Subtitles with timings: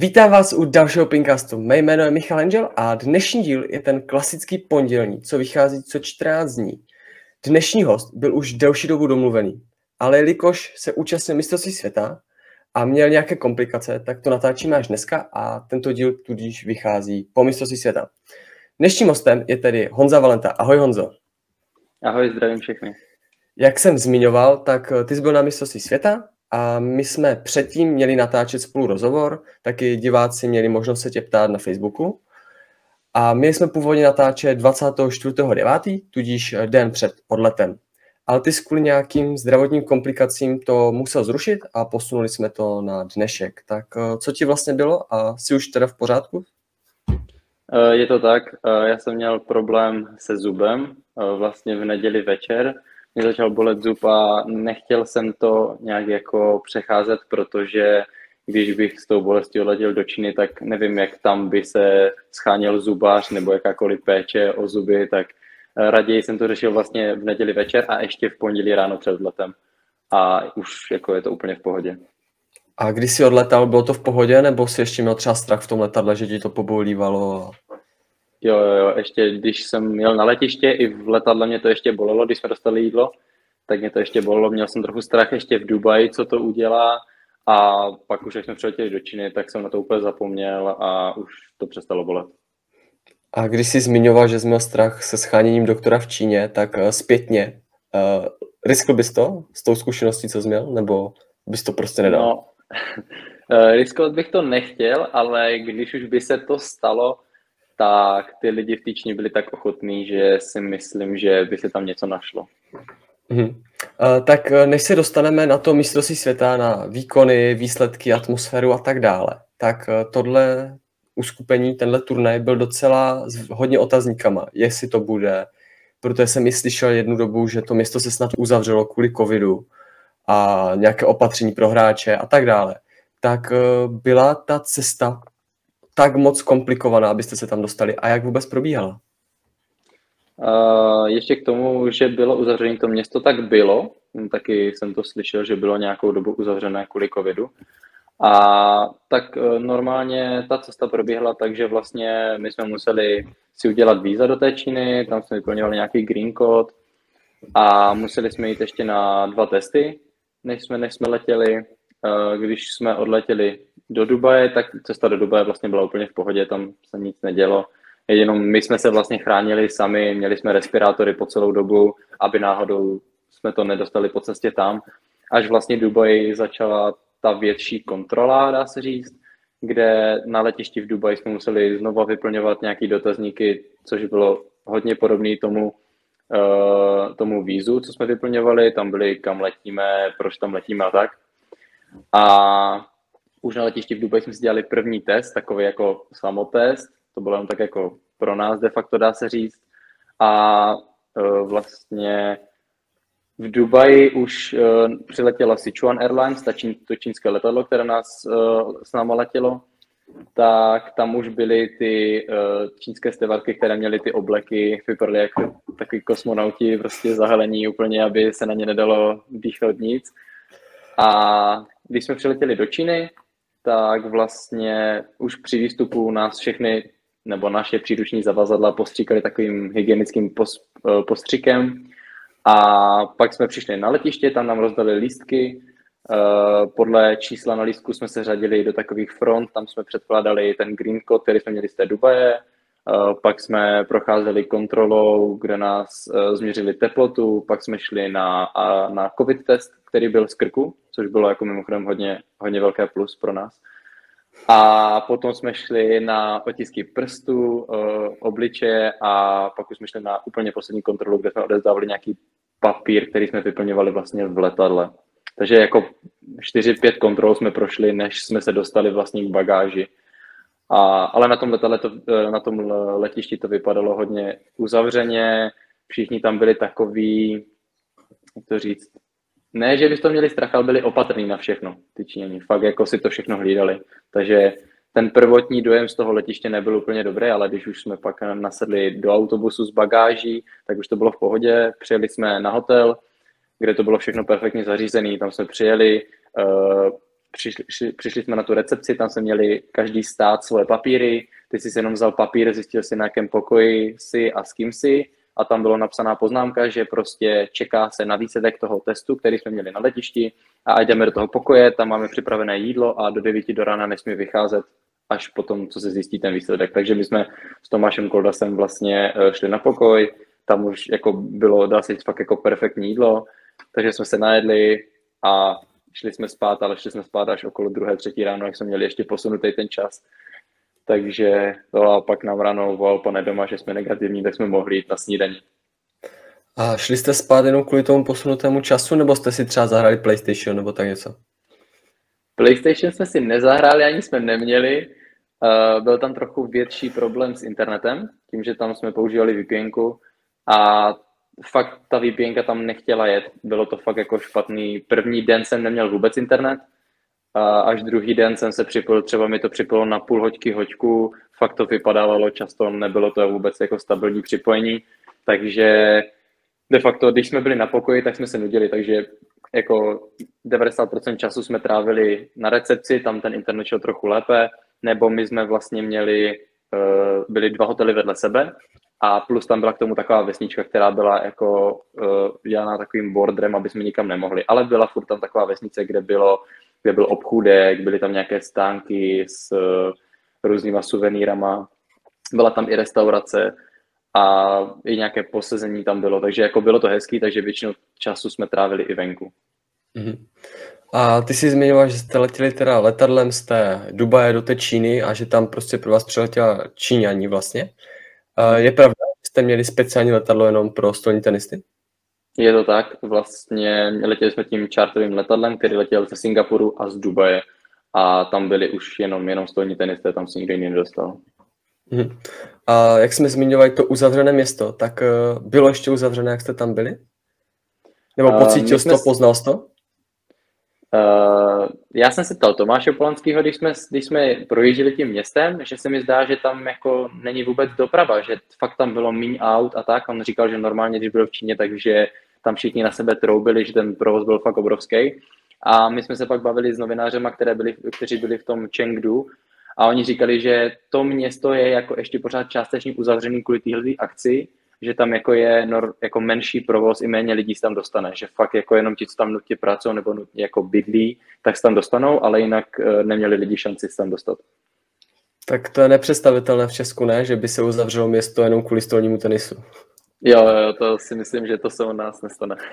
[0.00, 1.60] Vítám vás u dalšího Pinkastu.
[1.60, 5.98] Mé jméno je Michal Angel a dnešní díl je ten klasický pondělní, co vychází co
[5.98, 6.72] 14 dní.
[7.46, 9.62] Dnešní host byl už delší dobu domluvený,
[9.98, 12.20] ale jelikož se účastnil mistrovství světa
[12.74, 17.44] a měl nějaké komplikace, tak to natáčíme až dneska a tento díl tudíž vychází po
[17.44, 18.08] mistrovství světa.
[18.80, 20.50] Dnešním hostem je tedy Honza Valenta.
[20.50, 21.10] Ahoj Honzo.
[22.02, 22.94] Ahoj, zdravím všechny.
[23.56, 28.16] Jak jsem zmiňoval, tak ty jsi byl na mistrovství světa a my jsme předtím měli
[28.16, 32.20] natáčet spolu rozhovor, taky diváci měli možnost se tě ptát na Facebooku.
[33.14, 37.78] A my jsme původně natáčet 24.9., tudíž den před odletem.
[38.26, 43.60] Ale ty kvůli nějakým zdravotním komplikacím to musel zrušit a posunuli jsme to na dnešek.
[43.66, 46.44] Tak eh, co ti vlastně bylo a jsi už teda v pořádku?
[47.72, 50.96] Eh, je to tak, eh, já jsem měl problém se zubem
[51.36, 52.74] vlastně v neděli večer,
[53.14, 58.02] mě začal bolet zub a nechtěl jsem to nějak jako přecházet, protože
[58.46, 62.80] když bych s tou bolestí odletěl do Číny, tak nevím, jak tam by se scháněl
[62.80, 65.26] zubář nebo jakákoliv péče o zuby, tak
[65.78, 69.20] eh, raději jsem to řešil vlastně v neděli večer a ještě v pondělí ráno před
[69.20, 69.52] letem.
[70.12, 71.98] A už jako je to úplně v pohodě.
[72.80, 75.66] A když jsi odletal, bylo to v pohodě, nebo jsi ještě měl třeba strach v
[75.66, 77.50] tom letadle, že ti to pobolívalo?
[78.40, 81.92] Jo, jo, jo, ještě když jsem měl na letiště, i v letadle mě to ještě
[81.92, 83.10] bolelo, když jsme dostali jídlo,
[83.66, 86.98] tak mě to ještě bolelo, měl jsem trochu strach ještě v Dubaji, co to udělá
[87.46, 91.16] a pak už, jak jsme přiletěli do Číny, tak jsem na to úplně zapomněl a
[91.16, 92.26] už to přestalo bolet.
[93.32, 96.88] A když jsi zmiňoval, že jsi měl strach se scháněním doktora v Číně, tak uh,
[96.88, 97.60] zpětně,
[97.94, 98.26] uh,
[98.66, 101.12] riskl bys to s tou zkušeností, co jsi měl, nebo
[101.46, 102.22] bys to prostě nedal?
[102.22, 102.44] No,
[103.72, 107.18] riskovat bych to nechtěl, ale když už by se to stalo,
[107.78, 111.86] tak ty lidi v týčně byli tak ochotní, že si myslím, že by se tam
[111.86, 112.46] něco našlo.
[113.30, 113.48] Hmm.
[113.48, 113.54] Uh,
[114.24, 119.00] tak eh, než se dostaneme na to mistrovství světa, na výkony, výsledky, atmosféru a tak
[119.00, 120.76] dále, tak tohle
[121.14, 125.46] uskupení, tenhle turnaj byl docela s hodně otazníkama, jestli to bude,
[126.00, 129.66] protože jsem i slyšel jednu dobu, že to město se snad uzavřelo kvůli covidu
[130.28, 132.74] a nějaké opatření pro hráče a tak dále.
[133.20, 135.20] Tak uh, byla ta cesta
[135.94, 137.96] tak moc komplikovaná, abyste se tam dostali?
[137.96, 139.00] A jak vůbec probíhala?
[140.36, 143.90] Uh, ještě k tomu, že bylo uzavřené to město, tak bylo.
[144.30, 147.50] Taky jsem to slyšel, že bylo nějakou dobu uzavřené kvůli covidu.
[148.20, 153.24] A tak uh, normálně ta cesta probíhala tak, že vlastně my jsme museli
[153.56, 156.72] si udělat víza do té Číny, tam jsme vyplňovali nějaký green code
[157.54, 159.98] a museli jsme jít ještě na dva testy,
[160.48, 161.56] než jsme, než jsme letěli.
[161.56, 163.58] Uh, když jsme odletěli
[163.90, 167.66] do Dubaje, tak cesta do Dubaje vlastně byla úplně v pohodě, tam se nic nedělo.
[168.08, 173.00] Jenom my jsme se vlastně chránili sami, měli jsme respirátory po celou dobu, aby náhodou
[173.30, 174.80] jsme to nedostali po cestě tam.
[175.32, 179.20] Až vlastně Dubaj začala ta větší kontrola, dá se říct,
[179.60, 185.36] kde na letišti v Dubaji jsme museli znova vyplňovat nějaký dotazníky, což bylo hodně podobné
[185.40, 185.72] tomu,
[187.16, 188.72] tomu vízu, co jsme vyplňovali.
[188.72, 191.10] Tam byli, kam letíme, proč tam letíme a tak.
[192.12, 192.86] A
[193.42, 197.36] už na letišti v Dubaji jsme si dělali první test, takový jako samotest, to bylo
[197.36, 199.60] jen tak jako pro nás de facto dá se říct.
[200.18, 202.38] A uh, vlastně
[203.38, 208.06] v Dubaji už uh, přiletěla Sichuan Airlines, ta čín, to čínské letadlo, které nás
[208.82, 209.60] s náma letělo,
[210.34, 212.34] tak tam už byly ty uh,
[212.80, 218.46] čínské stevarky, které měly ty obleky, vypadaly jako takový kosmonauti, prostě zahalení úplně, aby se
[218.46, 220.04] na ně nedalo dýchat nic.
[220.98, 223.10] A když jsme přiletěli do Číny,
[223.62, 226.90] tak vlastně už při výstupu nás všechny
[227.24, 231.84] nebo naše příruční zavazadla postříkali takovým hygienickým eh, postřikem
[232.44, 235.60] a pak jsme přišli na letiště, tam nám rozdali lístky,
[236.76, 241.00] podle čísla na lístku jsme se řadili do takových front, tam jsme předkládali ten green
[241.08, 246.74] code, který jsme měli z té Dubaje, eh, pak jsme procházeli kontrolou, kde nás změřili
[246.74, 248.48] teplotu, pak jsme šli na,
[248.92, 253.16] na covid test, který byl z krku, což bylo jako mimochodem hodně, hodně velké plus
[253.16, 253.60] pro nás.
[254.48, 257.66] A potom jsme šli na otisky prstů,
[258.20, 262.18] obličeje a pak už jsme šli na úplně poslední kontrolu, kde jsme odezdávali nějaký
[262.60, 264.90] papír, který jsme vyplňovali vlastně v letadle.
[265.38, 265.84] Takže jako
[266.54, 269.86] 4-5 kontrol jsme prošli, než jsme se dostali vlastně k bagáži.
[270.70, 275.50] A, ale na tom, letadle to, eh, na tom letišti to vypadalo hodně uzavřeně,
[275.86, 277.32] všichni tam byli takový,
[278.36, 278.90] jak to říct,
[279.52, 282.40] ne, že by to měli strach, ale byli opatrní na všechno, ty Číňani.
[282.40, 283.80] Fakt jako si to všechno hlídali.
[284.12, 284.52] Takže
[284.92, 288.90] ten prvotní dojem z toho letiště nebyl úplně dobrý, ale když už jsme pak nasedli
[288.90, 291.72] do autobusu s bagáží, tak už to bylo v pohodě.
[291.80, 292.96] Přijeli jsme na hotel,
[293.58, 296.02] kde to bylo všechno perfektně zařízené, tam jsme přijeli,
[296.38, 296.90] uh,
[297.30, 301.78] přišli, přišli jsme na tu recepci, tam jsme měli každý stát svoje papíry, ty jsi
[301.78, 305.04] jenom vzal papír, zjistil si na jakém pokoji si a s kým si
[305.38, 309.50] a tam bylo napsaná poznámka, že prostě čeká se na výsledek toho testu, který jsme
[309.50, 310.32] měli na letišti.
[310.66, 314.14] A jdeme do toho pokoje, tam máme připravené jídlo a do 9 do rána nesmí
[314.14, 314.64] vycházet
[315.08, 316.72] až potom, co se zjistí ten výsledek.
[316.72, 317.26] Takže my jsme
[317.62, 320.12] s Tomášem Koldasem vlastně eh, šli na pokoj,
[320.44, 323.24] tam už jako bylo, dá se říct, fakt jako perfektní jídlo,
[323.74, 324.84] takže jsme se najedli
[325.24, 325.60] a
[325.92, 328.84] šli jsme spát, ale šli jsme spát až okolo druhé, třetí ráno, jak jsme měli
[328.84, 330.02] ještě posunutý ten čas.
[330.84, 334.76] Takže to a pak nám ráno volal pane doma, že jsme negativní, tak jsme mohli
[334.76, 335.38] jít na snídaní.
[336.56, 340.56] A šli jste spát jenom kvůli tomu posunutému času, nebo jste si třeba zahrali PlayStation
[340.56, 341.14] nebo tak něco?
[342.34, 344.86] PlayStation jsme si nezahráli, ani jsme neměli.
[345.42, 349.70] Uh, byl tam trochu větší problém s internetem, tím, že tam jsme používali VPN
[350.46, 350.94] a
[351.46, 353.24] fakt ta VPN tam nechtěla jet.
[353.42, 354.80] Bylo to fakt jako špatný.
[354.80, 356.60] První den jsem neměl vůbec internet,
[357.34, 361.12] a až druhý den jsem se připojil, třeba mi to připojilo na půl hoďky, hoďku,
[361.38, 364.82] fakt to vypadávalo často, nebylo to vůbec jako stabilní připojení,
[365.24, 366.00] takže
[366.72, 369.06] de facto, když jsme byli na pokoji, tak jsme se nudili, takže
[369.54, 370.08] jako
[370.46, 374.48] 90% času jsme trávili na recepci, tam ten internet šel trochu lépe,
[374.82, 376.38] nebo my jsme vlastně měli,
[376.74, 378.52] eh, byli dva hotely vedle sebe
[379.00, 382.06] a plus tam byla k tomu taková vesnička, která byla jako uh,
[382.46, 384.44] dělaná takovým bordrem, aby jsme nikam nemohli.
[384.44, 386.38] Ale byla furt tam taková vesnice, kde, bylo,
[386.82, 389.92] kde byl obchůdek, byly tam nějaké stánky s uh,
[390.44, 391.68] různýma suvenýrama.
[392.32, 393.56] Byla tam i restaurace
[394.14, 396.20] a i nějaké posezení tam bylo.
[396.20, 399.32] Takže jako bylo to hezký, takže většinu času jsme trávili i venku.
[399.96, 400.26] Mm-hmm.
[400.92, 405.02] A ty jsi zmiňoval, že jste letěli teda letadlem z té Dubaje do té Číny
[405.02, 407.70] a že tam prostě pro vás přiletěla Číňaní vlastně.
[408.56, 411.62] Je pravda, že jste měli speciální letadlo jenom pro stolní tenisty?
[412.38, 416.96] Je to tak, vlastně letěli jsme tím čártovým letadlem, který letěl ze Singapuru a z
[416.96, 417.42] Dubaje
[417.94, 421.16] a tam byli už jenom, jenom stolní tenisté, tam se nikdo jiný nedostal.
[421.92, 422.18] Hmm.
[422.66, 426.74] A jak jsme zmiňovali to uzavřené město, tak uh, bylo ještě uzavřené, jak jste tam
[426.74, 426.96] byli?
[428.16, 429.66] Nebo pocítil uh, jsi to, poznal jsi to?
[430.94, 435.76] Uh, já jsem se ptal Tomáše Polanského, když jsme, když jsme projížděli tím městem, že
[435.76, 439.76] se mi zdá, že tam jako není vůbec doprava, že fakt tam bylo míň aut
[439.76, 440.08] a tak.
[440.08, 442.06] On říkal, že normálně, když byl v Číně, takže
[442.44, 445.20] tam všichni na sebe troubili, že ten provoz byl fakt obrovský.
[445.62, 449.26] A my jsme se pak bavili s novinářema, které byli, kteří byli v tom Chengdu
[449.76, 454.48] a oni říkali, že to město je jako ještě pořád částečně uzavřený kvůli téhle akci,
[454.82, 458.26] že tam jako je nor, jako menší provoz, i méně lidí se tam dostane, že
[458.34, 461.74] fakt jako jenom ti, co tam nutně pracují nebo nutně jako bydlí, tak se tam
[461.74, 464.38] dostanou, ale jinak uh, neměli lidi šanci se tam dostat.
[465.48, 467.24] Tak to je nepředstavitelné v Česku, ne?
[467.24, 469.54] Že by se uzavřelo město jenom kvůli stolnímu tenisu.
[470.20, 472.56] Jo, jo, to si myslím, že to se u nás nestane.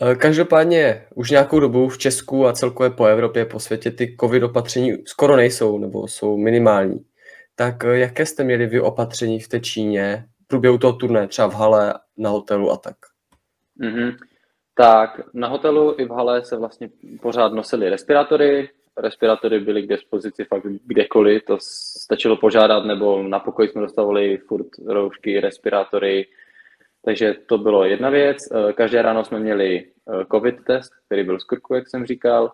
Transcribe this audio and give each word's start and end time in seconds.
Eh, 0.00 0.14
každopádně 0.14 1.06
už 1.14 1.30
nějakou 1.30 1.60
dobu 1.60 1.88
v 1.88 1.98
Česku 1.98 2.46
a 2.46 2.52
celkově 2.52 2.90
po 2.90 3.04
Evropě, 3.04 3.44
po 3.44 3.60
světě 3.60 3.90
ty 3.90 4.16
covid 4.20 4.42
opatření 4.42 4.92
skoro 5.06 5.36
nejsou 5.36 5.78
nebo 5.78 6.08
jsou 6.08 6.36
minimální. 6.36 7.04
Tak 7.54 7.84
eh, 7.84 7.98
jaké 7.98 8.26
jste 8.26 8.44
měli 8.44 8.66
vy 8.66 8.80
opatření 8.80 9.40
v 9.40 9.48
té 9.48 9.60
Číně 9.60 10.24
průběhu 10.52 10.78
toho 10.78 10.92
turné, 10.92 11.28
třeba 11.28 11.48
v 11.48 11.54
hale, 11.54 11.94
na 12.16 12.30
hotelu 12.30 12.70
a 12.70 12.76
tak? 12.76 12.96
Mm-hmm. 13.80 14.16
Tak 14.74 15.20
na 15.34 15.48
hotelu 15.48 15.94
i 15.98 16.04
v 16.04 16.10
hale 16.10 16.44
se 16.44 16.56
vlastně 16.56 16.88
pořád 17.22 17.52
nosily 17.52 17.90
respirátory, 17.90 18.68
respirátory 18.96 19.60
byly 19.60 19.82
k 19.82 19.88
dispozici 19.88 20.44
fakt 20.44 20.66
kdekoliv, 20.86 21.44
to 21.44 21.56
stačilo 22.04 22.36
požádat, 22.36 22.84
nebo 22.84 23.22
na 23.22 23.38
pokoj 23.38 23.68
jsme 23.68 23.80
dostávali 23.80 24.38
furt 24.38 24.66
roušky, 24.86 25.40
respirátory, 25.40 26.26
takže 27.04 27.34
to 27.46 27.58
bylo 27.58 27.84
jedna 27.84 28.10
věc. 28.10 28.38
Eh, 28.52 28.72
každé 28.72 29.02
ráno 29.02 29.24
jsme 29.24 29.40
měli 29.40 29.78
eh, 29.78 30.24
covid 30.32 30.64
test, 30.66 30.92
který 31.06 31.24
byl 31.24 31.40
z 31.40 31.44
krku, 31.44 31.74
jak 31.74 31.88
jsem 31.88 32.06
říkal, 32.06 32.52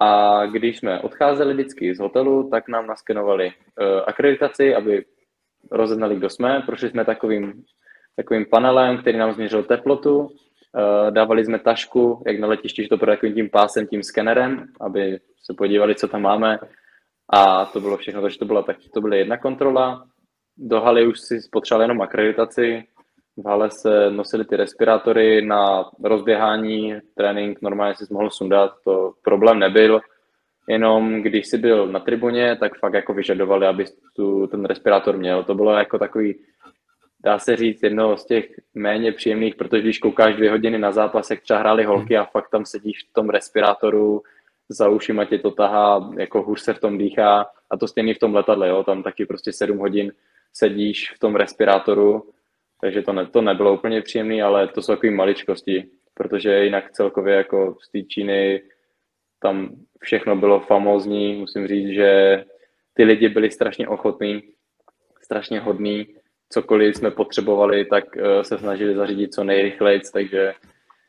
a 0.00 0.46
když 0.46 0.78
jsme 0.78 1.00
odcházeli 1.00 1.54
vždycky 1.54 1.94
z 1.94 1.98
hotelu, 1.98 2.48
tak 2.50 2.68
nám 2.68 2.86
naskenovali 2.86 3.46
eh, 3.46 4.00
akreditaci, 4.06 4.74
aby 4.74 5.04
rozeznali, 5.70 6.16
kdo 6.16 6.30
jsme. 6.30 6.62
Prošli 6.66 6.90
jsme 6.90 7.04
takovým, 7.04 7.64
takovým 8.16 8.46
panelem, 8.50 8.98
který 8.98 9.18
nám 9.18 9.32
změřil 9.32 9.62
teplotu. 9.62 10.18
Uh, 10.20 10.30
dávali 11.10 11.44
jsme 11.44 11.58
tašku, 11.58 12.22
jak 12.26 12.38
na 12.38 12.48
letišti, 12.48 12.82
že 12.82 12.88
to 12.88 12.98
pro 12.98 13.12
takovým 13.12 13.34
tím 13.34 13.50
pásem, 13.50 13.86
tím 13.86 14.02
skenerem, 14.02 14.66
aby 14.80 15.18
se 15.42 15.54
podívali, 15.58 15.94
co 15.94 16.08
tam 16.08 16.22
máme. 16.22 16.58
A 17.32 17.64
to 17.64 17.80
bylo 17.80 17.96
všechno, 17.96 18.22
takže 18.22 18.38
to 18.38 18.44
byla, 18.44 18.62
tak, 18.62 18.76
to 18.94 19.00
byla 19.00 19.16
jedna 19.16 19.36
kontrola. 19.36 20.04
Do 20.56 20.80
haly 20.80 21.06
už 21.06 21.20
si 21.20 21.38
potřeboval 21.52 21.82
jenom 21.82 22.02
akreditaci. 22.02 22.84
V 23.36 23.46
hale 23.46 23.70
se 23.70 24.10
nosily 24.10 24.44
ty 24.44 24.56
respirátory 24.56 25.42
na 25.42 25.84
rozběhání, 26.04 26.94
trénink, 27.14 27.62
normálně 27.62 27.94
si 27.94 28.04
mohl 28.10 28.30
sundat, 28.30 28.70
to 28.84 29.12
problém 29.22 29.58
nebyl 29.58 30.00
jenom 30.68 31.22
když 31.22 31.46
jsi 31.46 31.58
byl 31.58 31.86
na 31.86 32.00
tribuně, 32.00 32.56
tak 32.56 32.78
fakt 32.78 32.94
jako 32.94 33.14
vyžadovali, 33.14 33.66
aby 33.66 33.84
tu 34.16 34.46
ten 34.46 34.64
respirátor 34.64 35.16
měl. 35.16 35.44
To 35.44 35.54
bylo 35.54 35.72
jako 35.72 35.98
takový, 35.98 36.38
dá 37.24 37.38
se 37.38 37.56
říct, 37.56 37.82
jedno 37.82 38.16
z 38.16 38.26
těch 38.26 38.46
méně 38.74 39.12
příjemných, 39.12 39.56
protože 39.56 39.82
když 39.82 39.98
koukáš 39.98 40.36
dvě 40.36 40.50
hodiny 40.50 40.78
na 40.78 40.92
zápas, 40.92 41.30
jak 41.30 41.40
třeba 41.40 41.58
hráli 41.58 41.84
holky 41.84 42.16
a 42.16 42.24
fakt 42.24 42.50
tam 42.50 42.64
sedíš 42.64 43.06
v 43.10 43.12
tom 43.12 43.30
respirátoru, 43.30 44.22
za 44.68 44.88
ušima 44.88 45.24
tě 45.24 45.38
to 45.38 45.50
tahá, 45.50 46.10
jako 46.18 46.42
hůř 46.42 46.60
se 46.60 46.74
v 46.74 46.80
tom 46.80 46.98
dýchá. 46.98 47.46
A 47.70 47.76
to 47.76 47.88
stejný 47.88 48.14
v 48.14 48.18
tom 48.18 48.34
letadle, 48.34 48.68
jo, 48.68 48.84
tam 48.84 49.02
taky 49.02 49.26
prostě 49.26 49.52
sedm 49.52 49.78
hodin 49.78 50.12
sedíš 50.52 51.12
v 51.16 51.18
tom 51.18 51.36
respirátoru, 51.36 52.30
takže 52.80 53.02
to, 53.02 53.12
ne, 53.12 53.26
to 53.26 53.42
nebylo 53.42 53.74
úplně 53.74 54.02
příjemné, 54.02 54.42
ale 54.42 54.68
to 54.68 54.82
jsou 54.82 54.92
takové 54.92 55.12
maličkosti, 55.12 55.90
protože 56.14 56.64
jinak 56.64 56.90
celkově 56.90 57.34
jako 57.34 57.76
z 57.82 57.90
té 57.90 58.02
Číny 58.02 58.62
tam 59.40 59.68
všechno 60.00 60.36
bylo 60.36 60.60
famózní, 60.60 61.36
musím 61.36 61.66
říct, 61.66 61.88
že 61.88 62.44
ty 62.94 63.04
lidi 63.04 63.28
byli 63.28 63.50
strašně 63.50 63.88
ochotní, 63.88 64.42
strašně 65.22 65.60
hodní, 65.60 66.06
cokoliv 66.48 66.96
jsme 66.96 67.10
potřebovali, 67.10 67.84
tak 67.84 68.16
eh, 68.16 68.44
se 68.44 68.58
snažili 68.58 68.94
zařídit 68.94 69.34
co 69.34 69.44
nejrychleji, 69.44 70.00
takže 70.12 70.54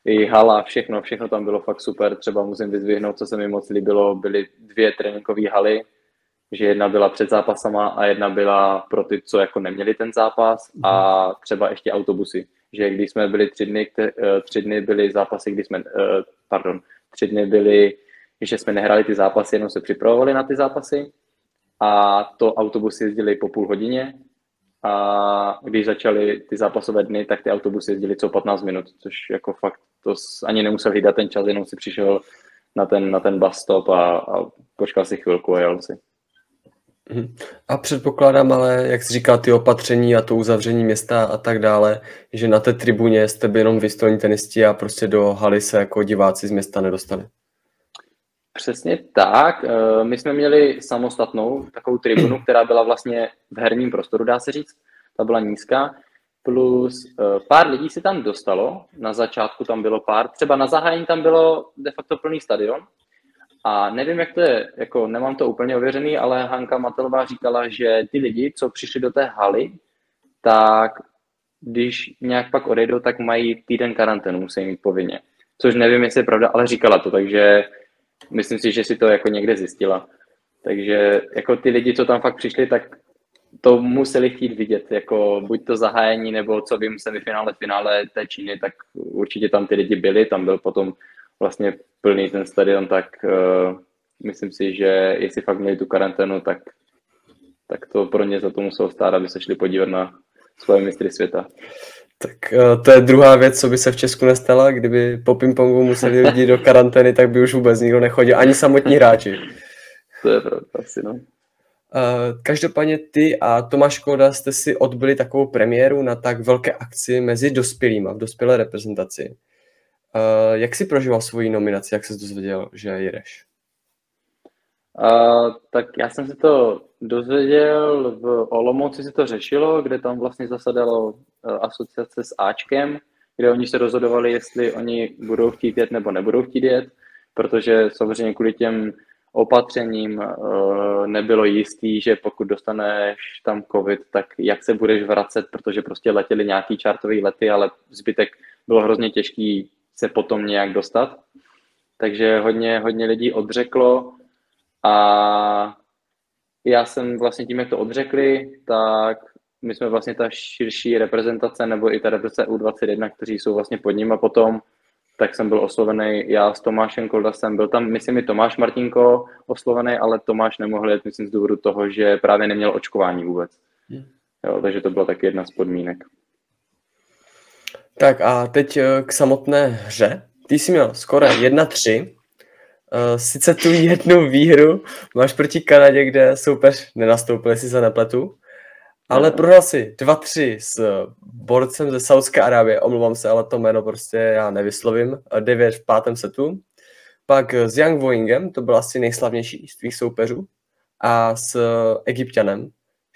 i 0.05 0.25
hala, 0.25 0.63
všechno, 0.63 1.01
všechno 1.01 1.27
tam 1.27 1.45
bylo 1.45 1.59
fakt 1.59 1.81
super. 1.81 2.15
Třeba 2.15 2.43
musím 2.43 2.71
vyzvihnout, 2.71 3.17
co 3.17 3.25
se 3.25 3.37
mi 3.37 3.47
moc 3.47 3.69
líbilo, 3.69 4.15
byly 4.15 4.47
dvě 4.59 4.91
tréninkové 4.91 5.49
haly, 5.49 5.81
že 6.51 6.65
jedna 6.65 6.89
byla 6.89 7.09
před 7.09 7.29
zápasama 7.29 7.87
a 7.87 8.05
jedna 8.05 8.29
byla 8.29 8.85
pro 8.89 9.03
ty, 9.03 9.21
co 9.21 9.39
jako 9.39 9.59
neměli 9.59 9.93
ten 9.93 10.13
zápas 10.13 10.71
a 10.83 11.33
třeba 11.43 11.69
ještě 11.69 11.91
autobusy, 11.91 12.47
že 12.73 12.89
když 12.89 13.11
jsme 13.11 13.27
byli 13.27 13.49
tři 13.49 13.65
dny, 13.65 13.91
eh, 13.99 14.41
tři 14.41 14.61
dny 14.61 14.81
byly 14.81 15.11
zápasy, 15.11 15.51
kdy 15.51 15.63
jsme, 15.63 15.79
eh, 15.79 16.23
pardon, 16.49 16.81
tři 17.11 17.27
dny 17.27 17.45
byly, 17.45 17.97
že 18.41 18.57
jsme 18.57 18.73
nehráli 18.73 19.03
ty 19.03 19.15
zápasy, 19.15 19.55
jenom 19.55 19.69
se 19.69 19.81
připravovali 19.81 20.33
na 20.33 20.43
ty 20.43 20.55
zápasy 20.55 21.11
a 21.81 22.23
to 22.37 22.53
autobusy 22.53 23.03
jezdili 23.03 23.35
po 23.35 23.49
půl 23.49 23.67
hodině 23.67 24.13
a 24.83 25.59
když 25.63 25.85
začaly 25.85 26.39
ty 26.49 26.57
zápasové 26.57 27.03
dny, 27.03 27.25
tak 27.25 27.43
ty 27.43 27.51
autobusy 27.51 27.91
jezdili 27.91 28.15
co 28.15 28.29
15 28.29 28.63
minut, 28.63 28.85
což 28.99 29.13
jako 29.31 29.53
fakt 29.53 29.79
to 30.03 30.13
ani 30.45 30.63
nemusel 30.63 30.91
hlídat 30.91 31.15
ten 31.15 31.29
čas, 31.29 31.47
jenom 31.47 31.65
si 31.65 31.75
přišel 31.75 32.19
na 32.75 32.85
ten, 32.85 33.11
na 33.11 33.19
ten 33.19 33.39
bus 33.39 33.57
stop 33.57 33.89
a, 33.89 34.17
a 34.17 34.45
počkal 34.75 35.05
si 35.05 35.17
chvilku 35.17 35.55
a 35.55 35.59
jel 35.59 35.81
si. 35.81 35.93
Mhm. 37.11 37.35
A 37.67 37.77
předpokládám 37.77 38.51
ale, 38.51 38.87
jak 38.87 39.03
jsi 39.03 39.13
říkal, 39.13 39.37
ty 39.37 39.51
opatření 39.51 40.15
a 40.15 40.21
to 40.21 40.35
uzavření 40.35 40.83
města 40.83 41.23
a 41.23 41.37
tak 41.37 41.59
dále, 41.59 42.01
že 42.33 42.47
na 42.47 42.59
té 42.59 42.73
tribuně 42.73 43.27
jste 43.27 43.47
byli 43.47 43.59
jenom 43.59 43.79
vystolní 43.79 44.17
tenisti 44.17 44.65
a 44.65 44.73
prostě 44.73 45.07
do 45.07 45.33
haly 45.33 45.61
se 45.61 45.77
jako 45.77 46.03
diváci 46.03 46.47
z 46.47 46.51
města 46.51 46.81
nedostali. 46.81 47.25
Přesně 48.53 48.99
tak. 49.15 49.63
Eh, 49.63 50.03
my 50.03 50.17
jsme 50.17 50.33
měli 50.33 50.81
samostatnou 50.81 51.65
takovou 51.73 51.97
tribunu, 51.97 52.39
která 52.43 52.63
byla 52.63 52.83
vlastně 52.83 53.29
v 53.51 53.59
herním 53.59 53.91
prostoru, 53.91 54.23
dá 54.23 54.39
se 54.39 54.51
říct. 54.51 54.75
Ta 55.17 55.23
byla 55.23 55.39
nízká. 55.39 55.95
Plus 56.43 57.05
eh, 57.05 57.39
pár 57.47 57.67
lidí 57.67 57.89
si 57.89 58.01
tam 58.01 58.23
dostalo. 58.23 58.85
Na 58.97 59.13
začátku 59.13 59.63
tam 59.63 59.81
bylo 59.81 59.99
pár. 59.99 60.27
Třeba 60.27 60.55
na 60.55 60.67
zahájení 60.67 61.05
tam 61.05 61.21
bylo 61.21 61.69
de 61.77 61.91
facto 61.91 62.17
plný 62.17 62.39
stadion. 62.39 62.87
A 63.63 63.89
nevím, 63.89 64.19
jak 64.19 64.33
to 64.33 64.41
je, 64.41 64.71
jako 64.77 65.07
nemám 65.07 65.35
to 65.35 65.49
úplně 65.49 65.77
ověřený, 65.77 66.17
ale 66.17 66.43
Hanka 66.43 66.77
Matelová 66.77 67.25
říkala, 67.25 67.67
že 67.67 68.03
ty 68.11 68.19
lidi, 68.19 68.53
co 68.55 68.69
přišli 68.69 69.01
do 69.01 69.11
té 69.11 69.25
haly, 69.25 69.71
tak 70.41 70.91
když 71.61 72.13
nějak 72.21 72.51
pak 72.51 72.67
odejdou, 72.67 72.99
tak 72.99 73.19
mají 73.19 73.63
týden 73.63 73.93
karanténu, 73.93 74.39
musí 74.39 74.65
mít 74.65 74.81
povinně. 74.81 75.19
Což 75.57 75.75
nevím, 75.75 76.03
jestli 76.03 76.19
je 76.19 76.25
pravda, 76.25 76.51
ale 76.53 76.67
říkala 76.67 76.99
to, 76.99 77.11
takže 77.11 77.63
myslím 78.31 78.59
si, 78.59 78.71
že 78.71 78.83
si 78.83 78.95
to 78.95 79.07
jako 79.07 79.29
někde 79.29 79.57
zjistila. 79.57 80.07
Takže 80.63 81.21
jako 81.35 81.55
ty 81.55 81.69
lidi, 81.69 81.93
co 81.93 82.05
tam 82.05 82.21
fakt 82.21 82.35
přišli, 82.35 82.67
tak 82.67 82.95
to 83.61 83.81
museli 83.81 84.29
chtít 84.29 84.57
vidět, 84.57 84.91
jako 84.91 85.41
buď 85.47 85.65
to 85.65 85.77
zahájení, 85.77 86.31
nebo 86.31 86.61
co 86.61 86.77
vím, 86.77 86.99
semifinále, 86.99 87.53
finále 87.53 88.03
té 88.13 88.27
Číny, 88.27 88.59
tak 88.59 88.73
určitě 88.93 89.49
tam 89.49 89.67
ty 89.67 89.75
lidi 89.75 89.95
byli, 89.95 90.25
tam 90.25 90.45
byl 90.45 90.57
potom 90.57 90.93
vlastně 91.39 91.73
plný 92.01 92.29
ten 92.29 92.45
stadion, 92.45 92.87
tak 92.87 93.05
uh, 93.23 93.79
myslím 94.23 94.51
si, 94.51 94.75
že 94.75 95.15
jestli 95.19 95.41
fakt 95.41 95.59
měli 95.59 95.77
tu 95.77 95.85
karanténu, 95.85 96.41
tak, 96.41 96.57
tak 97.67 97.87
to 97.87 98.05
pro 98.05 98.23
ně 98.23 98.39
za 98.39 98.49
to 98.49 98.61
muselo 98.61 98.89
stát, 98.89 99.13
aby 99.13 99.29
se 99.29 99.41
šli 99.41 99.55
podívat 99.55 99.89
na 99.89 100.13
svoje 100.57 100.81
mistry 100.81 101.11
světa. 101.11 101.47
Tak 102.21 102.53
uh, 102.53 102.83
to 102.83 102.91
je 102.91 103.01
druhá 103.01 103.35
věc, 103.35 103.59
co 103.59 103.69
by 103.69 103.77
se 103.77 103.91
v 103.91 103.95
Česku 103.95 104.25
nestala, 104.25 104.71
kdyby 104.71 105.17
po 105.17 105.35
pingpongu 105.35 105.83
museli 105.83 106.21
lidi 106.27 106.45
do 106.45 106.57
karantény, 106.57 107.13
tak 107.13 107.29
by 107.29 107.41
už 107.41 107.53
vůbec 107.53 107.81
nikdo 107.81 107.99
nechodil, 107.99 108.37
ani 108.37 108.53
samotní 108.53 108.95
hráči. 108.95 109.35
To 110.21 110.29
je 110.29 110.41
pravda, 110.41 110.65
asi 110.73 111.01
no. 111.03 111.11
Uh, 111.11 112.41
každopádně 112.43 112.97
ty 112.97 113.39
a 113.39 113.61
Tomáš 113.61 113.99
Koda 113.99 114.33
jste 114.33 114.51
si 114.51 114.77
odbyli 114.77 115.15
takovou 115.15 115.47
premiéru 115.47 116.01
na 116.01 116.15
tak 116.15 116.39
velké 116.39 116.71
akci 116.71 117.21
mezi 117.21 117.51
dospělými 117.51 118.09
v 118.13 118.17
dospělé 118.17 118.57
reprezentaci. 118.57 119.35
Uh, 120.15 120.53
jak 120.53 120.75
jsi 120.75 120.85
prožíval 120.85 121.21
svoji 121.21 121.49
nominaci, 121.49 121.95
jak 121.95 122.05
jsi 122.05 122.13
dozvěděl, 122.13 122.69
že 122.73 122.89
jedeš? 122.89 123.48
Uh, 125.01 125.55
tak 125.71 125.85
já 125.97 126.09
jsem 126.09 126.27
si 126.27 126.35
to 126.35 126.81
dozvěděl, 127.01 128.11
v 128.21 128.47
Olomouci 128.49 129.03
se 129.03 129.11
to 129.11 129.25
řešilo, 129.25 129.81
kde 129.81 129.99
tam 129.99 130.19
vlastně 130.19 130.47
zasadalo 130.47 131.11
uh, 131.11 131.13
asociace 131.61 132.23
s 132.23 132.35
Ačkem, 132.37 132.97
kde 133.37 133.51
oni 133.51 133.67
se 133.67 133.77
rozhodovali, 133.77 134.31
jestli 134.31 134.73
oni 134.73 135.15
budou 135.19 135.51
chtít 135.51 135.77
jet 135.77 135.91
nebo 135.91 136.11
nebudou 136.11 136.43
chtít 136.43 136.63
jet, 136.63 136.89
protože 137.33 137.89
samozřejmě 137.93 138.33
kvůli 138.33 138.53
těm 138.53 138.93
opatřením 139.33 140.19
uh, 140.19 141.07
nebylo 141.07 141.45
jistý, 141.45 142.01
že 142.01 142.15
pokud 142.15 142.43
dostaneš 142.43 143.17
tam 143.45 143.63
covid, 143.71 143.99
tak 144.11 144.25
jak 144.37 144.63
se 144.63 144.73
budeš 144.73 145.03
vracet, 145.03 145.45
protože 145.51 145.81
prostě 145.81 146.11
letěli 146.11 146.45
nějaký 146.45 146.77
čartový 146.77 147.23
lety, 147.23 147.49
ale 147.49 147.71
zbytek 147.89 148.29
bylo 148.67 148.81
hrozně 148.81 149.09
těžký 149.09 149.69
se 149.95 150.07
potom 150.07 150.45
nějak 150.45 150.73
dostat. 150.73 151.19
Takže 151.97 152.39
hodně, 152.39 152.79
hodně 152.79 153.05
lidí 153.05 153.33
odřeklo 153.33 154.18
a 154.83 155.77
já 156.65 156.85
jsem 156.85 157.17
vlastně 157.17 157.45
tím, 157.45 157.59
jak 157.59 157.69
to 157.69 157.77
odřekli, 157.77 158.51
tak 158.65 159.17
my 159.61 159.75
jsme 159.75 159.89
vlastně 159.89 160.15
ta 160.15 160.29
širší 160.29 160.97
reprezentace, 160.97 161.67
nebo 161.67 161.93
i 161.93 161.99
ta 161.99 162.09
reprezentace 162.09 162.51
U21, 162.51 163.11
kteří 163.15 163.39
jsou 163.39 163.53
vlastně 163.53 163.77
pod 163.77 163.91
ním 163.91 164.11
a 164.11 164.17
potom, 164.17 164.61
tak 165.17 165.35
jsem 165.35 165.49
byl 165.49 165.59
oslovený 165.59 166.23
já 166.27 166.53
s 166.53 166.61
Tomášem 166.61 167.09
Koldasem. 167.09 167.55
Byl 167.55 167.67
tam, 167.67 167.89
myslím, 167.89 168.17
i 168.17 168.23
Tomáš 168.23 168.57
Martinko 168.57 169.25
oslovený, 169.47 169.97
ale 169.97 170.19
Tomáš 170.19 170.57
nemohl 170.57 170.91
jet, 170.91 171.05
myslím, 171.05 171.27
z 171.27 171.31
důvodu 171.31 171.55
toho, 171.55 171.89
že 171.89 172.17
právě 172.17 172.47
neměl 172.47 172.75
očkování 172.75 173.23
vůbec. 173.23 173.51
Hmm. 173.89 174.05
Jo, 174.45 174.61
takže 174.61 174.81
to 174.81 174.89
byla 174.89 175.05
taky 175.05 175.25
jedna 175.25 175.45
z 175.45 175.51
podmínek. 175.51 175.97
Tak 177.97 178.21
a 178.21 178.47
teď 178.47 178.77
eh, 178.77 179.03
k 179.05 179.11
samotné 179.11 179.67
hře. 179.67 180.29
Ty 180.47 180.59
jsi 180.59 180.71
měl 180.71 180.93
skoro 180.93 181.25
1-3. 181.25 182.15
Uh, 182.93 182.99
eh, 183.15 183.19
sice 183.19 183.55
tu 183.55 183.71
jednu 183.71 184.29
výhru 184.29 184.83
máš 185.15 185.33
proti 185.33 185.61
Kanadě, 185.61 186.05
kde 186.05 186.37
soupeř 186.37 186.91
nenastoupil, 186.95 187.51
jestli 187.51 187.69
se 187.69 187.81
nepletu, 187.81 188.35
ale 189.09 189.31
prohrál 189.31 189.61
si 189.61 189.95
2-3 189.97 190.57
s 190.59 191.05
borcem 191.33 191.91
ze 191.91 191.99
Saudské 191.99 192.41
Arábie, 192.41 192.81
omlouvám 192.81 193.15
se, 193.15 193.29
ale 193.29 193.43
to 193.43 193.59
jméno 193.59 193.81
prostě 193.81 194.17
já 194.17 194.51
nevyslovím, 194.51 195.17
9 195.39 195.75
v 195.75 195.85
pátém 195.85 196.15
setu. 196.15 196.59
Pak 197.25 197.53
s 197.53 197.77
Young 197.77 198.01
Woingem, 198.01 198.51
to 198.51 198.61
byl 198.61 198.75
asi 198.75 198.99
nejslavnější 198.99 199.67
z 199.67 199.77
tvých 199.77 199.95
soupeřů, 199.95 200.47
a 201.01 201.35
s 201.35 201.57
egyptianem, 202.05 202.69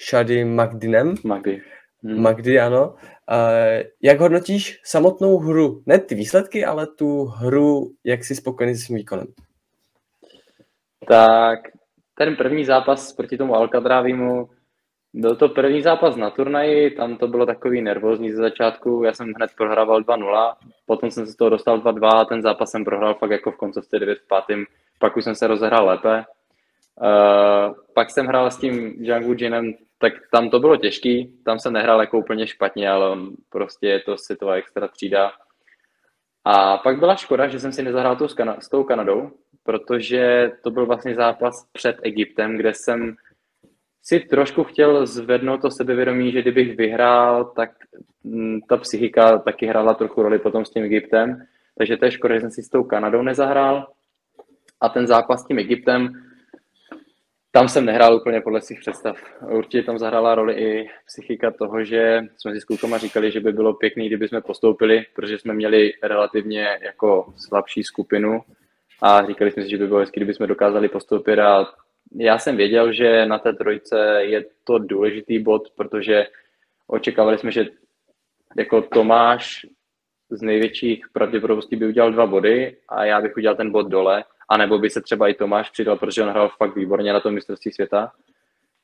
Shadi 0.09 0.45
Magdinem. 0.45 1.15
Magdi. 1.23 1.61
Hmm. 2.03 2.21
Magdi, 2.21 2.59
ano. 2.59 2.95
Uh, 3.31 3.83
jak 4.01 4.19
hodnotíš 4.19 4.79
samotnou 4.83 5.37
hru? 5.37 5.83
Ne 5.85 5.99
ty 5.99 6.15
výsledky, 6.15 6.65
ale 6.65 6.87
tu 6.87 7.25
hru, 7.25 7.91
jak 8.03 8.23
jsi 8.23 8.35
spokojený 8.35 8.75
s 8.75 8.83
svým 8.83 8.97
výkonem? 8.97 9.27
Tak 11.07 11.59
ten 12.17 12.35
první 12.35 12.65
zápas 12.65 13.13
proti 13.13 13.37
tomu 13.37 13.55
Alcadrávimu, 13.55 14.49
byl 15.13 15.35
to 15.35 15.49
první 15.49 15.81
zápas 15.81 16.15
na 16.15 16.29
turnaji, 16.29 16.91
tam 16.91 17.17
to 17.17 17.27
bylo 17.27 17.45
takový 17.45 17.81
nervózní 17.81 18.31
ze 18.31 18.37
začátku, 18.37 19.03
já 19.05 19.13
jsem 19.13 19.33
hned 19.35 19.51
prohrával 19.57 20.01
2-0, 20.01 20.53
potom 20.85 21.11
jsem 21.11 21.25
se 21.25 21.31
z 21.31 21.35
toho 21.35 21.49
dostal 21.49 21.79
2-2 21.79 22.07
a 22.07 22.25
ten 22.25 22.41
zápas 22.41 22.71
jsem 22.71 22.85
prohrál 22.85 23.13
fakt 23.13 23.31
jako 23.31 23.51
v 23.51 23.57
koncovce 23.57 23.99
9 23.99 24.17
v 24.19 24.27
5. 24.47 24.59
Pak 24.99 25.17
už 25.17 25.23
jsem 25.23 25.35
se 25.35 25.47
rozehrál 25.47 25.85
lépe. 25.85 26.23
Uh, 27.01 27.75
pak 27.93 28.11
jsem 28.11 28.25
hrál 28.25 28.51
s 28.51 28.57
tím 28.57 29.03
Django 29.03 29.33
Jinem 29.37 29.73
tak 30.03 30.13
tam 30.31 30.49
to 30.49 30.59
bylo 30.59 30.77
těžký, 30.77 31.33
tam 31.45 31.59
jsem 31.59 31.73
nehrál 31.73 32.01
jako 32.01 32.17
úplně 32.17 32.47
špatně, 32.47 32.89
ale 32.89 33.09
on 33.09 33.31
prostě 33.49 33.87
je 33.87 33.99
to 33.99 34.17
světová 34.17 34.53
extra 34.53 34.87
třída. 34.87 35.31
A 36.45 36.77
pak 36.77 36.99
byla 36.99 37.15
škoda, 37.15 37.47
že 37.47 37.59
jsem 37.59 37.71
si 37.71 37.83
nezahrál 37.83 38.15
tu 38.15 38.27
s, 38.27 38.35
Kana- 38.35 38.59
s 38.59 38.69
tou 38.69 38.83
Kanadou, 38.83 39.31
protože 39.63 40.51
to 40.63 40.71
byl 40.71 40.85
vlastně 40.85 41.15
zápas 41.15 41.67
před 41.71 41.97
Egyptem, 42.03 42.57
kde 42.57 42.73
jsem 42.73 43.15
si 44.01 44.19
trošku 44.19 44.63
chtěl 44.63 45.05
zvednout 45.05 45.61
to 45.61 45.71
sebevědomí, 45.71 46.31
že 46.31 46.41
kdybych 46.41 46.77
vyhrál, 46.77 47.45
tak 47.45 47.71
mm, 48.23 48.61
ta 48.61 48.77
psychika 48.77 49.37
taky 49.37 49.65
hrála 49.65 49.93
trochu 49.93 50.23
roli 50.23 50.39
potom 50.39 50.65
s 50.65 50.69
tím 50.69 50.83
Egyptem. 50.83 51.45
Takže 51.77 51.97
to 51.97 52.05
je 52.05 52.11
škoda, 52.11 52.35
že 52.35 52.41
jsem 52.41 52.51
si 52.51 52.63
s 52.63 52.69
tou 52.69 52.83
Kanadou 52.83 53.21
nezahrál. 53.21 53.87
A 54.81 54.89
ten 54.89 55.07
zápas 55.07 55.41
s 55.41 55.47
tím 55.47 55.59
Egyptem, 55.59 56.13
tam 57.55 57.69
jsem 57.69 57.85
nehrál 57.85 58.15
úplně 58.15 58.41
podle 58.41 58.61
svých 58.61 58.79
představ. 58.79 59.17
Určitě 59.49 59.83
tam 59.83 59.97
zahrála 59.97 60.35
roli 60.35 60.53
i 60.53 60.89
psychika 61.05 61.51
toho, 61.51 61.83
že 61.83 62.21
jsme 62.37 62.53
si 62.53 62.61
s 62.61 62.65
klukama 62.65 62.97
říkali, 62.97 63.31
že 63.31 63.39
by 63.39 63.51
bylo 63.51 63.73
pěkný, 63.73 64.07
kdyby 64.07 64.27
jsme 64.27 64.41
postoupili, 64.41 65.05
protože 65.15 65.37
jsme 65.37 65.53
měli 65.53 65.93
relativně 66.03 66.79
jako 66.81 67.33
slabší 67.37 67.83
skupinu. 67.83 68.41
A 69.01 69.25
říkali 69.25 69.51
jsme 69.51 69.63
si, 69.63 69.69
že 69.69 69.77
by 69.77 69.87
bylo 69.87 69.99
hezky, 69.99 70.19
kdyby 70.19 70.33
jsme 70.33 70.47
dokázali 70.47 70.89
postoupit. 70.89 71.39
A 71.39 71.67
já 72.15 72.37
jsem 72.37 72.57
věděl, 72.57 72.93
že 72.93 73.25
na 73.25 73.39
té 73.39 73.53
trojce 73.53 74.17
je 74.19 74.45
to 74.63 74.79
důležitý 74.79 75.39
bod, 75.39 75.69
protože 75.75 76.27
očekávali 76.87 77.37
jsme, 77.37 77.51
že 77.51 77.65
jako 78.57 78.81
Tomáš 78.81 79.65
z 80.29 80.41
největších 80.41 81.05
pravděpodobností 81.13 81.75
by 81.75 81.87
udělal 81.87 82.11
dva 82.11 82.25
body 82.25 82.77
a 82.89 83.05
já 83.05 83.21
bych 83.21 83.37
udělal 83.37 83.55
ten 83.55 83.71
bod 83.71 83.87
dole 83.87 84.23
a 84.53 84.57
nebo 84.57 84.79
by 84.79 84.89
se 84.89 85.01
třeba 85.01 85.27
i 85.27 85.33
Tomáš 85.33 85.69
přidal, 85.69 85.97
protože 85.97 86.23
on 86.23 86.29
hrál 86.29 86.49
fakt 86.57 86.75
výborně 86.75 87.13
na 87.13 87.19
tom 87.19 87.33
mistrovství 87.33 87.71
světa. 87.71 88.11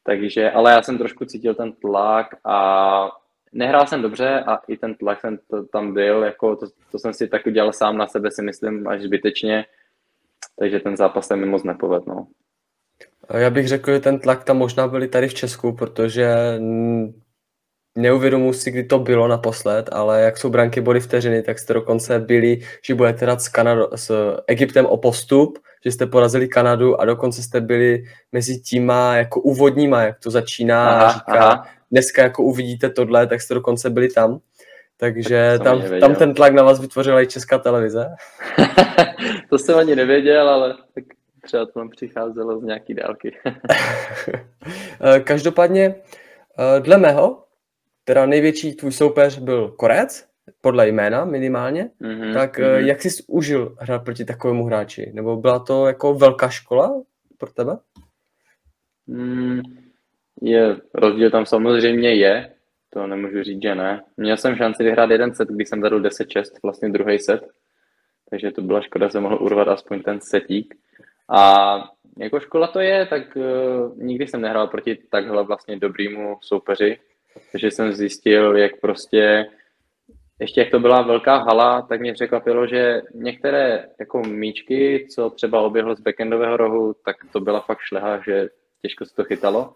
Takže, 0.04 0.52
ale 0.52 0.72
já 0.72 0.82
jsem 0.82 0.98
trošku 0.98 1.26
cítil 1.26 1.56
ten 1.56 1.72
tlak 1.72 2.28
a 2.46 3.10
nehrál 3.54 3.88
jsem 3.88 4.02
dobře 4.02 4.44
a 4.48 4.56
i 4.68 4.78
ten 4.78 4.96
tlak 4.96 5.22
jsem 5.22 5.38
to, 5.50 5.64
tam 5.64 5.94
byl, 5.94 6.24
jako 6.24 6.56
to, 6.56 6.68
to, 6.92 7.00
jsem 7.00 7.14
si 7.14 7.28
tak 7.28 7.46
udělal 7.46 7.74
sám 7.74 7.98
na 7.98 8.08
sebe, 8.08 8.32
si 8.32 8.42
myslím, 8.42 8.88
až 8.88 9.02
zbytečně, 9.02 9.66
takže 10.60 10.80
ten 10.80 10.98
zápas 10.98 11.28
se 11.28 11.36
mi 11.36 11.46
moc 11.46 11.64
nepovedl. 11.64 12.06
No. 12.08 12.28
Já 13.34 13.50
bych 13.50 13.68
řekl, 13.68 13.94
že 13.94 14.00
ten 14.00 14.20
tlak 14.20 14.44
tam 14.44 14.58
možná 14.58 14.88
byli 14.88 15.08
tady 15.08 15.28
v 15.28 15.34
Česku, 15.34 15.76
protože 15.76 16.60
neuvědomuji 18.00 18.54
si, 18.54 18.72
kdy 18.72 18.84
to 18.84 19.00
bylo 19.00 19.28
naposled, 19.28 19.90
ale 19.92 20.22
jak 20.22 20.38
jsou 20.38 20.50
branky 20.50 20.82
body 20.82 21.00
vteřiny, 21.00 21.42
tak 21.42 21.60
jste 21.60 21.74
dokonce 21.74 22.20
byli, 22.20 22.60
že 22.84 22.96
budete 22.96 23.26
hrát 23.26 23.42
s, 23.42 23.48
Kanado, 23.48 23.90
s 23.96 24.36
Egyptem 24.48 24.86
o 24.86 24.98
postup, 24.98 25.60
že 25.86 25.92
jste 25.92 26.06
porazili 26.06 26.48
Kanadu 26.48 27.02
a 27.02 27.06
dokonce 27.06 27.44
jste 27.44 27.62
byli 27.62 28.04
mezi 28.32 28.60
tíma 28.60 29.16
jako 29.16 29.42
úvodníma, 29.42 30.02
jak 30.02 30.20
to 30.20 30.32
začíná 30.32 30.90
aha, 30.90 31.06
a 31.06 31.12
říká, 31.14 31.34
aha. 31.34 31.68
dneska 31.92 32.24
jako 32.24 32.44
uvidíte 32.44 32.90
tohle, 32.90 33.28
tak 33.28 33.42
jste 33.42 33.54
dokonce 33.54 33.90
byli 33.90 34.08
tam. 34.08 34.40
Takže 34.98 35.54
tak 35.58 35.64
tam, 35.64 35.82
tam 36.00 36.16
ten 36.16 36.34
tlak 36.34 36.54
na 36.54 36.64
vás 36.64 36.80
vytvořila 36.80 37.22
i 37.22 37.28
česká 37.28 37.58
televize. 37.58 38.10
to 39.50 39.58
jsem 39.58 39.78
ani 39.78 39.96
nevěděl, 39.96 40.50
ale 40.50 40.76
tak 40.96 41.04
třeba 41.42 41.66
to 41.66 41.72
tam 41.72 41.90
přicházelo 41.90 42.60
z 42.60 42.64
nějaký 42.64 42.94
dálky. 42.94 43.38
Každopádně, 45.24 45.96
dle 46.80 46.98
mého, 46.98 47.44
teda 48.10 48.26
největší 48.26 48.76
tvůj 48.76 48.92
soupeř 48.92 49.40
byl 49.40 49.68
Korec, 49.68 50.28
podle 50.62 50.88
jména 50.88 51.26
minimálně, 51.26 51.90
mm-hmm, 52.02 52.34
tak 52.34 52.60
mm-hmm. 52.60 52.86
jak 52.86 53.02
jsi 53.02 53.24
užil 53.28 53.76
hrát 53.80 54.04
proti 54.04 54.26
takovému 54.26 54.66
hráči? 54.66 55.12
Nebo 55.14 55.36
byla 55.36 55.60
to 55.60 55.88
jako 55.88 56.14
velká 56.14 56.50
škola 56.50 57.02
pro 57.38 57.52
tebe? 57.52 57.78
Mm, 59.08 59.62
je, 60.42 60.78
rozdíl 60.94 61.32
tam 61.32 61.46
samozřejmě 61.46 62.16
je, 62.16 62.54
to 62.90 63.08
nemůžu 63.08 63.44
říct, 63.44 63.62
že 63.62 63.76
ne. 63.76 64.04
Měl 64.18 64.38
jsem 64.38 64.56
šanci 64.56 64.84
vyhrát 64.84 65.10
jeden 65.10 65.36
set, 65.36 65.48
když 65.48 65.70
jsem 65.70 65.82
zadal 65.82 66.02
10-6, 66.02 66.44
vlastně 66.64 66.90
druhý 66.90 67.20
set, 67.20 67.42
takže 68.30 68.52
to 68.52 68.62
byla 68.62 68.82
škoda, 68.82 69.08
že 69.08 69.12
jsem 69.12 69.24
mohl 69.24 69.38
urvat 69.42 69.68
aspoň 69.68 70.02
ten 70.02 70.22
setík. 70.22 70.76
A 71.30 71.66
jako 72.18 72.40
škola 72.40 72.68
to 72.68 72.80
je, 72.80 73.06
tak 73.06 73.36
uh, 73.36 73.98
nikdy 73.98 74.28
jsem 74.28 74.42
nehrál 74.42 74.68
proti 74.68 74.98
takhle 75.10 75.44
vlastně 75.44 75.80
dobrýmu 75.80 76.38
soupeři, 76.42 77.00
takže 77.52 77.72
jsem 77.72 77.94
zjistil, 77.94 78.58
jak 78.58 78.80
prostě, 78.82 79.46
ještě 80.40 80.62
jak 80.62 80.72
to 80.72 80.80
byla 80.80 81.02
velká 81.02 81.38
hala, 81.38 81.82
tak 81.82 82.02
mě 82.02 82.14
překvapilo, 82.14 82.68
že 82.68 83.02
některé 83.14 83.90
jako 84.00 84.22
míčky, 84.22 85.08
co 85.12 85.30
třeba 85.30 85.62
oběhlo 85.62 85.96
z 85.96 86.00
backendového 86.00 86.58
rohu, 86.58 86.96
tak 87.06 87.16
to 87.32 87.40
byla 87.40 87.62
fakt 87.62 87.80
šleha, 87.80 88.22
že 88.26 88.50
těžko 88.82 89.06
se 89.06 89.16
to 89.16 89.24
chytalo, 89.24 89.76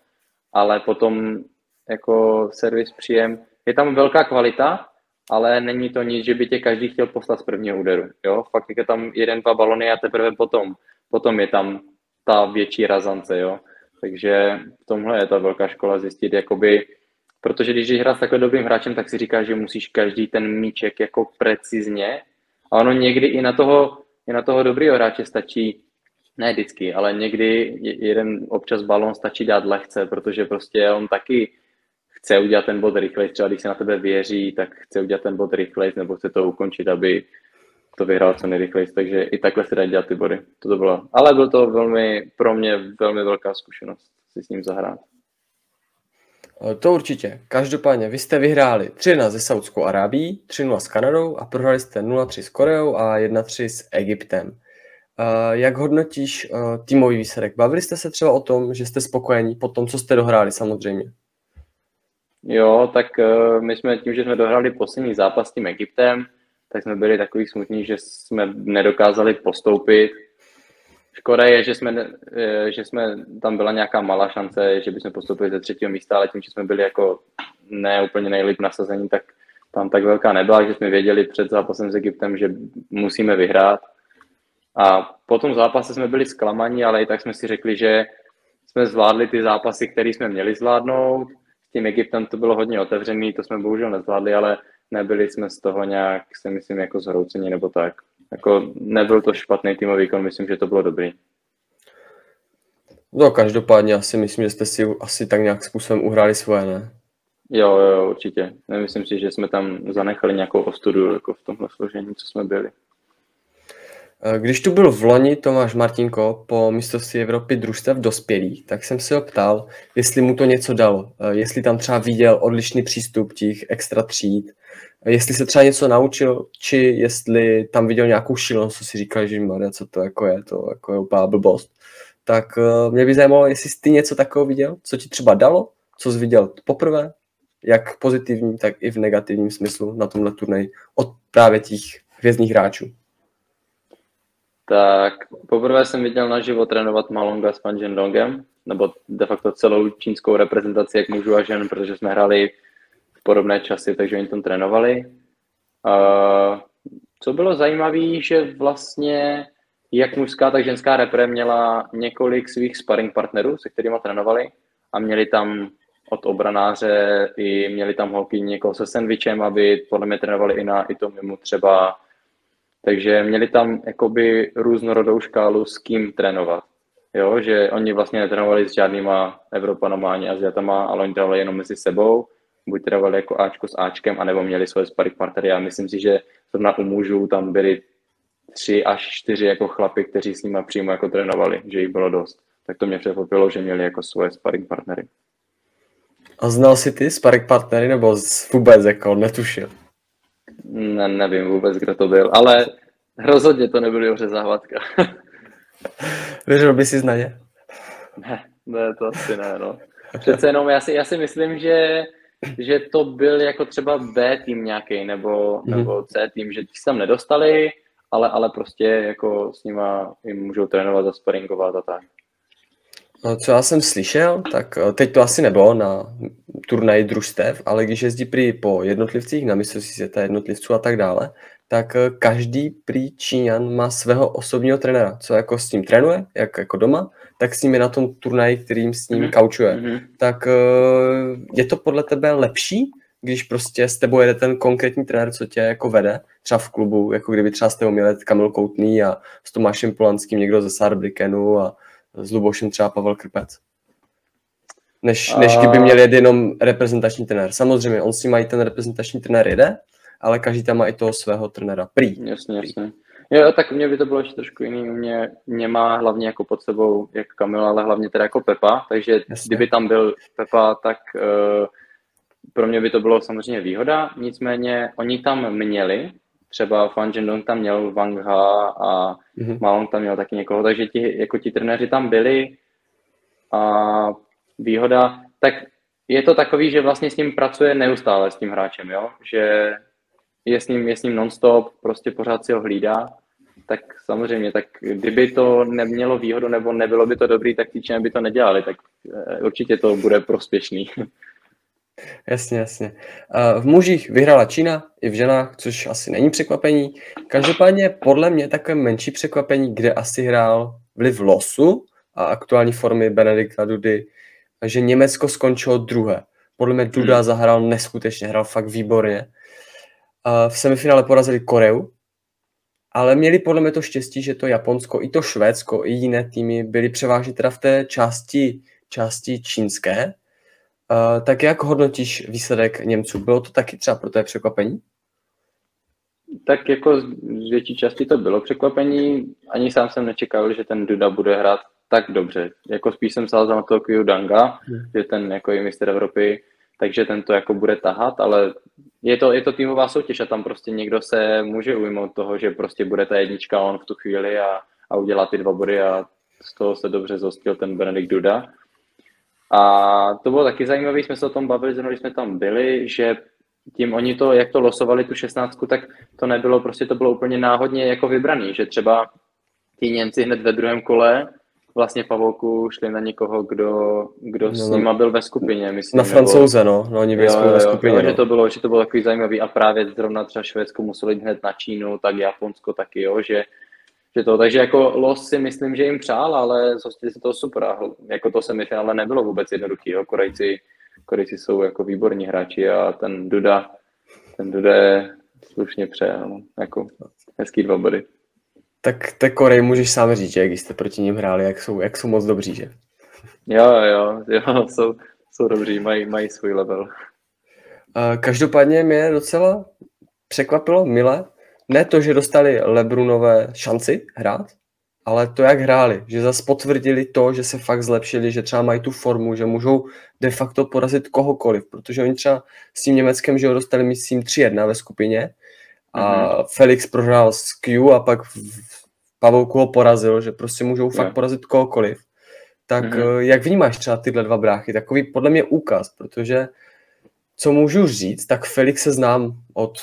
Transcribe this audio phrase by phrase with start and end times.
[0.53, 1.43] ale potom
[1.89, 4.88] jako servis příjem, je tam velká kvalita,
[5.31, 8.10] ale není to nic, že by tě každý chtěl poslat z prvního úderu.
[8.25, 8.43] Jo?
[8.51, 10.75] Fakt je tam jeden, dva balony a teprve potom,
[11.12, 11.81] potom je tam
[12.25, 13.39] ta větší razance.
[13.39, 13.60] Jo?
[14.01, 16.86] Takže v tomhle je ta velká škola zjistit, jakoby,
[17.43, 21.00] protože když hrát s takhle dobrým hráčem, tak si říká, že musíš každý ten míček
[21.00, 22.21] jako precizně
[22.71, 23.97] a ono někdy i na toho,
[24.27, 25.83] i na toho dobrého hráče stačí
[26.38, 31.51] ne vždycky, ale někdy jeden občas balon stačí dát lehce, protože prostě on taky
[32.09, 35.38] chce udělat ten bod rychleji, třeba když se na tebe věří, tak chce udělat ten
[35.38, 37.23] bod rychleji, nebo chce to ukončit, aby
[37.97, 40.39] to vyhrál co nejrychleji, takže i takhle se dá dělat ty body.
[40.59, 41.07] To bylo.
[41.13, 45.00] Ale byl to velmi, pro mě velmi velká zkušenost si s ním zahrát.
[46.79, 47.41] To určitě.
[47.48, 52.41] Každopádně, vy jste vyhráli 3 ze Saudskou Arábií, 3-0 s Kanadou a prohráli jste 0-3
[52.41, 54.58] s Koreou a 1-3 s Egyptem.
[55.52, 56.52] Jak hodnotíš
[56.86, 57.56] týmový výsledek?
[57.56, 61.04] Bavili jste se třeba o tom, že jste spokojení po tom, co jste dohráli samozřejmě?
[62.43, 63.06] Jo, tak
[63.60, 66.26] my jsme tím, že jsme dohrali poslední zápas s tím Egyptem,
[66.71, 70.12] tak jsme byli takový smutní, že jsme nedokázali postoupit.
[71.23, 75.49] Škoda je, že jsme, eh, že jsme tam byla nějaká malá šance, že bychom postoupili
[75.49, 77.19] ze třetího místa, ale tím, že jsme byli jako
[77.69, 79.23] ne úplně nejlíp nasazení, tak
[79.71, 82.49] tam tak velká nebyla, že jsme věděli před zápasem s Egyptem, že
[82.89, 83.79] musíme vyhrát.
[84.75, 88.05] A po tom zápase jsme byli zklamaní, ale i tak jsme si řekli, že
[88.67, 91.27] jsme zvládli ty zápasy, které jsme měli zvládnout
[91.73, 94.57] tím Egyptem to bylo hodně otevřený, to jsme bohužel nezvládli, ale
[94.91, 97.93] nebyli jsme z toho nějak, si myslím, jako zhroucení nebo tak.
[98.34, 101.13] Jako nebyl to špatný týmový výkon, myslím, že to bylo dobrý.
[103.13, 106.91] No každopádně asi myslím, že jste si asi tak nějak způsobem uhráli svoje, ne?
[107.50, 108.54] Jo, jo, určitě.
[108.67, 112.69] Nemyslím si, že jsme tam zanechali nějakou ostudu jako v tomhle složení, co jsme byli.
[114.26, 119.00] Eh, když tu byl v loni Tomáš Martinko po mistrovství Evropy družstev dospělých, tak jsem
[119.00, 123.34] se ho ptal, jestli mu to něco dalo, eh, jestli tam třeba viděl odlišný přístup
[123.34, 124.52] těch extra tříd,
[125.05, 129.39] jestli se třeba něco naučil, či jestli tam viděl nějakou šílenost, co si říkal, že
[129.39, 131.71] Maria, co to jako je, to jako je úplná blbost.
[132.23, 132.45] Tak
[132.89, 136.19] mě by zajímalo, jestli jsi ty něco takového viděl, co ti třeba dalo, co jsi
[136.19, 137.13] viděl poprvé,
[137.63, 141.79] jak v pozitivním, tak i v negativním smyslu na tomhle turnaji od právě těch
[142.19, 142.91] hvězdných hráčů
[144.65, 145.13] tak
[145.49, 150.97] poprvé jsem viděl naživo trénovat Malonga s Pan Dongem, nebo de facto celou čínskou reprezentaci,
[150.97, 152.49] jak mužů a žen, protože jsme hráli
[153.23, 155.05] podobné časy, takže oni tam trénovali.
[155.86, 156.59] Uh,
[157.19, 159.47] co bylo zajímavé, že vlastně
[159.91, 164.49] jak mužská, tak ženská repre měla několik svých sparring partnerů, se kterými trénovali
[164.93, 165.69] a měli tam
[166.09, 170.83] od obranáře i měli tam holky někoho se sandwichem, aby podle mě trénovali i na
[170.83, 171.95] i to mimo třeba
[172.86, 176.63] takže měli tam jakoby různorodou škálu s kým trénovat.
[177.13, 181.75] Jo, že oni vlastně netrénovali s žádnýma Evropanama ani Aziatama, ale oni trénovali jenom mezi
[181.75, 182.27] sebou,
[182.67, 185.47] buď trénovali jako Ačko s Ačkem, anebo měli svoje sparring partnery.
[185.47, 186.19] Já myslím si, že
[186.52, 187.82] zrovna u mužů tam byli
[188.54, 192.39] tři až čtyři jako chlapy, kteří s nimi přímo jako trénovali, že jich bylo dost.
[192.67, 195.08] Tak to mě překvapilo, že měli jako svoje sparring partnery.
[196.39, 198.15] A znal jsi ty sparring partnery, nebo
[198.54, 199.69] vůbec jako netušil?
[200.63, 202.65] Ne, nevím vůbec, kdo to byl, ale
[203.17, 204.80] rozhodně to nebyl Joře Zahvatka.
[206.47, 207.39] Věřil by si na ně?
[208.17, 209.78] Ne, ne, to asi ne, no.
[210.19, 212.04] Přece jenom já si, já si myslím, že,
[212.58, 215.77] že to byl jako třeba B tým nějaký nebo, mm.
[215.77, 217.71] nebo C tým, že ti se tam nedostali,
[218.12, 222.01] ale, ale prostě jako s nima jim můžou trénovat, zasparingovat a tak.
[223.25, 226.15] No, co já jsem slyšel, tak eh, teď to asi nebylo na
[226.69, 231.32] turnaji družstev, ale když jezdí prý po jednotlivcích, na mistrovství světa jednotlivců a tak dále,
[231.67, 236.58] tak eh, každý prý Číňan má svého osobního trenéra, co jako s ním trénuje, jak
[236.58, 239.39] jako doma, tak s ním je na tom turnaji, kterým s ním mm-hmm.
[239.39, 239.76] kaučuje.
[239.76, 240.02] Mm-hmm.
[240.17, 240.48] Tak
[241.54, 242.91] je to podle tebe lepší,
[243.22, 247.12] když prostě s tebou jede ten konkrétní trenér, co tě jako vede, třeba v klubu,
[247.13, 251.60] jako kdyby třeba s tebou měl Kamil Koutný a s Tomášem Polanským někdo ze Sarbrikenu
[251.60, 251.76] a
[252.13, 253.58] s Lubošem třeba Pavel Krpec.
[255.02, 257.52] Než, než kdyby měl jet jenom reprezentační trenér.
[257.52, 259.78] Samozřejmě, on si mají ten reprezentační trenér jede,
[260.22, 261.89] ale každý tam má i toho svého trenéra.
[261.93, 262.15] Prý.
[262.30, 262.91] Jasně, jasně.
[263.34, 264.84] Jo, tak mě by to bylo ještě trošku jiný.
[264.84, 269.12] Mě, mě má hlavně jako pod sebou jak Kamil, ale hlavně teda jako Pepa, takže
[269.30, 269.48] Jasně.
[269.48, 271.67] kdyby tam byl Pepa, tak uh,
[272.54, 276.12] pro mě by to bylo samozřejmě výhoda, nicméně oni tam měli,
[276.50, 279.60] třeba Fan Jendong tam měl Wang Ha a mm-hmm.
[279.62, 282.58] Malong tam měl taky někoho, takže ti, jako ti trenéři tam byli
[283.52, 284.10] a
[284.60, 285.54] výhoda, tak
[286.08, 289.10] je to takový, že vlastně s ním pracuje neustále s tím hráčem, jo?
[289.32, 289.74] že
[290.46, 293.08] je s ním, je s ním non-stop, prostě pořád si ho hlídá,
[293.67, 298.11] tak samozřejmě, tak kdyby to nemělo výhodu nebo nebylo by to dobrý, tak týčně by
[298.11, 298.75] to nedělali, tak
[299.13, 300.89] eh, určitě to bude prospěšný.
[302.27, 302.95] Jasně, jasně.
[303.59, 306.93] V mužích vyhrála Čína, i v ženách, což asi není překvapení.
[307.27, 311.85] Každopádně podle mě takové menší překvapení, kde asi hrál vliv losu
[312.15, 314.05] a aktuální formy Benedikta Dudy,
[314.65, 316.23] že Německo skončilo druhé.
[316.57, 317.23] Podle mě Duda hmm.
[317.23, 319.27] zahrál neskutečně, hrál fakt výborně.
[320.47, 321.87] V semifinále porazili Koreu,
[322.93, 326.63] ale měli podle mě to štěstí, že to Japonsko, i to Švédsko, i jiné týmy
[326.63, 330.13] byly převážně teda v té části, části čínské,
[330.91, 333.19] Uh, tak jak hodnotíš výsledek Němců?
[333.19, 334.82] Bylo to taky třeba pro té překvapení?
[336.47, 339.36] Tak jako z větší části to bylo překvapení.
[339.49, 342.51] Ani sám jsem nečekal, že ten Duda bude hrát tak dobře.
[342.69, 344.79] Jako spíš jsem sázal na toho Danga, hmm.
[344.95, 346.43] že ten jako je mistr Evropy,
[346.79, 348.53] takže ten to jako bude tahat, ale
[349.03, 352.51] je to, je to týmová soutěž a tam prostě někdo se může ujmout toho, že
[352.51, 356.05] prostě bude ta jednička on v tu chvíli a, a udělá ty dva body a
[356.41, 358.47] z toho se dobře zostil ten Benedikt Duda.
[359.51, 363.15] A to bylo taky zajímavé, jsme se o tom bavili, když jsme tam byli, že
[363.75, 365.81] tím oni to, jak to losovali tu šestnáctku, tak
[366.19, 369.09] to nebylo, prostě to bylo úplně náhodně jako vybraný, že třeba
[369.79, 371.29] ti Němci hned ve druhém kole
[371.75, 374.77] vlastně Pavouku šli na někoho, kdo, kdo no, s no.
[374.77, 375.97] nima byl ve skupině, myslím.
[375.97, 377.93] Na francouze, no, no oni byli jo, ve skupině.
[377.93, 378.09] Jo, no.
[378.09, 381.43] že, to bylo, že to bylo takový zajímavý a právě zrovna třeba Švédsko museli hned
[381.43, 383.43] na Čínu, tak Japonsko taky, jo, že
[384.17, 387.75] že to, takže jako los si myslím, že jim přál, ale zhostili se toho super.
[388.09, 389.91] Jako to semifinále nebylo vůbec jednoduchý.
[389.91, 390.05] Jo.
[390.05, 390.59] Korejci,
[391.05, 393.71] Korejci jsou jako výborní hráči a ten Duda,
[394.38, 395.15] ten Duda je
[395.53, 396.29] slušně přejel.
[396.29, 396.41] No.
[396.59, 396.88] Jako
[397.39, 398.05] hezký dva body.
[398.86, 401.98] Tak te Korej můžeš sám říct, že jak jste proti ním hráli, jak jsou, jak
[401.98, 402.72] jsou moc dobří, že?
[403.48, 404.96] Jo, jo, jo, jsou,
[405.32, 406.88] jsou dobří, mají, mají svůj level.
[408.19, 409.65] Každopádně mě docela
[410.28, 411.26] překvapilo, mile,
[411.69, 414.52] ne to, že dostali Lebrunové šanci hrát,
[415.06, 418.80] ale to, jak hráli, že zase potvrdili to, že se fakt zlepšili, že třeba mají
[418.80, 419.86] tu formu, že můžou
[420.22, 422.43] de facto porazit kohokoliv, protože oni třeba
[422.74, 425.34] s tím Německem, že ho dostali, myslím, 3-1 ve skupině
[425.93, 426.45] a mm-hmm.
[426.56, 428.19] Felix prohrál s Q a pak
[429.19, 430.95] Pavouku ho porazil, že prostě můžou yeah.
[430.95, 431.97] fakt porazit kohokoliv.
[432.67, 433.19] Tak mm-hmm.
[433.19, 434.73] jak vnímáš třeba tyhle dva bráchy?
[434.73, 436.47] Takový podle mě úkaz, protože
[437.38, 439.77] co můžu říct, tak Felix se znám od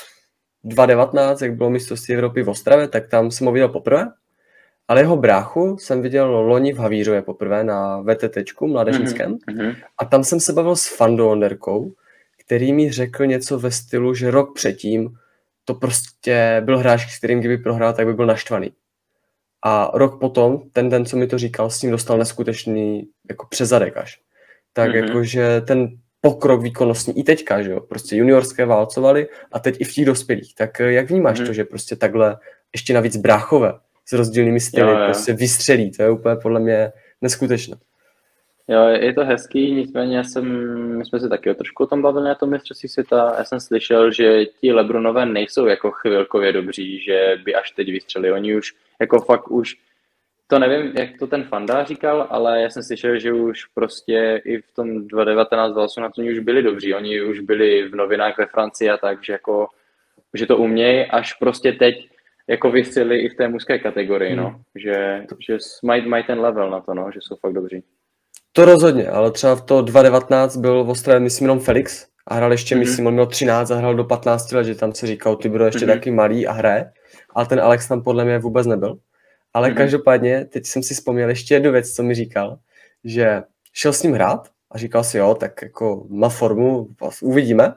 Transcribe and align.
2019, 0.63 1.41
jak 1.41 1.55
bylo 1.55 1.69
mistrovství 1.69 2.13
Evropy 2.13 2.43
v 2.43 2.49
Ostravě, 2.49 2.87
tak 2.87 3.07
tam 3.07 3.31
jsem 3.31 3.47
ho 3.47 3.53
viděl 3.53 3.69
poprvé. 3.69 4.07
Ale 4.87 5.01
jeho 5.01 5.17
bráchu 5.17 5.77
jsem 5.77 6.01
viděl 6.01 6.27
loni 6.27 6.73
v 6.73 6.77
Havířově 6.77 7.21
poprvé 7.21 7.63
na 7.63 8.01
VTT 8.01 8.61
mládežnickém. 8.61 9.37
Mm-hmm. 9.37 9.75
A 9.97 10.05
tam 10.05 10.23
jsem 10.23 10.39
se 10.39 10.53
bavil 10.53 10.75
s 10.75 10.87
Fando 10.87 11.29
Onderkou, 11.29 11.93
který 12.45 12.73
mi 12.73 12.91
řekl 12.91 13.25
něco 13.25 13.59
ve 13.59 13.71
stylu, 13.71 14.13
že 14.13 14.31
rok 14.31 14.55
předtím 14.55 15.15
to 15.65 15.73
prostě 15.73 16.61
byl 16.65 16.77
hráč, 16.77 17.13
s 17.13 17.17
kterým 17.17 17.39
kdyby 17.39 17.57
prohrál, 17.57 17.93
tak 17.93 18.05
by 18.05 18.13
byl 18.13 18.25
naštvaný. 18.25 18.71
A 19.65 19.91
rok 19.93 20.19
potom, 20.19 20.61
ten 20.73 20.89
den, 20.89 21.05
co 21.05 21.17
mi 21.17 21.27
to 21.27 21.37
říkal, 21.37 21.69
s 21.69 21.81
ním 21.81 21.91
dostal 21.91 22.17
neskutečný 22.17 23.07
jako 23.29 23.47
přezadek 23.49 23.97
až. 23.97 24.19
Tak 24.73 24.89
mm-hmm. 24.89 25.07
jakože 25.07 25.61
ten 25.61 25.97
pokrok 26.21 26.61
výkonnostní 26.61 27.19
i 27.19 27.23
teďka, 27.23 27.61
že 27.61 27.71
jo, 27.71 27.79
prostě 27.79 28.15
juniorské 28.15 28.65
válcovali 28.65 29.27
a 29.51 29.59
teď 29.59 29.75
i 29.79 29.83
v 29.83 29.93
těch 29.93 30.05
dospělých. 30.05 30.55
Tak 30.55 30.81
eh, 30.81 30.91
jak 30.91 31.09
vnímáš 31.09 31.39
mm-hmm. 31.39 31.45
to, 31.45 31.53
že 31.53 31.63
prostě 31.63 31.95
takhle 31.95 32.37
ještě 32.73 32.93
navíc 32.93 33.17
bráchové 33.17 33.73
s 34.05 34.13
rozdílnými 34.13 34.59
styly 34.59 34.91
jo, 34.91 34.97
jo. 34.97 35.05
prostě 35.05 35.33
vystřelí, 35.33 35.91
to 35.91 36.03
je 36.03 36.09
úplně 36.09 36.35
podle 36.35 36.59
mě 36.59 36.91
neskutečné. 37.21 37.75
Jo, 38.71 38.87
je 38.87 39.13
to 39.13 39.25
hezký, 39.25 39.71
nicméně 39.71 40.17
já 40.17 40.23
jsem, 40.23 40.45
my 40.97 41.05
jsme 41.05 41.19
se 41.19 41.29
taky 41.29 41.49
o 41.49 41.53
trošku 41.53 41.83
o 41.83 41.87
tom 41.87 42.01
bavili 42.01 42.27
na 42.27 42.35
tom 42.35 42.49
mistrovství 42.49 42.89
světa. 42.89 43.35
Já 43.37 43.43
jsem 43.43 43.59
slyšel, 43.59 44.11
že 44.11 44.45
ti 44.45 44.73
Lebronové 44.73 45.25
nejsou 45.25 45.65
jako 45.65 45.91
chvilkově 45.91 46.53
dobří, 46.53 47.03
že 47.03 47.35
by 47.45 47.55
až 47.55 47.71
teď 47.71 47.87
vystřelili. 47.91 48.33
Oni 48.33 48.57
už, 48.57 48.73
jako 48.99 49.21
fakt 49.21 49.47
už 49.47 49.75
to 50.47 50.59
nevím, 50.59 50.91
jak 50.97 51.09
to 51.19 51.27
ten 51.27 51.43
Fanda 51.43 51.83
říkal, 51.83 52.27
ale 52.29 52.61
já 52.61 52.69
jsem 52.69 52.83
slyšel, 52.83 53.19
že 53.19 53.33
už 53.33 53.65
prostě 53.65 54.41
i 54.45 54.61
v 54.61 54.73
tom 54.75 55.07
2019 55.07 55.71
2018 55.71 56.17
oni 56.17 56.31
už 56.31 56.39
byli 56.39 56.63
dobří. 56.63 56.93
Oni 56.93 57.21
už 57.21 57.39
byli 57.39 57.89
v 57.89 57.95
novinách 57.95 58.37
ve 58.37 58.45
Francii 58.45 58.89
a 58.89 58.97
tak, 58.97 59.23
že, 59.23 59.33
jako, 59.33 59.67
že 60.33 60.45
to 60.45 60.57
umějí, 60.57 61.05
až 61.05 61.33
prostě 61.33 61.71
teď 61.71 62.09
jako 62.47 62.71
vystřeli 62.71 63.19
i 63.19 63.29
v 63.29 63.35
té 63.35 63.47
mužské 63.47 63.79
kategorii, 63.79 64.35
no. 64.35 64.43
hmm. 64.43 64.53
no. 64.53 64.63
Že, 64.75 65.25
že 65.47 65.57
mají, 65.83 66.07
mají 66.07 66.23
ten 66.23 66.39
level 66.39 66.69
na 66.69 66.81
to, 66.81 66.93
no, 66.93 67.11
že 67.13 67.19
jsou 67.21 67.35
fakt 67.35 67.53
dobří. 67.53 67.83
To 68.53 68.65
rozhodně, 68.65 69.09
ale 69.09 69.31
třeba 69.31 69.55
v 69.55 69.61
to 69.61 69.81
2019 69.81 70.57
byl 70.57 70.83
v 70.83 70.89
Ostravě, 70.89 71.19
myslím, 71.19 71.45
jenom 71.45 71.59
Felix 71.59 72.07
a 72.27 72.35
hrál 72.35 72.51
ještě, 72.51 72.75
mm-hmm. 72.75 72.79
myslím, 72.79 73.07
on 73.07 73.13
měl 73.13 73.25
13 73.25 73.71
a 73.71 73.75
hrál 73.75 73.95
do 73.95 74.03
15 74.03 74.51
let, 74.51 74.63
že 74.63 74.75
tam 74.75 74.93
se 74.93 75.07
říkal, 75.07 75.35
ty 75.35 75.49
budou 75.49 75.65
ještě 75.65 75.85
mm-hmm. 75.85 75.93
taky 75.93 76.11
malý 76.11 76.47
a 76.47 76.51
hraje, 76.51 76.91
ale 77.29 77.45
ten 77.45 77.59
Alex 77.59 77.87
tam 77.87 78.03
podle 78.03 78.25
mě 78.25 78.39
vůbec 78.39 78.67
nebyl. 78.67 78.97
Ale 79.53 79.69
mm-hmm. 79.69 79.77
každopádně, 79.77 80.45
teď 80.45 80.65
jsem 80.65 80.83
si 80.83 80.93
vzpomněl 80.93 81.29
ještě 81.29 81.53
jednu 81.53 81.71
věc, 81.71 81.91
co 81.91 82.03
mi 82.03 82.15
říkal, 82.15 82.57
že 83.03 83.43
šel 83.73 83.93
s 83.93 84.03
ním 84.03 84.13
hrát 84.13 84.49
a 84.71 84.77
říkal 84.77 85.03
si, 85.03 85.17
jo, 85.17 85.35
tak 85.35 85.61
jako 85.61 86.05
má 86.09 86.29
formu, 86.29 86.87
uvidíme. 87.21 87.73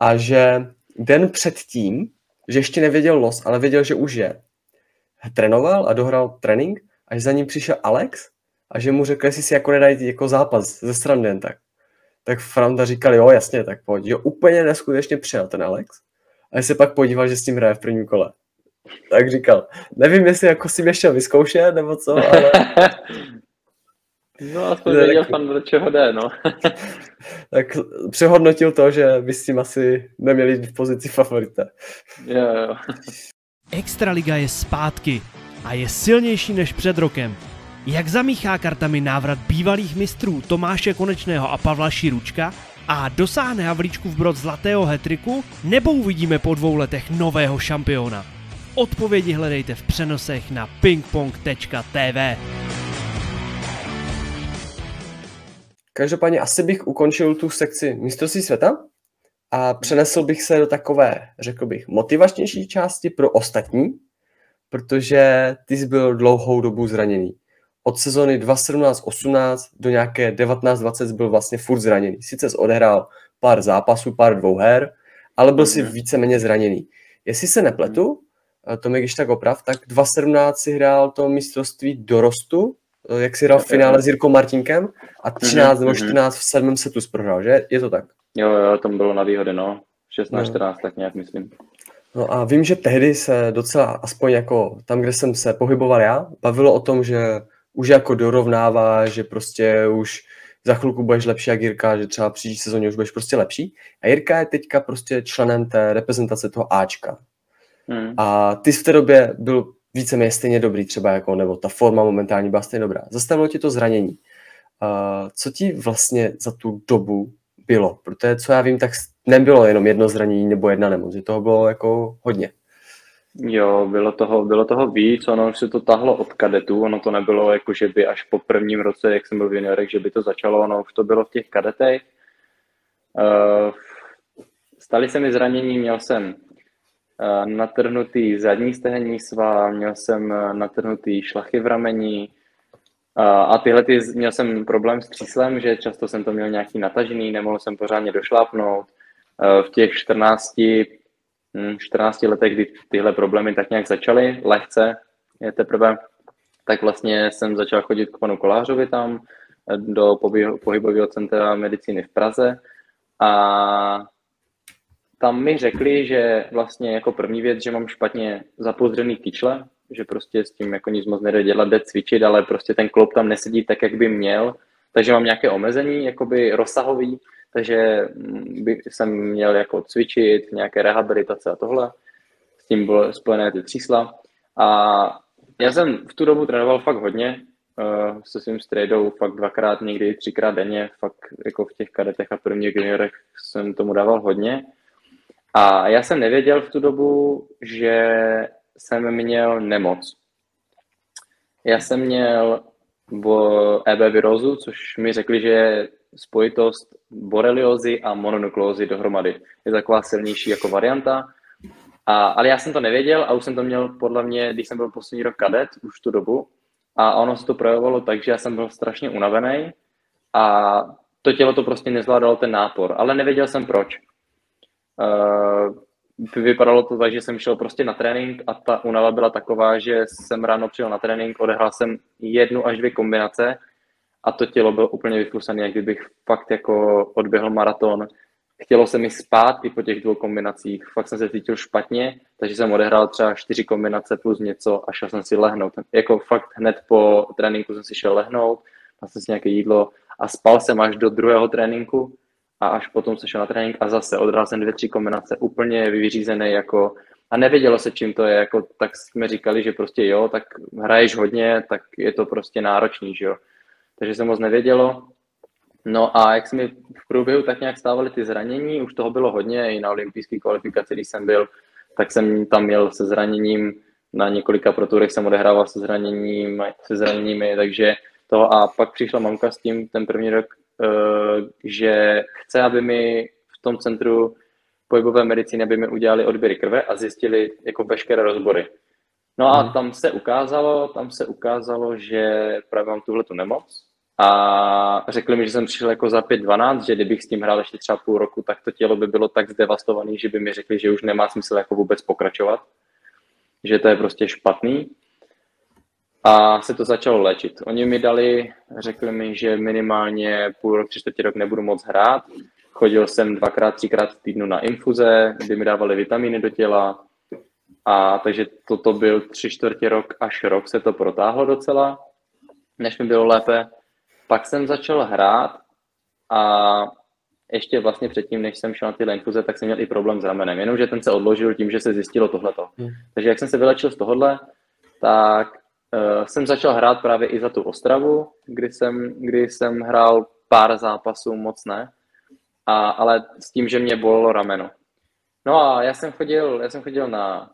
A 0.00 0.16
že 0.16 0.66
den 0.98 1.28
předtím, 1.28 2.06
že 2.48 2.58
ještě 2.58 2.80
nevěděl 2.80 3.18
los, 3.18 3.46
ale 3.46 3.58
věděl, 3.58 3.84
že 3.84 3.94
už 3.94 4.14
je, 4.14 4.42
trénoval 5.34 5.88
a 5.88 5.92
dohrál 5.92 6.38
trénink 6.40 6.80
a 7.08 7.14
že 7.14 7.20
za 7.20 7.32
ním 7.32 7.46
přišel 7.46 7.76
Alex 7.82 8.28
a 8.70 8.78
že 8.78 8.92
mu 8.92 9.04
řekl, 9.04 9.26
jestli 9.26 9.42
si 9.42 9.54
jako 9.54 9.70
nedají 9.72 10.06
jako 10.06 10.28
zápas 10.28 10.80
ze 10.80 10.94
strany 10.94 11.28
jen 11.28 11.40
tak. 11.40 11.56
Tak 12.24 12.38
Franta 12.38 12.84
říkal, 12.84 13.14
jo, 13.14 13.30
jasně, 13.30 13.64
tak 13.64 13.84
pojď. 13.84 14.06
Jo, 14.06 14.18
úplně 14.18 14.64
neskutečně 14.64 15.16
přijel 15.16 15.48
ten 15.48 15.62
Alex. 15.62 16.00
A 16.52 16.62
se 16.62 16.74
pak 16.74 16.94
podíval, 16.94 17.28
že 17.28 17.36
s 17.36 17.44
tím 17.44 17.56
hraje 17.56 17.74
v 17.74 17.78
prvním 17.78 18.06
kole. 18.06 18.32
Tak 19.10 19.30
říkal, 19.30 19.66
nevím, 19.96 20.26
jestli 20.26 20.46
jako 20.46 20.68
si 20.68 20.82
mě 20.82 20.94
šel 20.94 21.12
vyzkoušet, 21.12 21.74
nebo 21.74 21.96
co, 21.96 22.16
ale... 22.16 22.52
No, 24.54 24.64
aspoň 24.64 24.92
ne, 24.94 25.04
věděl 25.04 25.22
tak... 25.22 25.30
fan, 25.30 25.48
do 25.48 25.60
čeho 25.60 25.90
jde, 25.90 26.12
no. 26.12 26.28
tak 27.50 27.66
přehodnotil 28.10 28.72
to, 28.72 28.90
že 28.90 29.06
by 29.20 29.34
s 29.34 29.44
tím 29.44 29.58
asi 29.58 30.10
neměli 30.18 30.56
v 30.56 30.74
pozici 30.74 31.08
favorita. 31.08 31.64
Jo, 32.26 32.54
jo. 32.54 32.76
Extraliga 33.72 34.36
je 34.36 34.48
zpátky 34.48 35.22
a 35.64 35.72
je 35.72 35.88
silnější 35.88 36.52
než 36.52 36.72
před 36.72 36.98
rokem. 36.98 37.36
Jak 37.86 38.08
zamíchá 38.08 38.58
kartami 38.58 39.00
návrat 39.00 39.38
bývalých 39.38 39.96
mistrů 39.96 40.40
Tomáše 40.40 40.94
Konečného 40.94 41.50
a 41.50 41.58
Pavla 41.58 41.90
Širučka 41.90 42.54
a 42.88 43.08
dosáhne 43.08 43.64
Havlíčku 43.64 44.08
v 44.08 44.16
brod 44.16 44.36
zlatého 44.36 44.86
hetriku, 44.86 45.44
nebo 45.64 45.92
uvidíme 45.92 46.38
po 46.38 46.54
dvou 46.54 46.76
letech 46.76 47.10
nového 47.10 47.58
šampiona? 47.58 48.26
Odpovědi 48.74 49.32
hledejte 49.32 49.74
v 49.74 49.82
přenosech 49.82 50.50
na 50.50 50.68
pingpong.tv. 50.80 52.36
Každopádně 55.92 56.40
asi 56.40 56.62
bych 56.62 56.86
ukončil 56.86 57.34
tu 57.34 57.50
sekci 57.50 57.94
mistrovství 57.94 58.42
světa 58.42 58.78
a 59.50 59.74
přenesl 59.74 60.22
bych 60.22 60.42
se 60.42 60.58
do 60.58 60.66
takové, 60.66 61.28
řekl 61.38 61.66
bych, 61.66 61.88
motivačnější 61.88 62.68
části 62.68 63.10
pro 63.10 63.30
ostatní, 63.30 63.84
protože 64.68 65.54
ty 65.66 65.76
jsi 65.76 65.86
byl 65.86 66.14
dlouhou 66.14 66.60
dobu 66.60 66.86
zraněný. 66.86 67.32
Od 67.88 67.98
sezony 67.98 68.38
2017-18 68.38 69.56
do 69.80 69.90
nějaké 69.90 70.30
19-20 70.32 71.12
byl 71.12 71.30
vlastně 71.30 71.58
furt 71.58 71.80
zraněný. 71.80 72.22
Sice 72.22 72.56
odehrál 72.56 73.08
pár 73.40 73.62
zápasů, 73.62 74.14
pár 74.14 74.38
dvouher, 74.38 74.92
ale 75.36 75.52
byl 75.52 75.66
si 75.66 75.82
mhm. 75.82 75.92
víceméně 75.92 76.40
zraněný. 76.40 76.88
Jestli 77.24 77.48
se 77.48 77.62
nepletu, 77.62 78.20
to 78.80 78.90
mi 78.90 78.98
když 78.98 79.14
tak 79.14 79.28
oprav, 79.28 79.62
tak 79.62 79.76
2017 79.88 80.58
si 80.58 80.72
hrál 80.72 81.10
to 81.10 81.28
mistrovství 81.28 81.96
dorostu, 81.96 82.76
jak 83.18 83.36
si 83.36 83.44
hrál 83.44 83.58
v 83.58 83.66
finále 83.66 84.02
s 84.02 84.06
Jirkou 84.06 84.28
Martinkem 84.28 84.88
a 85.24 85.30
13 85.30 85.78
mhm, 85.78 85.80
nebo 85.80 85.94
14 85.94 86.34
mhm. 86.34 86.40
v 86.40 86.44
sedmém 86.44 86.76
setu 86.76 87.00
prohrál, 87.12 87.42
že? 87.42 87.66
Je 87.70 87.80
to 87.80 87.90
tak? 87.90 88.04
Jo, 88.36 88.50
jo, 88.50 88.78
tam 88.78 88.96
bylo 88.96 89.14
na 89.14 89.22
výhody, 89.22 89.52
no. 89.52 89.80
16-14, 90.20 90.58
no. 90.58 90.74
tak 90.82 90.96
nějak 90.96 91.14
myslím. 91.14 91.50
No 92.14 92.32
a 92.32 92.44
vím, 92.44 92.64
že 92.64 92.76
tehdy 92.76 93.14
se 93.14 93.48
docela, 93.50 93.84
aspoň 93.84 94.32
jako 94.32 94.78
tam, 94.84 95.00
kde 95.00 95.12
jsem 95.12 95.34
se 95.34 95.52
pohyboval 95.52 96.00
já, 96.00 96.26
bavilo 96.42 96.74
o 96.74 96.80
tom, 96.80 97.04
že 97.04 97.18
už 97.76 97.88
jako 97.88 98.14
dorovnává, 98.14 99.06
že 99.06 99.24
prostě 99.24 99.88
už 99.88 100.20
za 100.64 100.74
chvilku 100.74 101.02
budeš 101.02 101.26
lepší 101.26 101.50
jak 101.50 101.62
Jirka, 101.62 101.96
že 101.96 102.06
třeba 102.06 102.30
příští 102.30 102.58
sezóně 102.58 102.88
už 102.88 102.94
budeš 102.94 103.10
prostě 103.10 103.36
lepší. 103.36 103.74
A 104.02 104.08
Jirka 104.08 104.38
je 104.38 104.46
teďka 104.46 104.80
prostě 104.80 105.22
členem 105.22 105.68
té 105.68 105.92
reprezentace 105.92 106.50
toho 106.50 106.72
Ačka. 106.72 107.18
Hmm. 107.88 108.14
A 108.16 108.54
ty 108.54 108.72
jsi 108.72 108.80
v 108.80 108.84
té 108.84 108.92
době 108.92 109.34
byl 109.38 109.72
víceméně 109.94 110.30
stejně 110.30 110.60
dobrý 110.60 110.84
třeba, 110.84 111.12
jako, 111.12 111.34
nebo 111.34 111.56
ta 111.56 111.68
forma 111.68 112.04
momentálně 112.04 112.50
byla 112.50 112.62
stejně 112.62 112.80
dobrá. 112.80 113.02
Zastavilo 113.10 113.48
ti 113.48 113.58
to 113.58 113.70
zranění. 113.70 114.18
Uh, 114.82 115.28
co 115.34 115.50
ti 115.50 115.72
vlastně 115.72 116.32
za 116.40 116.52
tu 116.52 116.82
dobu 116.88 117.32
bylo? 117.66 117.98
Protože 118.04 118.36
co 118.36 118.52
já 118.52 118.60
vím, 118.60 118.78
tak 118.78 118.90
nebylo 119.26 119.66
jenom 119.66 119.86
jedno 119.86 120.08
zranění 120.08 120.46
nebo 120.46 120.70
jedna 120.70 120.88
nemoc, 120.88 121.14
že 121.14 121.22
toho 121.22 121.40
bylo 121.40 121.68
jako 121.68 122.18
hodně. 122.22 122.50
Jo, 123.40 123.88
bylo 123.90 124.12
toho, 124.12 124.44
bylo 124.44 124.64
toho 124.64 124.86
víc, 124.86 125.28
ono 125.28 125.48
už 125.48 125.58
se 125.58 125.68
to 125.68 125.80
tahlo 125.80 126.16
od 126.16 126.32
kadetů, 126.32 126.82
ono 126.82 127.00
to 127.00 127.10
nebylo 127.10 127.52
jako, 127.52 127.74
že 127.74 127.88
by 127.88 128.06
až 128.06 128.22
po 128.22 128.38
prvním 128.38 128.80
roce, 128.80 129.14
jak 129.14 129.26
jsem 129.26 129.38
byl 129.38 129.48
v 129.48 129.54
juniorech, 129.54 129.90
že 129.90 130.00
by 130.00 130.10
to 130.10 130.22
začalo, 130.22 130.60
ono 130.60 130.80
už 130.80 130.92
to 130.92 131.04
bylo 131.04 131.24
v 131.24 131.30
těch 131.30 131.48
kadetech. 131.48 132.02
Uh, 133.12 133.74
stali 134.78 135.08
se 135.08 135.20
mi 135.20 135.32
zranění, 135.32 135.78
měl 135.78 136.00
jsem 136.00 136.34
uh, 136.34 137.46
natrhnutý 137.46 138.38
zadní 138.38 138.74
stehenní 138.74 139.20
sval, 139.20 139.72
měl 139.72 139.94
jsem 139.94 140.34
natrhnutý 140.52 141.22
šlachy 141.22 141.60
v 141.60 141.66
rameni, 141.66 142.28
a 143.18 143.58
tyhle 143.58 143.84
ty, 143.84 143.98
měl 144.14 144.32
jsem 144.32 144.64
problém 144.64 145.02
s 145.02 145.08
tříslem, 145.08 145.60
že 145.60 145.76
často 145.76 146.08
jsem 146.08 146.24
to 146.24 146.32
měl 146.32 146.50
nějaký 146.50 146.78
natažený, 146.78 147.32
nemohl 147.32 147.58
jsem 147.58 147.76
pořádně 147.76 148.12
došlápnout. 148.12 148.86
V 149.66 149.70
těch 149.70 149.92
14, 149.92 150.54
14 151.78 152.22
hm, 152.22 152.30
letech, 152.30 152.54
kdy 152.54 152.72
tyhle 152.88 153.12
problémy 153.12 153.54
tak 153.54 153.70
nějak 153.70 153.86
začaly, 153.86 154.40
lehce 154.44 154.96
je 155.40 155.52
teprve, 155.52 155.96
tak 156.64 156.82
vlastně 156.82 157.30
jsem 157.32 157.56
začal 157.56 157.82
chodit 157.82 158.06
k 158.06 158.18
panu 158.18 158.36
Kolářovi 158.36 158.86
tam 158.86 159.20
do 159.76 160.16
pohybového 160.64 161.06
centra 161.06 161.54
medicíny 161.54 162.02
v 162.02 162.08
Praze 162.08 162.58
a 163.20 164.04
tam 165.18 165.42
mi 165.42 165.58
řekli, 165.58 166.06
že 166.06 166.44
vlastně 166.52 166.94
jako 166.94 167.12
první 167.12 167.42
věc, 167.42 167.62
že 167.62 167.70
mám 167.70 167.88
špatně 167.88 168.44
zapozdřený 168.58 169.16
kyčle, 169.16 169.64
že 169.90 170.04
prostě 170.04 170.44
s 170.44 170.50
tím 170.50 170.74
jako 170.74 170.90
nic 170.90 171.06
moc 171.06 171.22
nejde 171.22 171.42
dělat, 171.42 171.68
jde 171.68 171.80
cvičit, 171.80 172.22
ale 172.22 172.42
prostě 172.42 172.74
ten 172.74 172.88
klop 172.88 173.12
tam 173.14 173.28
nesedí 173.28 173.64
tak, 173.64 173.82
jak 173.82 173.94
by 173.94 174.08
měl, 174.08 174.54
takže 174.92 175.12
mám 175.12 175.24
nějaké 175.24 175.50
omezení, 175.50 176.04
jakoby 176.04 176.52
rozsahový, 176.52 177.20
takže 177.52 178.08
by 178.48 178.80
jsem 178.90 179.08
měl 179.10 179.56
jako 179.56 179.82
cvičit, 179.82 180.52
nějaké 180.52 180.82
rehabilitace 180.82 181.50
a 181.50 181.56
tohle, 181.56 181.92
s 182.58 182.66
tím 182.66 182.86
bylo 182.86 183.12
spojené 183.12 183.52
ty 183.52 183.62
třísla 183.62 184.14
a 184.56 185.20
já 185.60 185.72
jsem 185.72 186.06
v 186.10 186.14
tu 186.14 186.24
dobu 186.24 186.46
trénoval 186.46 186.78
fakt 186.78 186.96
hodně, 186.96 187.40
uh, 187.78 188.20
se 188.24 188.40
svým 188.40 188.60
strejdou 188.60 189.10
fakt 189.10 189.36
dvakrát, 189.36 189.80
někdy 189.80 190.14
třikrát 190.14 190.50
denně, 190.50 190.90
fakt 190.98 191.18
jako 191.44 191.64
v 191.64 191.72
těch 191.78 191.90
kadetech 191.90 192.32
a 192.32 192.36
prvních 192.36 192.76
juniorech 192.76 193.12
jsem 193.44 193.74
tomu 193.74 193.92
dával 193.92 194.20
hodně. 194.20 194.66
A 195.54 195.88
já 195.88 196.02
jsem 196.02 196.20
nevěděl 196.20 196.62
v 196.62 196.70
tu 196.70 196.80
dobu, 196.80 197.48
že 197.62 198.08
jsem 198.78 199.14
měl 199.14 199.60
nemoc. 199.60 200.16
Já 201.64 201.80
jsem 201.80 202.00
měl 202.00 202.64
EB 203.86 204.12
virózu, 204.12 204.56
což 204.56 204.96
mi 204.98 205.12
řekli, 205.12 205.40
že 205.40 205.48
je 205.48 205.88
spojitost 206.16 206.95
boreliozy 207.10 208.02
a 208.02 208.14
mononuklózy 208.14 208.86
dohromady. 208.86 209.40
Je 209.64 209.72
taková 209.72 210.02
silnější 210.02 210.50
jako 210.50 210.68
varianta. 210.68 211.28
A, 212.06 212.26
ale 212.26 212.48
já 212.48 212.58
jsem 212.58 212.72
to 212.72 212.80
nevěděl 212.80 213.24
a 213.24 213.32
už 213.32 213.44
jsem 213.44 213.54
to 213.54 213.62
měl 213.62 213.88
podle 213.88 214.22
mě, 214.22 214.52
když 214.52 214.68
jsem 214.68 214.76
byl 214.76 214.90
poslední 214.90 215.22
rok 215.22 215.36
kadet, 215.36 215.68
už 215.82 216.00
tu 216.00 216.10
dobu. 216.10 216.48
A 216.96 217.14
ono 217.14 217.36
se 217.36 217.46
to 217.46 217.54
projevovalo 217.54 218.00
tak, 218.00 218.24
že 218.24 218.30
já 218.30 218.38
jsem 218.38 218.56
byl 218.56 218.70
strašně 218.70 219.10
unavený 219.10 219.72
a 220.32 220.82
to 221.22 221.32
tělo 221.32 221.52
to 221.52 221.62
prostě 221.62 221.90
nezvládalo 221.90 222.36
ten 222.36 222.50
nápor, 222.50 222.94
ale 222.98 223.14
nevěděl 223.14 223.46
jsem 223.46 223.66
proč. 223.66 223.98
Uh, 224.96 225.74
vypadalo 226.36 226.82
to 226.82 226.98
tak, 226.98 227.12
že 227.12 227.20
jsem 227.20 227.38
šel 227.38 227.56
prostě 227.56 227.84
na 227.84 227.94
trénink 227.94 228.42
a 228.46 228.54
ta 228.54 228.84
únava 228.84 229.12
byla 229.12 229.30
taková, 229.30 229.78
že 229.78 230.04
jsem 230.06 230.44
ráno 230.44 230.68
přijel 230.68 230.90
na 230.90 230.98
trénink, 230.98 231.40
odehrál 231.40 231.72
jsem 231.72 231.98
jednu 232.20 232.66
až 232.66 232.78
dvě 232.78 232.90
kombinace 232.90 233.58
a 234.26 234.32
to 234.32 234.46
tělo 234.46 234.72
bylo 234.72 234.88
úplně 234.88 235.18
vyflusané, 235.18 235.62
jak 235.62 235.70
kdybych 235.70 236.06
fakt 236.26 236.50
jako 236.50 237.04
odběhl 237.14 237.50
maraton. 237.50 238.06
Chtělo 238.62 238.86
se 238.86 238.98
mi 238.98 239.10
spát 239.10 239.56
i 239.64 239.70
po 239.70 239.82
těch 239.82 240.02
dvou 240.02 240.14
kombinacích, 240.14 240.84
fakt 240.94 241.08
jsem 241.08 241.18
se 241.18 241.28
cítil 241.28 241.56
špatně, 241.56 242.20
takže 242.40 242.56
jsem 242.56 242.72
odehrál 242.72 243.08
třeba 243.08 243.34
čtyři 243.34 243.64
kombinace 243.64 244.16
plus 244.16 244.38
něco 244.38 244.88
a 244.88 244.92
šel 244.92 245.08
jsem 245.08 245.22
si 245.22 245.36
lehnout. 245.36 245.72
Jako 245.92 246.18
fakt 246.18 246.48
hned 246.54 246.76
po 246.88 247.26
tréninku 247.36 247.74
jsem 247.74 247.84
si 247.84 247.94
šel 247.94 248.14
lehnout, 248.14 248.60
dal 249.02 249.08
jsem 249.08 249.22
si 249.22 249.30
nějaké 249.30 249.48
jídlo 249.48 249.90
a 250.20 250.28
spal 250.28 250.60
jsem 250.60 250.80
až 250.80 250.96
do 250.96 251.10
druhého 251.10 251.48
tréninku, 251.48 252.16
a 252.60 252.68
až 252.68 252.86
potom 252.86 253.16
se 253.16 253.28
šel 253.28 253.40
na 253.40 253.46
trénink 253.46 253.76
a 253.80 253.88
zase 253.88 254.18
odhrál 254.18 254.46
jsem 254.46 254.60
dvě, 254.60 254.72
tři 254.72 254.88
kombinace 254.88 255.36
úplně 255.36 255.90
vyřízené 255.90 256.50
jako 256.50 256.94
a 257.30 257.36
nevědělo 257.36 257.78
se, 257.78 257.90
čím 257.90 258.14
to 258.14 258.24
je, 258.24 258.36
jako, 258.36 258.68
tak 258.78 258.96
jsme 258.96 259.28
říkali, 259.28 259.62
že 259.62 259.72
prostě 259.72 260.06
jo, 260.06 260.28
tak 260.28 260.42
hraješ 260.82 261.16
hodně, 261.16 261.64
tak 261.68 261.82
je 261.98 262.12
to 262.12 262.26
prostě 262.26 262.60
náročný, 262.60 263.14
že 263.14 263.24
jo. 263.24 263.36
Takže 263.98 264.14
se 264.14 264.24
moc 264.24 264.38
nevědělo. 264.38 265.08
No 265.84 266.16
a 266.16 266.34
jak 266.34 266.46
jsme 266.46 266.68
v 266.68 267.08
průběhu 267.08 267.42
tak 267.42 267.60
nějak 267.60 267.78
stávaly 267.78 268.10
ty 268.10 268.24
zranění, 268.24 268.82
už 268.82 268.94
toho 268.94 269.10
bylo 269.10 269.32
hodně, 269.32 269.76
i 269.76 269.80
na 269.80 269.90
olympijské 269.90 270.38
kvalifikaci, 270.38 270.94
když 270.94 271.08
jsem 271.08 271.26
byl, 271.26 271.48
tak 271.96 272.12
jsem 272.12 272.46
tam 272.46 272.64
měl 272.64 272.90
se 272.90 273.06
zraněním, 273.06 273.72
na 274.12 274.28
několika 274.28 274.72
proturech 274.72 275.12
jsem 275.12 275.26
odehrával 275.26 275.66
se 275.66 275.78
zraněním, 275.78 276.62
se 276.82 276.96
zraněními, 276.96 277.56
takže 277.56 277.94
to 278.26 278.54
a 278.54 278.68
pak 278.68 278.92
přišla 278.92 279.20
mamka 279.20 279.50
s 279.50 279.58
tím 279.58 279.88
ten 279.88 280.06
první 280.06 280.30
rok, 280.30 280.46
Eh, 280.82 281.42
že 281.64 282.24
chce, 282.32 282.62
aby 282.62 282.80
mi 282.80 283.28
v 283.58 283.62
tom 283.62 283.78
centru 283.78 284.34
pohybové 284.88 285.24
medicíny, 285.24 285.62
aby 285.62 285.76
mi 285.76 285.88
udělali 285.88 286.26
odběry 286.26 286.56
krve 286.56 286.82
a 286.82 286.96
zjistili 286.96 287.50
jako 287.66 287.84
veškeré 287.84 288.22
rozbory. 288.22 288.66
No 289.38 289.46
a 289.46 289.62
hmm. 289.62 289.72
tam 289.72 289.92
se 289.92 290.12
ukázalo, 290.12 290.88
tam 290.88 291.10
se 291.10 291.26
ukázalo, 291.26 291.96
že 291.96 292.56
právě 292.70 292.90
mám 292.90 293.00
tuhle 293.00 293.24
tu 293.24 293.34
nemoc 293.34 293.86
a 294.18 295.04
řekli 295.08 295.36
mi, 295.36 295.46
že 295.46 295.52
jsem 295.52 295.66
přišel 295.66 295.90
jako 295.90 296.10
za 296.10 296.20
5-12, 296.20 296.80
že 296.80 296.94
kdybych 296.94 297.22
s 297.22 297.28
tím 297.28 297.42
hrál 297.42 297.58
ještě 297.58 297.78
třeba 297.78 297.96
půl 297.96 298.18
roku, 298.18 298.42
tak 298.42 298.58
to 298.64 298.70
tělo 298.70 298.96
by 298.96 299.06
bylo 299.06 299.28
tak 299.28 299.50
zdevastované, 299.50 300.18
že 300.18 300.28
by 300.28 300.40
mi 300.40 300.52
řekli, 300.52 300.78
že 300.78 300.90
už 300.90 301.02
nemá 301.02 301.28
smysl 301.28 301.56
jako 301.56 301.74
vůbec 301.74 302.02
pokračovat, 302.02 302.60
že 303.64 303.78
to 303.78 303.88
je 303.88 303.96
prostě 303.96 304.28
špatný. 304.28 304.90
A 306.24 306.62
se 306.62 306.74
to 306.74 306.84
začalo 306.84 307.22
léčit. 307.22 307.62
Oni 307.66 307.86
mi 307.86 307.98
dali, 307.98 308.52
řekli 308.78 309.12
mi, 309.12 309.36
že 309.36 309.56
minimálně 309.56 310.52
půl 310.60 310.76
rok, 310.76 310.88
tři 310.88 311.00
čtvrtě 311.00 311.22
rok 311.22 311.34
nebudu 311.34 311.62
moc 311.62 311.84
hrát. 311.84 312.24
Chodil 312.70 313.06
jsem 313.06 313.34
dvakrát, 313.34 313.74
třikrát 313.74 314.12
v 314.12 314.22
týdnu 314.22 314.46
na 314.46 314.60
infuze, 314.60 315.34
kdy 315.38 315.56
mi 315.56 315.64
dávali 315.64 315.96
vitamíny 315.96 316.40
do 316.40 316.50
těla. 316.50 317.04
A 317.86 318.18
takže 318.18 318.46
toto 318.68 318.92
byl 318.92 319.20
tři 319.20 319.50
čtvrtě 319.50 319.88
rok 319.88 320.14
až 320.20 320.44
rok 320.44 320.68
se 320.68 320.80
to 320.80 320.92
protáhlo 320.92 321.44
docela, 321.44 321.98
než 322.78 322.98
mi 322.98 323.06
bylo 323.06 323.24
lépe. 323.24 323.66
Pak 324.26 324.46
jsem 324.46 324.66
začal 324.66 325.04
hrát 325.04 325.58
a 326.32 326.82
ještě 327.52 327.80
vlastně 327.80 328.08
předtím, 328.08 328.42
než 328.42 328.58
jsem 328.58 328.74
šel 328.74 328.88
na 328.88 328.92
ty 328.92 329.04
infuze, 329.12 329.42
tak 329.42 329.58
jsem 329.58 329.66
měl 329.66 329.80
i 329.80 329.86
problém 329.86 330.20
s 330.20 330.24
ramenem, 330.24 330.58
jenomže 330.58 330.86
ten 330.86 331.02
se 331.02 331.10
odložil 331.10 331.54
tím, 331.54 331.70
že 331.70 331.80
se 331.80 331.94
zjistilo 331.94 332.28
tohleto. 332.28 332.68
Hmm. 332.78 332.88
Takže 333.14 333.28
jak 333.28 333.38
jsem 333.38 333.48
se 333.48 333.58
vylečil 333.58 333.90
z 333.90 333.96
tohohle, 333.96 334.38
tak 335.00 335.48
uh, 335.48 336.24
jsem 336.24 336.46
začal 336.46 336.74
hrát 336.74 337.00
právě 337.00 337.28
i 337.28 337.40
za 337.40 337.48
tu 337.48 337.62
Ostravu, 337.62 338.28
kdy 338.46 338.72
jsem, 338.72 339.14
kdy 339.20 339.50
jsem 339.50 339.80
hrál 339.80 340.26
pár 340.48 340.78
zápasů, 340.78 341.34
moc 341.34 341.64
ne, 341.66 341.90
a, 342.66 342.90
ale 342.90 343.24
s 343.40 343.52
tím, 343.52 343.68
že 343.68 343.78
mě 343.78 343.96
bolelo 343.96 344.32
rameno. 344.32 344.70
No 345.46 345.60
a 345.60 345.82
já 345.82 345.94
jsem 345.94 346.12
chodil, 346.12 346.60
já 346.62 346.70
jsem 346.70 346.82
chodil 346.82 347.08
na 347.08 347.50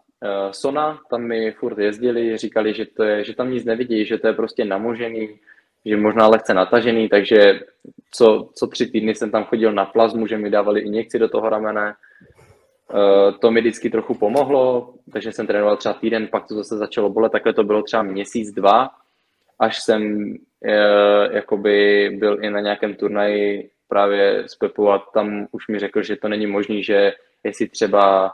Sona, 0.50 1.00
tam 1.10 1.22
mi 1.22 1.52
furt 1.52 1.78
jezdili, 1.78 2.36
říkali, 2.36 2.74
že, 2.74 2.86
to 2.86 3.02
je, 3.02 3.24
že 3.24 3.34
tam 3.34 3.50
nic 3.50 3.64
nevidí, 3.64 4.04
že 4.04 4.18
to 4.18 4.26
je 4.26 4.32
prostě 4.32 4.64
namožený, 4.64 5.28
že 5.84 5.96
možná 5.96 6.26
lehce 6.26 6.54
natažený, 6.54 7.08
takže 7.08 7.60
co, 8.10 8.50
co 8.54 8.66
tři 8.66 8.86
týdny 8.86 9.14
jsem 9.14 9.30
tam 9.30 9.44
chodil 9.44 9.72
na 9.72 9.84
plazmu, 9.84 10.26
že 10.26 10.38
mi 10.38 10.50
dávali 10.50 10.80
injekci 10.80 11.18
do 11.18 11.28
toho 11.28 11.48
ramene. 11.48 11.94
Uh, 12.92 13.38
to 13.38 13.50
mi 13.50 13.60
vždycky 13.60 13.90
trochu 13.90 14.14
pomohlo, 14.14 14.94
takže 15.12 15.32
jsem 15.32 15.46
trénoval 15.46 15.76
třeba 15.76 15.94
týden, 15.94 16.26
pak 16.26 16.46
to 16.46 16.54
zase 16.54 16.76
začalo 16.76 17.10
bolet, 17.10 17.32
takhle 17.32 17.52
to 17.52 17.64
bylo 17.64 17.82
třeba 17.82 18.02
měsíc, 18.02 18.52
dva, 18.52 18.90
až 19.58 19.82
jsem 19.82 20.30
uh, 20.30 21.34
jakoby 21.34 22.10
byl 22.18 22.44
i 22.44 22.50
na 22.50 22.60
nějakém 22.60 22.94
turnaji 22.94 23.70
právě 23.88 24.44
s 24.46 24.54
Pepou 24.54 24.90
a 24.90 24.98
tam 25.14 25.46
už 25.52 25.68
mi 25.68 25.78
řekl, 25.78 26.02
že 26.02 26.16
to 26.16 26.28
není 26.28 26.46
možný, 26.46 26.84
že 26.84 27.12
jestli 27.44 27.68
třeba 27.68 28.32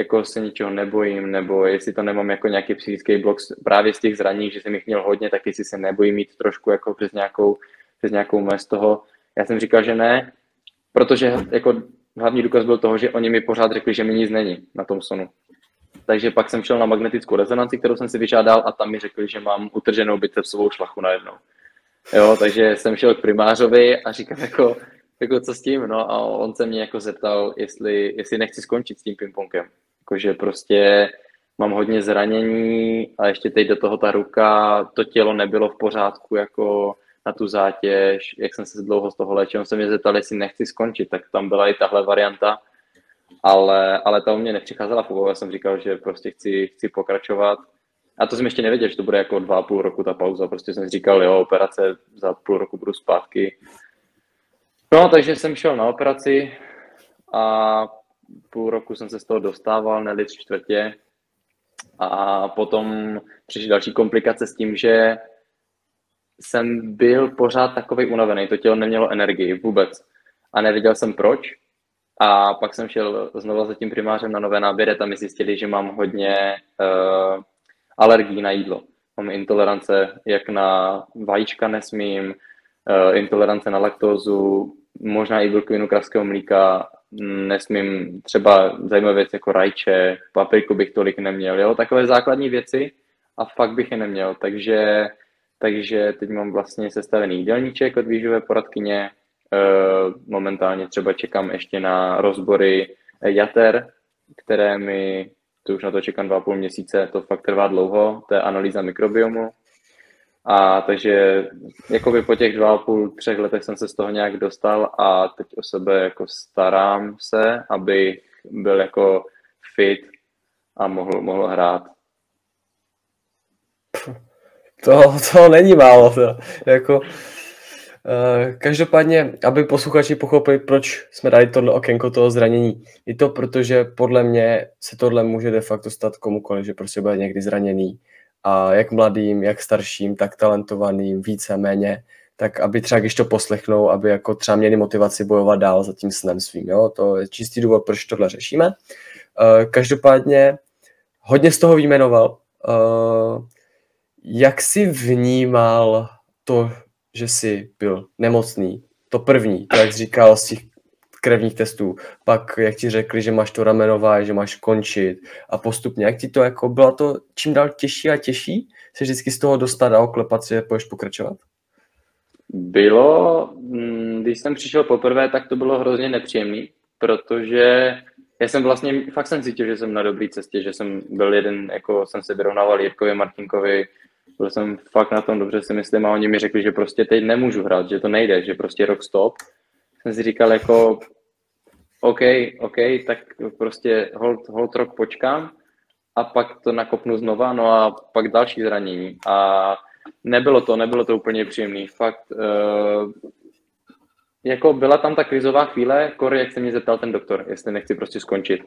jako 0.00 0.24
se 0.24 0.40
ničeho 0.40 0.70
nebojím, 0.70 1.30
nebo 1.30 1.66
jestli 1.66 1.92
to 1.92 2.02
nemám 2.02 2.30
jako 2.30 2.48
nějaký 2.48 2.74
psychický 2.74 3.16
blok 3.16 3.38
právě 3.64 3.94
z 3.94 3.98
těch 3.98 4.16
zraní, 4.16 4.50
že 4.50 4.60
jsem 4.60 4.74
jich 4.74 4.86
měl 4.86 5.02
hodně, 5.02 5.30
tak 5.30 5.46
jestli 5.46 5.64
se 5.64 5.78
nebojím 5.78 6.14
mít 6.14 6.36
trošku 6.36 6.70
jako 6.70 6.94
přes 6.94 7.12
nějakou, 7.12 7.58
přes 7.98 8.10
nějakou 8.12 8.40
mez 8.40 8.66
toho. 8.66 9.02
Já 9.38 9.44
jsem 9.44 9.60
říkal, 9.60 9.82
že 9.82 9.94
ne, 9.94 10.32
protože 10.92 11.34
jako 11.50 11.82
hlavní 12.16 12.42
důkaz 12.42 12.64
byl 12.64 12.78
toho, 12.78 12.98
že 12.98 13.10
oni 13.10 13.30
mi 13.30 13.40
pořád 13.40 13.72
řekli, 13.72 13.94
že 13.94 14.04
mi 14.04 14.14
nic 14.14 14.30
není 14.30 14.66
na 14.74 14.84
tom 14.84 15.02
sonu. 15.02 15.28
Takže 16.06 16.30
pak 16.30 16.50
jsem 16.50 16.62
šel 16.62 16.78
na 16.78 16.86
magnetickou 16.86 17.36
rezonanci, 17.36 17.78
kterou 17.78 17.96
jsem 17.96 18.08
si 18.08 18.18
vyžádal 18.18 18.62
a 18.66 18.72
tam 18.72 18.90
mi 18.90 18.98
řekli, 18.98 19.28
že 19.28 19.40
mám 19.40 19.70
utrženou 19.72 20.18
bicepsovou 20.18 20.70
šlachu 20.70 21.00
najednou. 21.00 21.32
Jo, 22.12 22.36
takže 22.38 22.76
jsem 22.76 22.96
šel 22.96 23.14
k 23.14 23.20
primářovi 23.20 24.02
a 24.02 24.12
říkám 24.12 24.40
jako, 24.40 24.76
jako 25.20 25.40
co 25.40 25.54
s 25.54 25.62
tím, 25.62 25.82
no 25.86 26.10
a 26.10 26.18
on 26.18 26.54
se 26.54 26.66
mě 26.66 26.80
jako 26.80 27.00
zeptal, 27.00 27.54
jestli, 27.56 28.14
jestli 28.16 28.38
nechci 28.38 28.62
skončit 28.62 28.98
s 28.98 29.02
tím 29.02 29.16
pingpongem. 29.16 29.66
Jakože 30.10 30.34
prostě 30.34 31.10
mám 31.58 31.70
hodně 31.70 32.02
zranění 32.02 33.14
a 33.18 33.26
ještě 33.28 33.50
teď 33.50 33.68
do 33.68 33.76
toho 33.76 33.96
ta 33.96 34.10
ruka, 34.10 34.84
to 34.94 35.04
tělo 35.04 35.32
nebylo 35.32 35.68
v 35.68 35.78
pořádku 35.78 36.36
jako 36.36 36.94
na 37.26 37.32
tu 37.32 37.46
zátěž, 37.46 38.34
jak 38.38 38.54
jsem 38.54 38.66
se 38.66 38.82
dlouho 38.82 39.10
z 39.10 39.16
toho 39.16 39.34
léčil, 39.34 39.64
se 39.64 39.76
mě 39.76 39.88
zeptal, 39.88 40.16
jestli 40.16 40.36
nechci 40.36 40.66
skončit, 40.66 41.08
tak 41.08 41.22
tam 41.32 41.48
byla 41.48 41.68
i 41.68 41.74
tahle 41.74 42.04
varianta, 42.04 42.58
ale, 43.42 43.98
ale 43.98 44.22
ta 44.22 44.32
u 44.32 44.38
mě 44.38 44.52
nepřicházela 44.52 45.02
v 45.02 45.28
já 45.28 45.34
jsem 45.34 45.52
říkal, 45.52 45.80
že 45.80 45.96
prostě 45.96 46.30
chci, 46.30 46.66
chci 46.66 46.88
pokračovat. 46.88 47.58
A 48.18 48.26
to 48.26 48.36
jsem 48.36 48.44
ještě 48.44 48.62
nevěděl, 48.62 48.88
že 48.88 48.96
to 48.96 49.02
bude 49.02 49.18
jako 49.18 49.38
dva 49.38 49.58
a 49.58 49.62
půl 49.62 49.82
roku 49.82 50.02
ta 50.02 50.14
pauza, 50.14 50.48
prostě 50.48 50.74
jsem 50.74 50.88
říkal, 50.88 51.22
jo, 51.22 51.40
operace, 51.40 51.96
za 52.16 52.32
půl 52.32 52.58
roku 52.58 52.76
budu 52.76 52.92
zpátky. 52.92 53.56
No, 54.92 55.08
takže 55.08 55.36
jsem 55.36 55.56
šel 55.56 55.76
na 55.76 55.86
operaci 55.86 56.52
a 57.32 57.99
půl 58.50 58.70
roku 58.70 58.94
jsem 58.94 59.08
se 59.08 59.20
z 59.20 59.24
toho 59.24 59.40
dostával, 59.40 60.04
ne 60.04 60.24
čtvrtě. 60.24 60.94
A 61.98 62.48
potom 62.48 63.20
přišly 63.46 63.68
další 63.68 63.92
komplikace 63.92 64.46
s 64.46 64.54
tím, 64.54 64.76
že 64.76 65.18
jsem 66.40 66.96
byl 66.96 67.28
pořád 67.28 67.68
takový 67.68 68.06
unavený, 68.06 68.48
to 68.48 68.56
tělo 68.56 68.74
nemělo 68.74 69.10
energii 69.10 69.60
vůbec. 69.60 70.04
A 70.52 70.60
nevěděl 70.60 70.94
jsem 70.94 71.12
proč. 71.12 71.54
A 72.20 72.54
pak 72.54 72.74
jsem 72.74 72.88
šel 72.88 73.30
znovu 73.34 73.66
za 73.66 73.74
tím 73.74 73.90
primářem 73.90 74.32
na 74.32 74.40
nové 74.40 74.60
náběry, 74.60 74.96
tam 74.96 75.08
mi 75.08 75.16
zjistili, 75.16 75.56
že 75.56 75.66
mám 75.66 75.96
hodně 75.96 76.56
uh, 76.80 77.42
alergií 77.98 78.42
na 78.42 78.50
jídlo. 78.50 78.82
Mám 79.16 79.30
intolerance 79.30 80.20
jak 80.26 80.48
na 80.48 81.02
vajíčka 81.26 81.68
nesmím, 81.68 82.24
uh, 82.24 83.16
intolerance 83.16 83.70
na 83.70 83.78
laktózu, 83.78 84.72
možná 85.00 85.40
i 85.40 85.48
bílkovinu 85.48 85.88
kravského 85.88 86.24
mlíka, 86.24 86.88
nesmím 87.12 88.20
třeba 88.22 88.78
zajímavé 88.84 89.14
věci 89.14 89.36
jako 89.36 89.52
rajče, 89.52 90.18
papriku 90.32 90.74
bych 90.74 90.90
tolik 90.90 91.18
neměl, 91.18 91.60
jo, 91.60 91.74
takové 91.74 92.06
základní 92.06 92.48
věci 92.48 92.92
a 93.38 93.44
fakt 93.44 93.74
bych 93.74 93.90
je 93.90 93.96
neměl, 93.96 94.34
takže, 94.34 95.08
takže 95.58 96.12
teď 96.20 96.30
mám 96.30 96.52
vlastně 96.52 96.90
sestavený 96.90 97.38
jídelníček 97.38 97.96
od 97.96 98.06
výživové 98.06 98.40
poradkyně, 98.40 99.00
e, 99.00 99.10
momentálně 100.26 100.88
třeba 100.88 101.12
čekám 101.12 101.50
ještě 101.50 101.80
na 101.80 102.20
rozbory 102.20 102.96
jater, 103.24 103.88
které 104.36 104.78
mi, 104.78 105.30
to 105.62 105.74
už 105.74 105.82
na 105.82 105.90
to 105.90 106.00
čekám 106.00 106.26
dva 106.26 106.36
a 106.36 106.40
půl 106.40 106.56
měsíce, 106.56 107.08
to 107.12 107.22
fakt 107.22 107.42
trvá 107.42 107.68
dlouho, 107.68 108.22
to 108.28 108.34
je 108.34 108.40
analýza 108.40 108.82
mikrobiomu, 108.82 109.50
a 110.44 110.80
takže 110.80 111.46
jakoby 111.90 112.22
po 112.22 112.34
těch 112.34 112.56
dva 112.56 112.74
a 112.74 112.78
půl, 112.78 113.10
třech 113.10 113.38
letech 113.38 113.64
jsem 113.64 113.76
se 113.76 113.88
z 113.88 113.94
toho 113.94 114.10
nějak 114.10 114.36
dostal 114.36 114.90
a 114.98 115.28
teď 115.28 115.46
o 115.56 115.62
sebe 115.62 116.00
jako 116.00 116.26
starám 116.28 117.16
se, 117.20 117.64
aby 117.70 118.20
byl 118.44 118.80
jako 118.80 119.24
fit 119.74 120.00
a 120.76 120.88
mohl, 120.88 121.20
mohl 121.20 121.46
hrát. 121.46 121.82
To, 124.84 125.02
to 125.32 125.48
není 125.48 125.74
málo. 125.74 126.14
To. 126.14 126.36
Jako, 126.66 127.00
Uh, 128.04 128.54
každopádně, 128.58 129.32
aby 129.44 129.64
posluchači 129.64 130.14
pochopili, 130.14 130.58
proč 130.58 131.06
jsme 131.10 131.30
dali 131.30 131.46
tohle 131.46 131.72
okénko 131.72 132.10
toho 132.10 132.30
zranění. 132.30 132.84
Je 133.06 133.14
to 133.14 133.28
proto, 133.28 133.62
že 133.62 133.84
podle 133.84 134.22
mě 134.22 134.66
se 134.80 134.96
tohle 134.96 135.24
může 135.24 135.50
de 135.50 135.60
facto 135.60 135.90
stát 135.90 136.16
komukoliv, 136.16 136.66
že 136.66 136.74
prostě 136.74 137.00
bude 137.00 137.16
někdy 137.16 137.42
zraněný 137.42 138.00
a 138.44 138.74
jak 138.74 138.92
mladým, 138.92 139.42
jak 139.42 139.62
starším, 139.62 140.16
tak 140.16 140.36
talentovaným, 140.36 141.22
více, 141.22 141.56
méně, 141.56 142.04
tak 142.36 142.60
aby 142.60 142.80
třeba 142.80 142.98
když 142.98 143.14
to 143.14 143.24
poslechnou, 143.24 143.90
aby 143.90 144.10
jako 144.10 144.34
třeba 144.34 144.56
měli 144.56 144.76
motivaci 144.76 145.24
bojovat 145.24 145.56
dál 145.56 145.84
za 145.84 145.92
tím 145.92 146.10
snem 146.10 146.40
svým. 146.40 146.68
Jo? 146.68 146.88
To 146.96 147.16
je 147.16 147.28
čistý 147.28 147.60
důvod, 147.60 147.86
proč 147.86 148.04
tohle 148.04 148.28
řešíme. 148.28 148.66
Uh, 148.66 149.70
každopádně 149.70 150.58
hodně 151.20 151.52
z 151.52 151.58
toho 151.58 151.76
výjmenoval. 151.76 152.38
Uh, 152.68 153.44
jak 154.24 154.60
jsi 154.60 154.86
vnímal 154.86 156.08
to, 156.44 156.70
že 157.14 157.28
jsi 157.28 157.70
byl 157.78 158.06
nemocný? 158.18 158.84
To 159.08 159.18
první, 159.18 159.66
to 159.66 159.76
jak 159.76 159.92
říkal 159.92 160.36
z 160.36 160.44
těch 160.44 160.58
krevních 161.20 161.54
testů, 161.54 161.96
pak 162.24 162.54
jak 162.58 162.76
ti 162.76 162.90
řekli, 162.90 163.22
že 163.22 163.32
máš 163.32 163.50
to 163.50 163.64
ramenová, 163.64 164.22
že 164.22 164.32
máš 164.32 164.56
končit 164.56 165.18
a 165.50 165.58
postupně, 165.58 166.04
jak 166.04 166.18
ti 166.18 166.28
to 166.28 166.42
jako 166.42 166.68
bylo 166.68 166.92
to 166.92 167.16
čím 167.34 167.54
dál 167.54 167.68
těžší 167.68 168.10
a 168.10 168.16
těžší 168.16 168.68
se 168.96 169.04
vždycky 169.04 169.30
z 169.30 169.38
toho 169.38 169.56
dostat 169.56 169.92
a 169.92 170.00
oklepat 170.00 170.44
si, 170.44 170.62
pojď 170.62 170.82
pokračovat? 170.90 171.36
Bylo, 172.48 173.50
mm, 173.56 174.22
když 174.22 174.40
jsem 174.40 174.54
přišel 174.54 174.84
poprvé, 174.84 175.28
tak 175.28 175.48
to 175.48 175.56
bylo 175.56 175.78
hrozně 175.78 176.08
nepříjemný, 176.08 176.70
protože 176.98 177.96
já 178.40 178.48
jsem 178.48 178.62
vlastně, 178.62 179.10
fakt 179.10 179.26
jsem 179.26 179.42
cítil, 179.42 179.66
že 179.66 179.76
jsem 179.76 179.92
na 179.92 180.02
dobré 180.02 180.28
cestě, 180.28 180.62
že 180.62 180.72
jsem 180.72 181.02
byl 181.10 181.34
jeden, 181.34 181.70
jako 181.72 182.06
jsem 182.06 182.22
se 182.22 182.34
vyrovnával 182.34 182.80
Jirkovi 182.80 183.14
Martinkovi, 183.14 183.84
byl 184.38 184.50
jsem 184.50 184.78
fakt 184.92 185.10
na 185.10 185.22
tom 185.22 185.38
dobře 185.38 185.62
si 185.62 185.74
myslím 185.74 186.06
a 186.06 186.12
oni 186.12 186.28
mi 186.28 186.38
řekli, 186.38 186.62
že 186.62 186.72
prostě 186.72 187.04
teď 187.04 187.24
nemůžu 187.24 187.62
hrát, 187.62 187.88
že 187.88 188.00
to 188.00 188.08
nejde, 188.08 188.44
že 188.44 188.54
prostě 188.54 188.86
rok 188.86 189.02
stop 189.02 189.34
jsem 190.02 190.14
si 190.14 190.22
říkal 190.22 190.52
jako, 190.52 190.98
OK, 192.00 192.20
OK, 192.60 192.76
tak 193.06 193.18
prostě 193.58 194.10
hold, 194.14 194.48
hold 194.48 194.76
rok 194.76 194.96
počkám 194.96 195.50
a 196.16 196.24
pak 196.24 196.60
to 196.60 196.72
nakopnu 196.72 197.16
znova, 197.16 197.52
no 197.52 197.72
a 197.72 197.96
pak 198.12 198.28
další 198.28 198.62
zranění. 198.62 199.18
A 199.26 199.76
nebylo 200.24 200.60
to, 200.60 200.76
nebylo 200.76 201.04
to 201.04 201.16
úplně 201.16 201.44
příjemný. 201.44 201.86
Fakt, 201.86 202.32
uh, 202.32 203.12
jako 204.44 204.72
byla 204.72 204.98
tam 204.98 205.14
ta 205.14 205.24
krizová 205.24 205.64
chvíle, 205.64 206.12
Kory, 206.16 206.38
jak 206.38 206.52
se 206.52 206.60
mě 206.60 206.72
zeptal 206.72 206.98
ten 206.98 207.12
doktor, 207.12 207.44
jestli 207.48 207.72
nechci 207.72 207.94
prostě 207.94 208.20
skončit. 208.20 208.60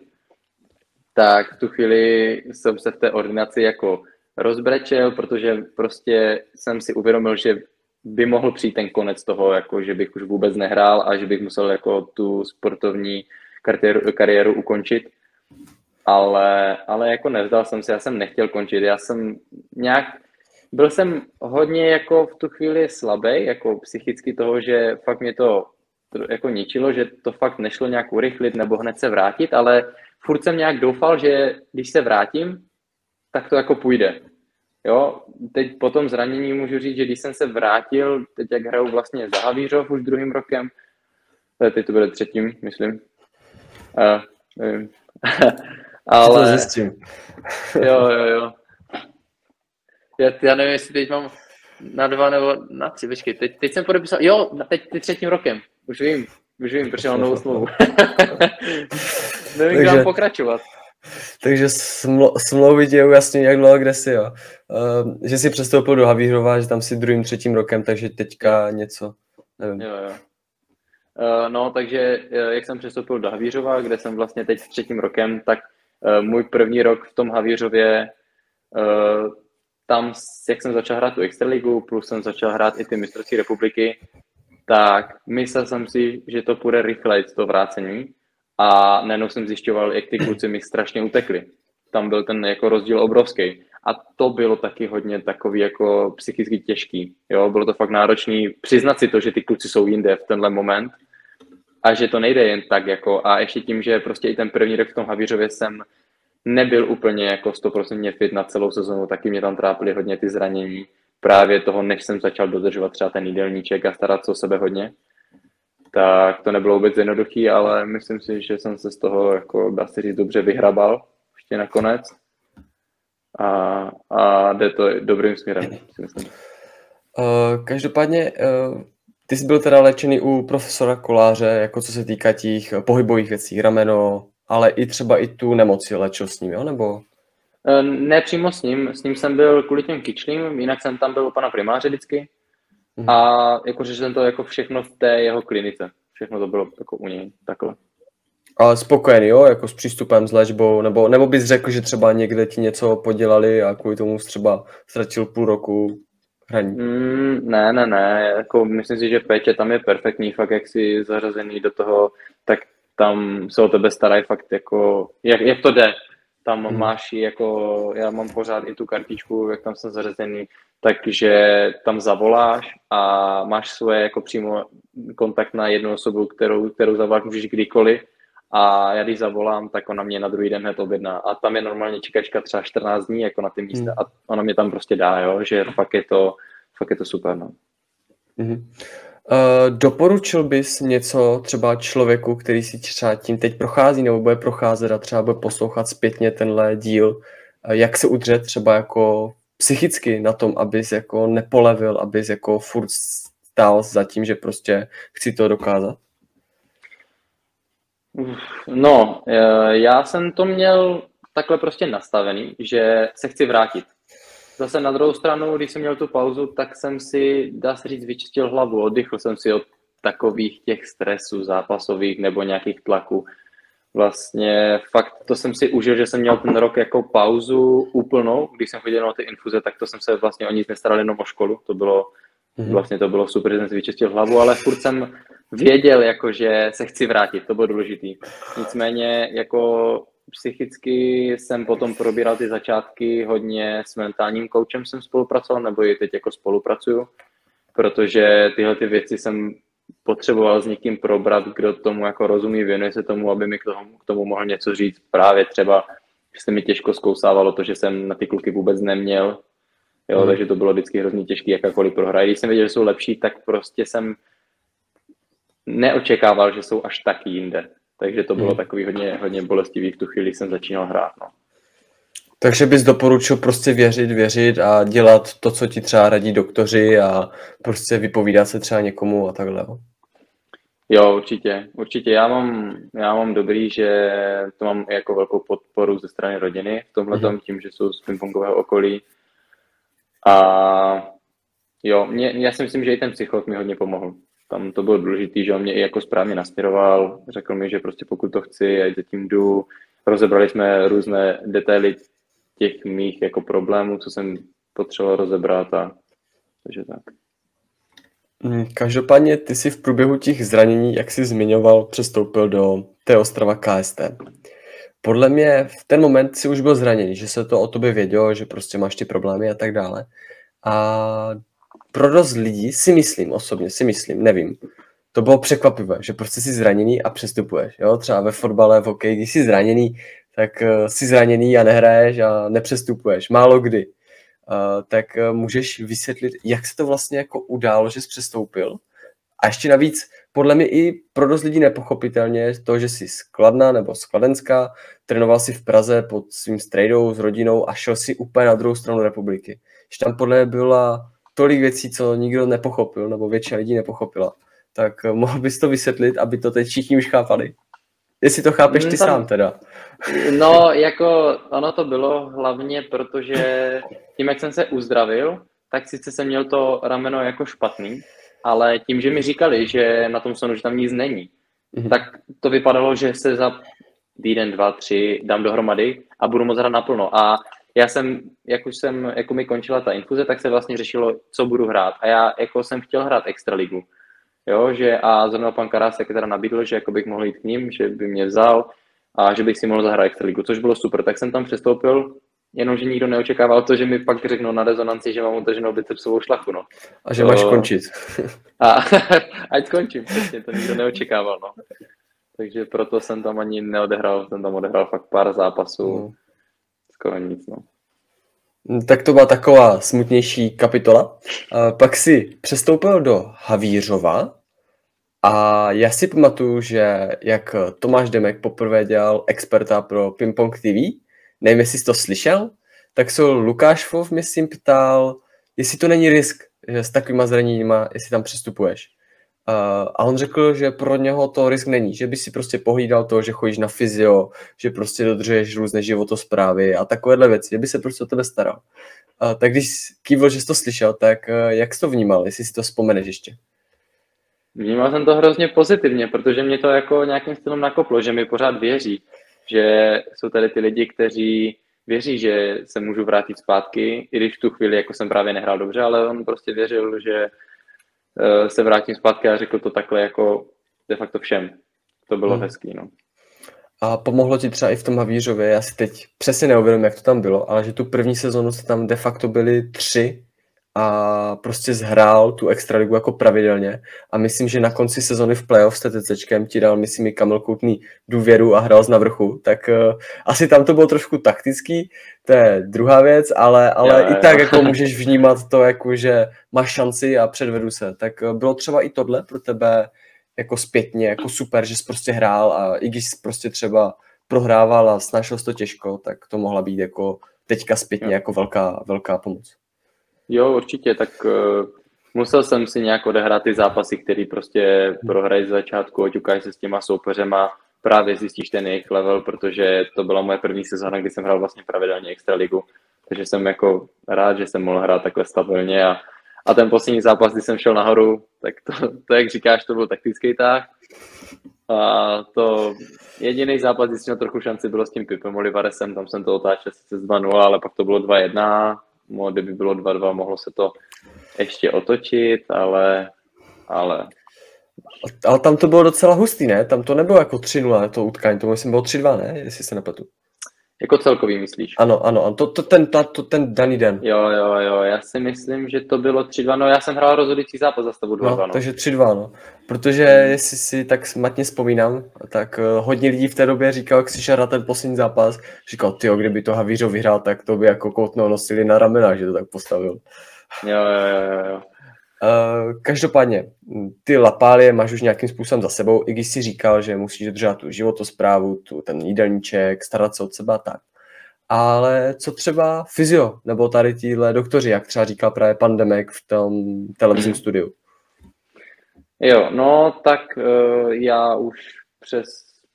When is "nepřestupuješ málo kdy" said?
332.50-333.86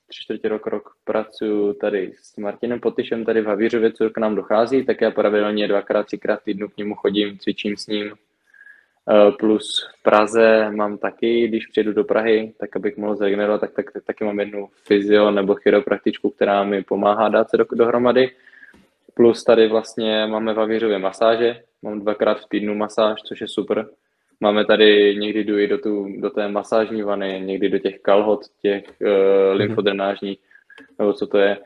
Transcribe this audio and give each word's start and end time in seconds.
tři 0.07 0.23
čtvrtě 0.23 0.49
rok, 0.49 0.67
rok 0.67 0.89
pracuji 1.03 1.73
tady 1.73 2.13
s 2.21 2.37
Martinem 2.37 2.79
Potyšem 2.79 3.25
tady 3.25 3.41
v 3.41 3.45
Havířově, 3.45 3.91
co 3.91 4.09
k 4.09 4.17
nám 4.17 4.35
dochází, 4.35 4.85
tak 4.85 5.01
já 5.01 5.11
pravidelně 5.11 5.67
dvakrát, 5.67 6.05
třikrát 6.05 6.39
týdnu 6.43 6.67
k 6.67 6.77
němu 6.77 6.95
chodím, 6.95 7.37
cvičím 7.39 7.77
s 7.77 7.87
ním. 7.87 8.13
Uh, 9.09 9.31
plus 9.31 9.89
v 9.99 10.03
Praze 10.03 10.71
mám 10.71 10.97
taky, 10.97 11.47
když 11.47 11.67
přijedu 11.67 11.93
do 11.93 12.03
Prahy, 12.03 12.53
tak 12.59 12.75
abych 12.75 12.97
mohl 12.97 13.15
zregenerovat, 13.15 13.61
tak, 13.61 13.71
tak, 13.71 13.91
tak 13.91 14.03
taky 14.03 14.23
mám 14.23 14.39
jednu 14.39 14.69
fyzio 14.83 15.31
nebo 15.31 15.55
chiropraktičku, 15.55 16.29
která 16.29 16.63
mi 16.63 16.83
pomáhá 16.83 17.29
dát 17.29 17.49
se 17.49 17.57
do, 17.57 17.65
dohromady. 17.73 18.31
Plus 19.13 19.43
tady 19.43 19.67
vlastně 19.67 20.25
máme 20.25 20.53
v 20.53 20.59
Avířově 20.59 20.99
masáže, 20.99 21.61
mám 21.81 21.99
dvakrát 21.99 22.39
v 22.39 22.49
týdnu 22.49 22.75
masáž, 22.75 23.21
což 23.21 23.41
je 23.41 23.47
super. 23.47 23.87
Máme 24.39 24.65
tady, 24.65 25.15
někdy 25.15 25.43
jdu 25.43 25.59
i 25.59 25.67
do, 25.67 25.77
tu, 25.77 26.07
do 26.19 26.29
té 26.29 26.47
masážní 26.47 27.01
vany, 27.01 27.41
někdy 27.45 27.69
do 27.69 27.79
těch 27.79 27.99
kalhot, 27.99 28.39
těch 28.61 28.83
uh, 29.01 29.07
lymfodrenážních, 29.53 30.39
nebo 30.99 31.13
co 31.13 31.27
to 31.27 31.37
je. 31.37 31.57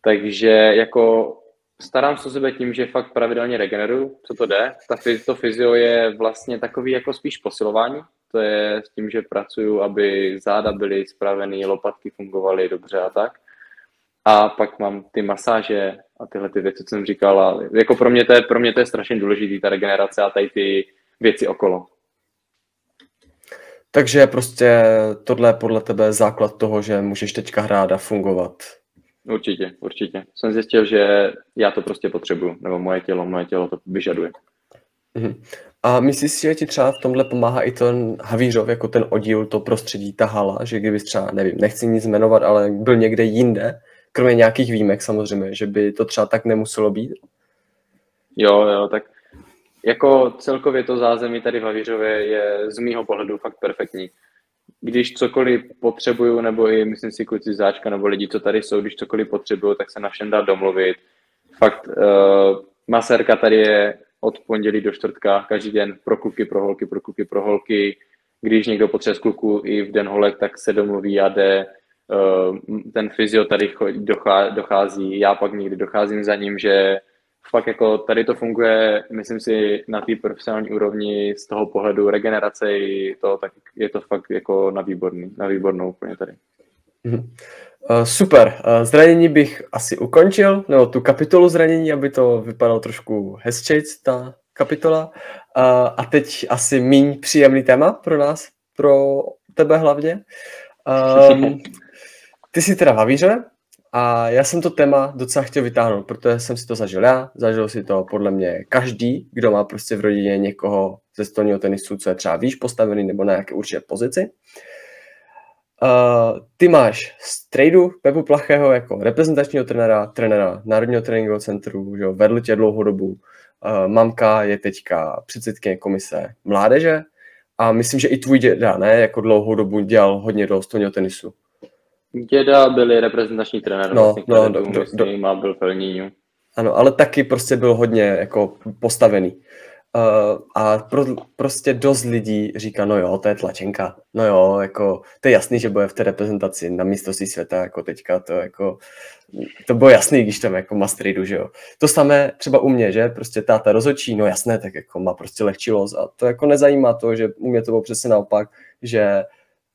Takže 0.00 0.50
jako 0.50 1.36
starám 1.82 2.16
se 2.16 2.28
o 2.28 2.30
sebe 2.30 2.52
tím, 2.52 2.74
že 2.74 2.86
fakt 2.86 3.12
pravidelně 3.12 3.56
regeneruju, 3.56 4.18
co 4.22 4.34
to 4.34 4.46
jde. 4.46 4.74
Ta, 4.88 4.96
to 5.26 5.34
fyzio 5.34 5.74
je 5.74 6.16
vlastně 6.16 6.58
takový 6.58 6.92
jako 6.92 7.12
spíš 7.12 7.36
posilování. 7.36 8.00
To 8.32 8.38
je 8.38 8.82
s 8.86 8.94
tím, 8.94 9.10
že 9.10 9.22
pracuju, 9.22 9.80
aby 9.80 10.38
záda 10.40 10.72
byly 10.72 11.06
spravený, 11.06 11.66
lopatky 11.66 12.10
fungovaly 12.10 12.68
dobře 12.68 13.00
a 13.00 13.10
tak. 13.10 13.32
A 14.24 14.48
pak 14.48 14.78
mám 14.78 15.04
ty 15.12 15.22
masáže 15.22 15.98
a 16.20 16.26
tyhle 16.26 16.48
ty 16.48 16.60
věci, 16.60 16.84
co 16.84 16.94
jsem 16.94 17.06
říkal. 17.06 17.40
A 17.40 17.60
jako 17.74 17.96
pro 17.96 18.10
mě 18.10 18.24
to 18.24 18.32
je, 18.32 18.42
pro 18.42 18.60
mě 18.60 18.72
to 18.72 18.80
je 18.80 18.86
strašně 18.86 19.16
důležitý, 19.16 19.60
ta 19.60 19.68
regenerace 19.68 20.22
a 20.22 20.30
tady 20.30 20.50
ty 20.50 20.86
věci 21.20 21.48
okolo. 21.48 21.86
Takže 23.90 24.26
prostě 24.26 24.84
tohle 25.24 25.48
je 25.48 25.52
podle 25.52 25.80
tebe 25.80 26.12
základ 26.12 26.58
toho, 26.58 26.82
že 26.82 27.02
můžeš 27.02 27.32
teďka 27.32 27.60
hrát 27.60 27.92
a 27.92 27.96
fungovat. 27.96 28.62
Určitě, 29.28 29.72
určitě. 29.80 30.24
Jsem 30.34 30.52
zjistil, 30.52 30.84
že 30.84 31.32
já 31.56 31.70
to 31.70 31.82
prostě 31.82 32.08
potřebuju, 32.08 32.56
nebo 32.60 32.78
moje 32.78 33.00
tělo, 33.00 33.26
moje 33.26 33.44
tělo 33.44 33.68
to 33.68 33.78
vyžaduje. 33.86 34.30
Mhm. 35.14 35.42
A 35.82 36.00
myslíš 36.00 36.32
si, 36.32 36.46
že 36.46 36.54
ti 36.54 36.66
třeba 36.66 36.92
v 36.92 37.02
tomhle 37.02 37.24
pomáhá 37.24 37.62
i 37.62 37.72
ten 37.72 38.16
Havířov, 38.22 38.68
jako 38.68 38.88
ten 38.88 39.06
oddíl, 39.08 39.46
to 39.46 39.60
prostředí, 39.60 40.12
ta 40.12 40.26
hala, 40.26 40.64
že 40.64 40.80
kdyby 40.80 40.98
třeba, 40.98 41.30
nevím, 41.32 41.56
nechci 41.60 41.86
nic 41.86 42.06
jmenovat, 42.06 42.42
ale 42.42 42.70
byl 42.70 42.96
někde 42.96 43.24
jinde, 43.24 43.80
kromě 44.12 44.34
nějakých 44.34 44.72
výjimek 44.72 45.02
samozřejmě, 45.02 45.54
že 45.54 45.66
by 45.66 45.92
to 45.92 46.04
třeba 46.04 46.26
tak 46.26 46.44
nemuselo 46.44 46.90
být? 46.90 47.14
Jo, 48.36 48.62
jo, 48.62 48.88
tak 48.88 49.02
jako 49.84 50.30
celkově 50.38 50.84
to 50.84 50.96
zázemí 50.96 51.40
tady 51.40 51.60
v 51.60 51.62
Havířově 51.62 52.26
je 52.26 52.70
z 52.70 52.78
mýho 52.78 53.04
pohledu 53.04 53.38
fakt 53.38 53.56
perfektní. 53.60 54.10
Když 54.86 55.14
cokoliv 55.14 55.62
potřebuju, 55.80 56.40
nebo 56.40 56.68
i 56.68 56.84
myslím 56.84 57.12
si 57.12 57.24
kluci 57.24 57.54
záčka 57.54 57.90
nebo 57.90 58.06
lidi, 58.06 58.28
co 58.28 58.40
tady 58.40 58.62
jsou, 58.62 58.80
když 58.80 58.94
cokoliv 58.94 59.28
potřebuju, 59.28 59.74
tak 59.74 59.90
se 59.90 60.00
na 60.00 60.08
všem 60.08 60.30
dá 60.30 60.40
domluvit. 60.40 60.96
Fakt 61.58 61.88
uh, 61.88 61.94
masérka 62.88 63.36
tady 63.36 63.56
je 63.56 63.98
od 64.20 64.38
pondělí 64.46 64.80
do 64.80 64.92
čtvrtka, 64.92 65.46
každý 65.48 65.70
den 65.70 65.98
pro 66.04 66.16
kluky, 66.16 66.44
pro 66.44 66.60
holky, 66.60 66.86
pro 66.86 67.00
kluky, 67.00 67.24
pro 67.24 67.42
holky. 67.42 67.96
Když 68.40 68.66
někdo 68.66 68.88
potřebuje 68.88 69.14
z 69.14 69.18
kluku 69.18 69.62
i 69.64 69.82
v 69.82 69.92
den 69.92 70.08
holek, 70.08 70.38
tak 70.38 70.58
se 70.58 70.72
domluví 70.72 71.20
a 71.20 71.28
jde. 71.28 71.66
Uh, 72.08 72.58
ten 72.94 73.10
fyzio 73.10 73.44
tady 73.44 73.74
dochází, 74.50 75.18
já 75.18 75.34
pak 75.34 75.52
někdy 75.52 75.76
docházím 75.76 76.24
za 76.24 76.34
ním, 76.34 76.58
že 76.58 77.00
fakt 77.50 77.66
jako 77.66 77.98
tady 77.98 78.24
to 78.24 78.34
funguje, 78.34 79.04
myslím 79.12 79.40
si, 79.40 79.84
na 79.88 80.00
té 80.00 80.16
profesionální 80.16 80.70
úrovni 80.70 81.34
z 81.38 81.46
toho 81.46 81.66
pohledu 81.66 82.10
regenerace 82.10 82.78
i 82.78 83.16
to, 83.20 83.36
tak 83.36 83.52
je 83.76 83.88
to 83.88 84.00
fakt 84.00 84.30
jako 84.30 84.70
na 84.70 84.82
výborný, 84.82 85.34
na 85.38 85.46
výbornou 85.46 85.88
úplně 85.88 86.16
tady. 86.16 86.32
Uh, 87.04 88.04
super. 88.04 88.48
Uh, 88.48 88.84
zranění 88.84 89.28
bych 89.28 89.62
asi 89.72 89.98
ukončil, 89.98 90.64
nebo 90.68 90.86
tu 90.86 91.00
kapitolu 91.00 91.48
zranění, 91.48 91.92
aby 91.92 92.10
to 92.10 92.40
vypadalo 92.40 92.80
trošku 92.80 93.38
hezčejc, 93.42 94.02
ta 94.02 94.34
kapitola. 94.52 95.06
Uh, 95.06 95.62
a 95.96 96.04
teď 96.10 96.46
asi 96.48 96.80
míň 96.80 97.20
příjemný 97.20 97.62
téma 97.62 97.92
pro 97.92 98.18
nás, 98.18 98.48
pro 98.76 99.22
tebe 99.54 99.76
hlavně. 99.76 100.24
Um, 101.32 101.62
ty 102.50 102.62
jsi 102.62 102.76
teda 102.76 102.92
v 102.92 102.96
Havíře, 102.96 103.44
a 103.96 104.30
já 104.30 104.44
jsem 104.44 104.62
to 104.62 104.70
téma 104.70 105.12
docela 105.16 105.44
chtěl 105.44 105.62
vytáhnout, 105.62 106.06
protože 106.06 106.40
jsem 106.40 106.56
si 106.56 106.66
to 106.66 106.74
zažil 106.74 107.04
já, 107.04 107.30
zažil 107.34 107.68
si 107.68 107.84
to 107.84 108.06
podle 108.10 108.30
mě 108.30 108.64
každý, 108.68 109.28
kdo 109.32 109.50
má 109.50 109.64
prostě 109.64 109.96
v 109.96 110.00
rodině 110.00 110.38
někoho 110.38 110.98
ze 111.16 111.24
stolního 111.24 111.58
tenisu, 111.58 111.96
co 111.96 112.08
je 112.08 112.14
třeba 112.14 112.36
výš 112.36 112.54
postavený 112.54 113.04
nebo 113.04 113.24
na 113.24 113.32
nějaké 113.32 113.54
určité 113.54 113.80
pozici. 113.80 114.30
Uh, 115.82 116.38
ty 116.56 116.68
máš 116.68 117.16
tradu 117.50 117.90
Pepu 118.02 118.22
Plachého 118.22 118.72
jako 118.72 118.98
reprezentačního 119.02 119.64
trenéra, 119.64 120.06
trenéra 120.06 120.62
Národního 120.64 121.02
tréninkového 121.02 121.40
centru, 121.40 121.96
že 121.96 122.06
vedl 122.06 122.40
tě 122.40 122.56
dlouhou 122.56 122.82
dobu. 122.82 123.06
Uh, 123.06 123.16
mamka 123.86 124.42
je 124.42 124.58
teďka 124.58 125.22
předsedkyně 125.26 125.76
komise 125.76 126.34
mládeže 126.44 127.02
a 127.58 127.72
myslím, 127.72 128.00
že 128.00 128.08
i 128.08 128.18
tvůj 128.18 128.38
děda, 128.38 128.78
ne, 128.78 129.00
jako 129.00 129.20
dlouhou 129.20 129.54
dobu 129.54 129.80
dělal 129.80 130.18
hodně 130.18 130.46
do 130.46 130.62
stolního 130.62 130.90
tenisu. 130.90 131.34
Děda 132.30 132.68
byli 132.68 133.00
reprezentační 133.00 133.60
trenér, 133.60 133.94
no, 133.94 134.02
vlastně, 134.02 134.24
no, 134.28 134.48
do, 134.48 134.60
do, 134.60 134.84
do, 134.92 135.18
má 135.18 135.34
byl 135.34 135.54
Felníňu. 135.54 136.10
Ano, 136.56 136.76
ale 136.76 136.92
taky 136.92 137.24
prostě 137.24 137.56
byl 137.56 137.74
hodně 137.74 138.02
jako 138.02 138.56
postavený. 138.80 139.36
Uh, 139.96 140.38
a 140.54 140.78
pro, 140.78 141.06
prostě 141.36 141.74
dost 141.74 142.04
lidí 142.04 142.52
říká, 142.56 142.84
no 142.84 142.98
jo, 142.98 143.18
to 143.18 143.28
je 143.28 143.34
tlačenka, 143.34 143.96
no 144.14 144.26
jo, 144.26 144.58
jako, 144.60 145.02
to 145.20 145.28
je 145.28 145.32
jasný, 145.32 145.58
že 145.58 145.68
bude 145.68 145.88
v 145.88 145.92
té 145.92 146.02
reprezentaci 146.02 146.70
na 146.70 146.84
mistrovství 146.84 147.26
světa, 147.26 147.56
jako 147.56 147.82
teďka, 147.82 148.20
to 148.20 148.32
jako, 148.32 148.78
to 149.66 149.74
bylo 149.74 149.90
jasný, 149.90 150.22
když 150.22 150.38
tam 150.38 150.54
jako 150.54 150.74
Mastridu, 150.74 151.24
že 151.24 151.36
jo. 151.36 151.50
To 151.78 151.88
samé 151.88 152.32
třeba 152.38 152.58
u 152.58 152.68
mě, 152.68 152.92
že, 152.92 153.08
prostě 153.08 153.42
táta 153.42 153.72
rozhodčí, 153.72 154.16
no 154.16 154.26
jasné, 154.26 154.58
tak 154.58 154.74
jako 154.74 155.00
má 155.00 155.14
prostě 155.14 155.44
lehčí 155.44 155.72
los 155.72 155.94
a 155.94 156.08
to 156.16 156.26
jako 156.26 156.46
nezajímá 156.46 156.94
to, 156.94 157.16
že 157.16 157.28
u 157.28 157.50
mě 157.50 157.62
to 157.62 157.70
bylo 157.70 157.82
přesně 157.82 158.10
naopak, 158.10 158.48
že 158.82 159.24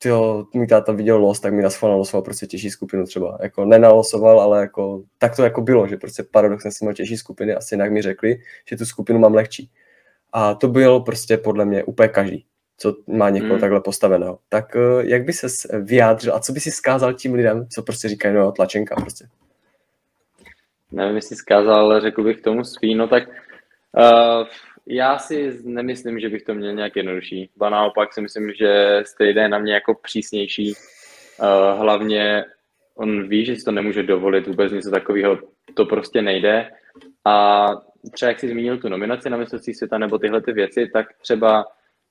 tyjo, 0.02 0.46
můj 0.54 0.66
táta 0.66 0.92
viděl 0.92 1.18
los, 1.18 1.40
tak 1.40 1.52
mi 1.52 1.62
na 1.62 1.70
schvál 1.70 1.92
nalosoval 1.92 2.22
prostě 2.22 2.46
těžší 2.46 2.70
skupinu 2.70 3.06
třeba. 3.06 3.38
Jako 3.42 3.64
nenalosoval, 3.64 4.40
ale 4.40 4.60
jako, 4.60 5.02
tak 5.18 5.36
to 5.36 5.44
jako 5.44 5.60
bylo, 5.60 5.86
že 5.86 5.96
prostě 5.96 6.22
paradoxně 6.22 6.70
jsem 6.70 6.86
měl 6.86 6.94
těžší 6.94 7.16
skupiny, 7.16 7.54
asi 7.54 7.74
jinak 7.74 7.92
mi 7.92 8.02
řekli, 8.02 8.36
že 8.68 8.76
tu 8.76 8.84
skupinu 8.84 9.18
mám 9.18 9.34
lehčí. 9.34 9.70
A 10.32 10.54
to 10.54 10.68
byl 10.68 11.00
prostě 11.00 11.36
podle 11.36 11.64
mě 11.64 11.84
úplně 11.84 12.08
každý, 12.08 12.44
co 12.76 12.96
má 13.06 13.30
někoho 13.30 13.52
hmm. 13.52 13.60
takhle 13.60 13.80
postaveného. 13.80 14.38
Tak 14.48 14.76
eh, 14.76 14.80
jak 15.02 15.24
by 15.24 15.32
se 15.32 15.46
vyjádřil 15.80 16.34
a 16.34 16.40
co 16.40 16.52
by 16.52 16.60
si 16.60 16.70
skázal 16.70 17.14
tím 17.14 17.34
lidem, 17.34 17.66
co 17.68 17.82
prostě 17.82 18.08
říkají, 18.08 18.34
no 18.34 18.52
tlačenka 18.52 18.94
prostě? 18.94 19.24
Nevím, 20.92 21.16
jestli 21.16 21.36
zkázal, 21.36 21.74
ale 21.74 22.00
řekl 22.00 22.24
bych 22.24 22.40
tomu 22.40 22.64
svý, 22.64 22.94
no 22.94 23.08
tak 23.08 23.28
uh, 23.28 24.46
já 24.90 25.18
si 25.18 25.60
nemyslím, 25.64 26.20
že 26.20 26.28
bych 26.28 26.42
to 26.42 26.54
měl 26.54 26.74
nějak 26.74 26.96
jednodušší. 26.96 27.50
Ba 27.56 27.70
naopak 27.70 28.12
si 28.12 28.20
myslím, 28.20 28.52
že 28.52 29.02
jde 29.20 29.48
na 29.48 29.58
mě 29.58 29.74
jako 29.74 29.94
přísnější. 29.94 30.72
Uh, 30.72 31.80
hlavně 31.80 32.44
on 32.94 33.28
ví, 33.28 33.44
že 33.44 33.56
si 33.56 33.64
to 33.64 33.72
nemůže 33.72 34.02
dovolit 34.02 34.46
vůbec 34.46 34.72
něco 34.72 34.90
takového. 34.90 35.38
To 35.74 35.84
prostě 35.84 36.22
nejde. 36.22 36.70
A 37.24 37.68
třeba 38.12 38.28
jak 38.28 38.40
jsi 38.40 38.48
zmínil 38.48 38.78
tu 38.78 38.88
nominaci 38.88 39.30
na 39.30 39.36
mistrovství 39.36 39.74
světa 39.74 39.98
nebo 39.98 40.18
tyhle 40.18 40.40
ty 40.40 40.52
věci, 40.52 40.90
tak 40.92 41.06
třeba 41.22 41.64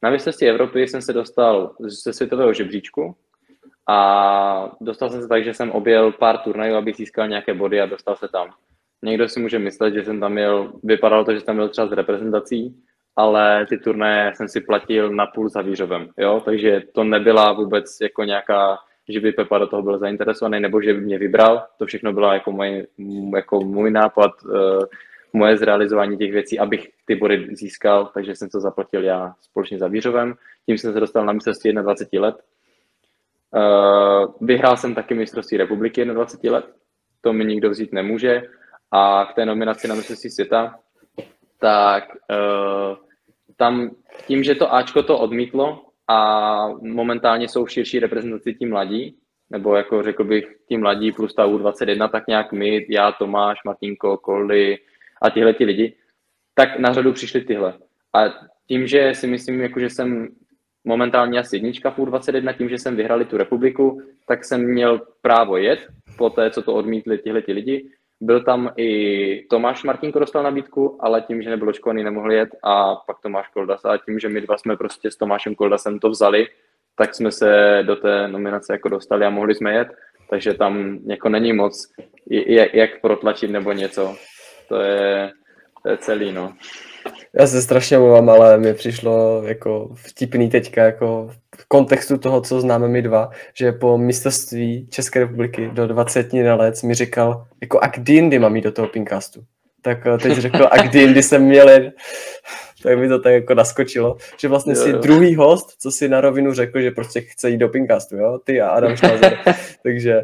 na 0.04 0.10
mistrovství 0.10 0.48
Evropy 0.48 0.88
jsem 0.88 1.02
se 1.02 1.14
dostal 1.14 1.76
ze 1.80 2.14
světového 2.14 2.54
žebříčku 2.54 3.16
a 3.88 4.76
dostal 4.82 5.10
jsem 5.10 5.22
se 5.22 5.28
tak, 5.28 5.44
že 5.44 5.54
jsem 5.54 5.72
objel 5.72 6.12
pár 6.12 6.38
turnajů, 6.38 6.76
abych 6.76 6.96
získal 6.96 7.28
nějaké 7.28 7.54
body 7.54 7.82
a 7.82 7.86
dostal 7.86 8.16
se 8.16 8.28
tam. 8.28 8.50
Někdo 9.04 9.30
si 9.30 9.40
může 9.40 9.60
myslet, 9.60 9.94
že 9.94 10.06
jsem 10.06 10.20
tam 10.20 10.32
měl, 10.34 10.74
vypadalo 10.84 11.26
to, 11.26 11.34
že 11.34 11.44
tam 11.44 11.56
byl 11.56 11.70
třeba 11.70 11.88
s 11.88 11.92
reprezentací, 11.92 12.76
ale 13.16 13.66
ty 13.70 13.78
turnaje 13.78 14.32
jsem 14.36 14.48
si 14.48 14.62
platil 14.62 15.10
na 15.10 15.26
půl 15.26 15.50
za 15.50 15.62
Vířovem, 15.62 16.10
jo, 16.18 16.42
takže 16.46 16.84
to 16.94 17.04
nebyla 17.04 17.54
vůbec 17.54 17.98
jako 18.02 18.24
nějaká, 18.24 18.78
že 19.10 19.20
by 19.20 19.32
Pepa 19.32 19.58
do 19.58 19.68
toho 19.68 19.82
byl 19.82 19.98
zainteresovaný, 19.98 20.60
nebo 20.60 20.82
že 20.82 20.94
by 20.94 21.02
mě 21.02 21.18
vybral, 21.18 21.66
to 21.78 21.86
všechno 21.86 22.14
bylo 22.14 22.34
jako 22.34 22.52
můj, 22.52 22.88
jako 23.36 23.60
můj 23.60 23.92
nápad, 23.92 24.32
uh, 24.44 24.84
moje 25.34 25.58
zrealizování 25.58 26.18
těch 26.18 26.32
věcí, 26.32 26.60
abych 26.60 26.90
ty 27.06 27.16
body 27.16 27.48
získal, 27.52 28.12
takže 28.14 28.36
jsem 28.36 28.50
to 28.50 28.60
zaplatil 28.60 29.04
já 29.04 29.34
společně 29.42 29.78
za 29.78 29.88
Vířovem, 29.88 30.34
tím 30.66 30.78
jsem 30.78 30.94
se 30.94 31.00
dostal 31.00 31.26
na 31.26 31.34
mistrovství 31.34 31.74
21 31.74 32.28
let. 32.28 32.36
Uh, 33.56 34.34
vyhrál 34.48 34.78
jsem 34.78 34.96
taky 34.96 35.14
mistrovství 35.14 35.58
republiky 35.58 36.06
21 36.06 36.58
let, 36.58 36.66
to 37.22 37.34
mi 37.34 37.46
nikdo 37.46 37.70
vzít 37.70 37.94
nemůže, 37.94 38.42
a 38.92 39.26
k 39.32 39.34
té 39.34 39.46
nominaci 39.46 39.88
na 39.88 39.96
mistrovství 39.96 40.30
světa, 40.30 40.80
tak 41.60 42.04
uh, 42.10 42.98
tam 43.58 43.96
tím, 44.28 44.44
že 44.44 44.56
to 44.56 44.74
Ačko 44.74 45.04
to 45.04 45.20
odmítlo 45.20 45.86
a 46.08 46.68
momentálně 46.82 47.48
jsou 47.48 47.66
v 47.66 47.72
širší 47.72 48.00
reprezentaci 48.00 48.54
tím 48.54 48.70
mladí, 48.70 49.16
nebo 49.50 49.76
jako 49.76 50.04
řekl 50.04 50.24
bych 50.24 50.46
tím 50.68 50.82
mladí 50.82 51.12
plus 51.12 51.34
ta 51.36 51.48
U21, 51.48 52.10
tak 52.10 52.28
nějak 52.28 52.52
my, 52.54 52.86
já, 52.90 53.12
Tomáš, 53.12 53.64
Martinko, 53.66 54.18
Koldy 54.18 54.78
a 55.22 55.30
tyhle 55.30 55.54
ti 55.54 55.66
lidi, 55.66 55.96
tak 56.54 56.80
na 56.80 56.94
řadu 56.94 57.14
přišli 57.14 57.42
tyhle. 57.42 57.74
A 58.14 58.20
tím, 58.68 58.88
že 58.88 59.14
si 59.14 59.28
myslím, 59.28 59.62
jako, 59.62 59.80
že 59.80 59.90
jsem 59.90 60.28
momentálně 60.84 61.40
asi 61.40 61.56
jednička 61.56 61.92
v 61.92 61.98
U21, 61.98 62.58
tím, 62.58 62.70
že 62.70 62.78
jsem 62.78 62.96
vyhrali 62.96 63.26
tu 63.26 63.38
republiku, 63.38 64.02
tak 64.28 64.46
jsem 64.46 64.62
měl 64.62 65.02
právo 65.22 65.58
jet 65.58 65.80
po 66.18 66.30
té, 66.30 66.52
co 66.52 66.62
to 66.62 66.74
odmítli 66.74 67.18
tihle 67.18 67.42
ti 67.42 67.54
lidi 67.54 67.90
byl 68.22 68.44
tam 68.44 68.72
i 68.78 69.46
Tomáš 69.50 69.84
Martinko 69.84 70.20
dostal 70.20 70.44
nabídku, 70.44 70.98
ale 71.00 71.22
tím, 71.22 71.42
že 71.42 71.50
nebyl 71.50 71.70
očkovaný, 71.70 72.04
nemohl 72.04 72.32
jet 72.32 72.50
a 72.64 72.96
pak 72.96 73.20
Tomáš 73.20 73.48
Koldas 73.48 73.86
a 73.86 73.98
tím, 73.98 74.20
že 74.20 74.30
my 74.30 74.42
dva 74.42 74.58
jsme 74.58 74.78
prostě 74.78 75.12
s 75.12 75.18
Tomášem 75.18 75.56
Koldasem 75.56 76.00
to 76.00 76.10
vzali, 76.10 76.48
tak 76.96 77.16
jsme 77.16 77.32
se 77.32 77.80
do 77.86 77.96
té 77.96 78.28
nominace 78.28 78.74
jako 78.74 78.90
dostali 78.90 79.26
a 79.26 79.30
mohli 79.30 79.56
jsme 79.56 79.74
jet, 79.74 79.88
takže 80.30 80.54
tam 80.54 81.00
jako 81.06 81.30
není 81.30 81.54
moc 81.54 81.94
jak, 82.74 83.02
protlačit 83.02 83.52
nebo 83.52 83.72
něco. 83.72 84.16
To 84.68 84.82
je, 84.82 85.32
to 85.84 85.90
je 85.90 85.98
celý, 85.98 86.32
no. 86.32 86.54
Já 87.40 87.48
se 87.48 87.62
strašně 87.62 87.98
mluvám, 87.98 88.30
ale 88.30 88.58
mi 88.58 88.74
přišlo 88.74 89.44
jako 89.46 89.90
vtipný 89.94 90.50
teďka 90.50 90.84
jako 90.84 91.30
v 91.58 91.68
kontextu 91.68 92.18
toho, 92.18 92.42
co 92.42 92.62
známe 92.62 92.88
my 92.88 93.02
dva, 93.02 93.30
že 93.54 93.72
po 93.72 93.98
mistrovství 93.98 94.88
České 94.90 95.20
republiky 95.20 95.70
do 95.74 95.88
20 95.88 96.34
na 96.34 96.56
let 96.56 96.84
mi 96.84 96.94
říkal, 96.96 97.46
jako 97.62 97.80
a 97.82 97.88
kdy 97.88 98.14
jindy 98.14 98.40
mám 98.40 98.56
jít 98.56 98.62
do 98.62 98.72
toho 98.72 98.88
Pinkastu? 98.88 99.44
Tak 99.82 100.06
eh, 100.06 100.18
teď 100.18 100.38
řekl, 100.38 100.68
a 100.72 100.78
kdy 100.78 101.00
jindy 101.00 101.24
jsem 101.24 101.44
měl 101.44 101.70
tak 102.84 103.00
mi 103.00 103.08
to 103.08 103.20
tak 103.20 103.34
jako 103.34 103.54
naskočilo, 103.54 104.18
že 104.38 104.48
vlastně 104.48 104.74
jo, 104.74 104.84
si 104.84 104.90
jo. 104.90 104.98
druhý 104.98 105.36
host, 105.36 105.82
co 105.82 105.92
si 105.92 106.10
na 106.10 106.22
rovinu 106.22 106.54
řekl, 106.54 106.82
že 106.82 106.92
prostě 106.92 107.22
chce 107.22 107.50
jít 107.50 107.58
do 107.58 107.70
Pinkastu, 107.70 108.18
jo? 108.18 108.40
Ty 108.44 108.62
a 108.62 108.70
Adam 108.70 108.96
Šnazer. 108.96 109.38
Takže... 109.84 110.22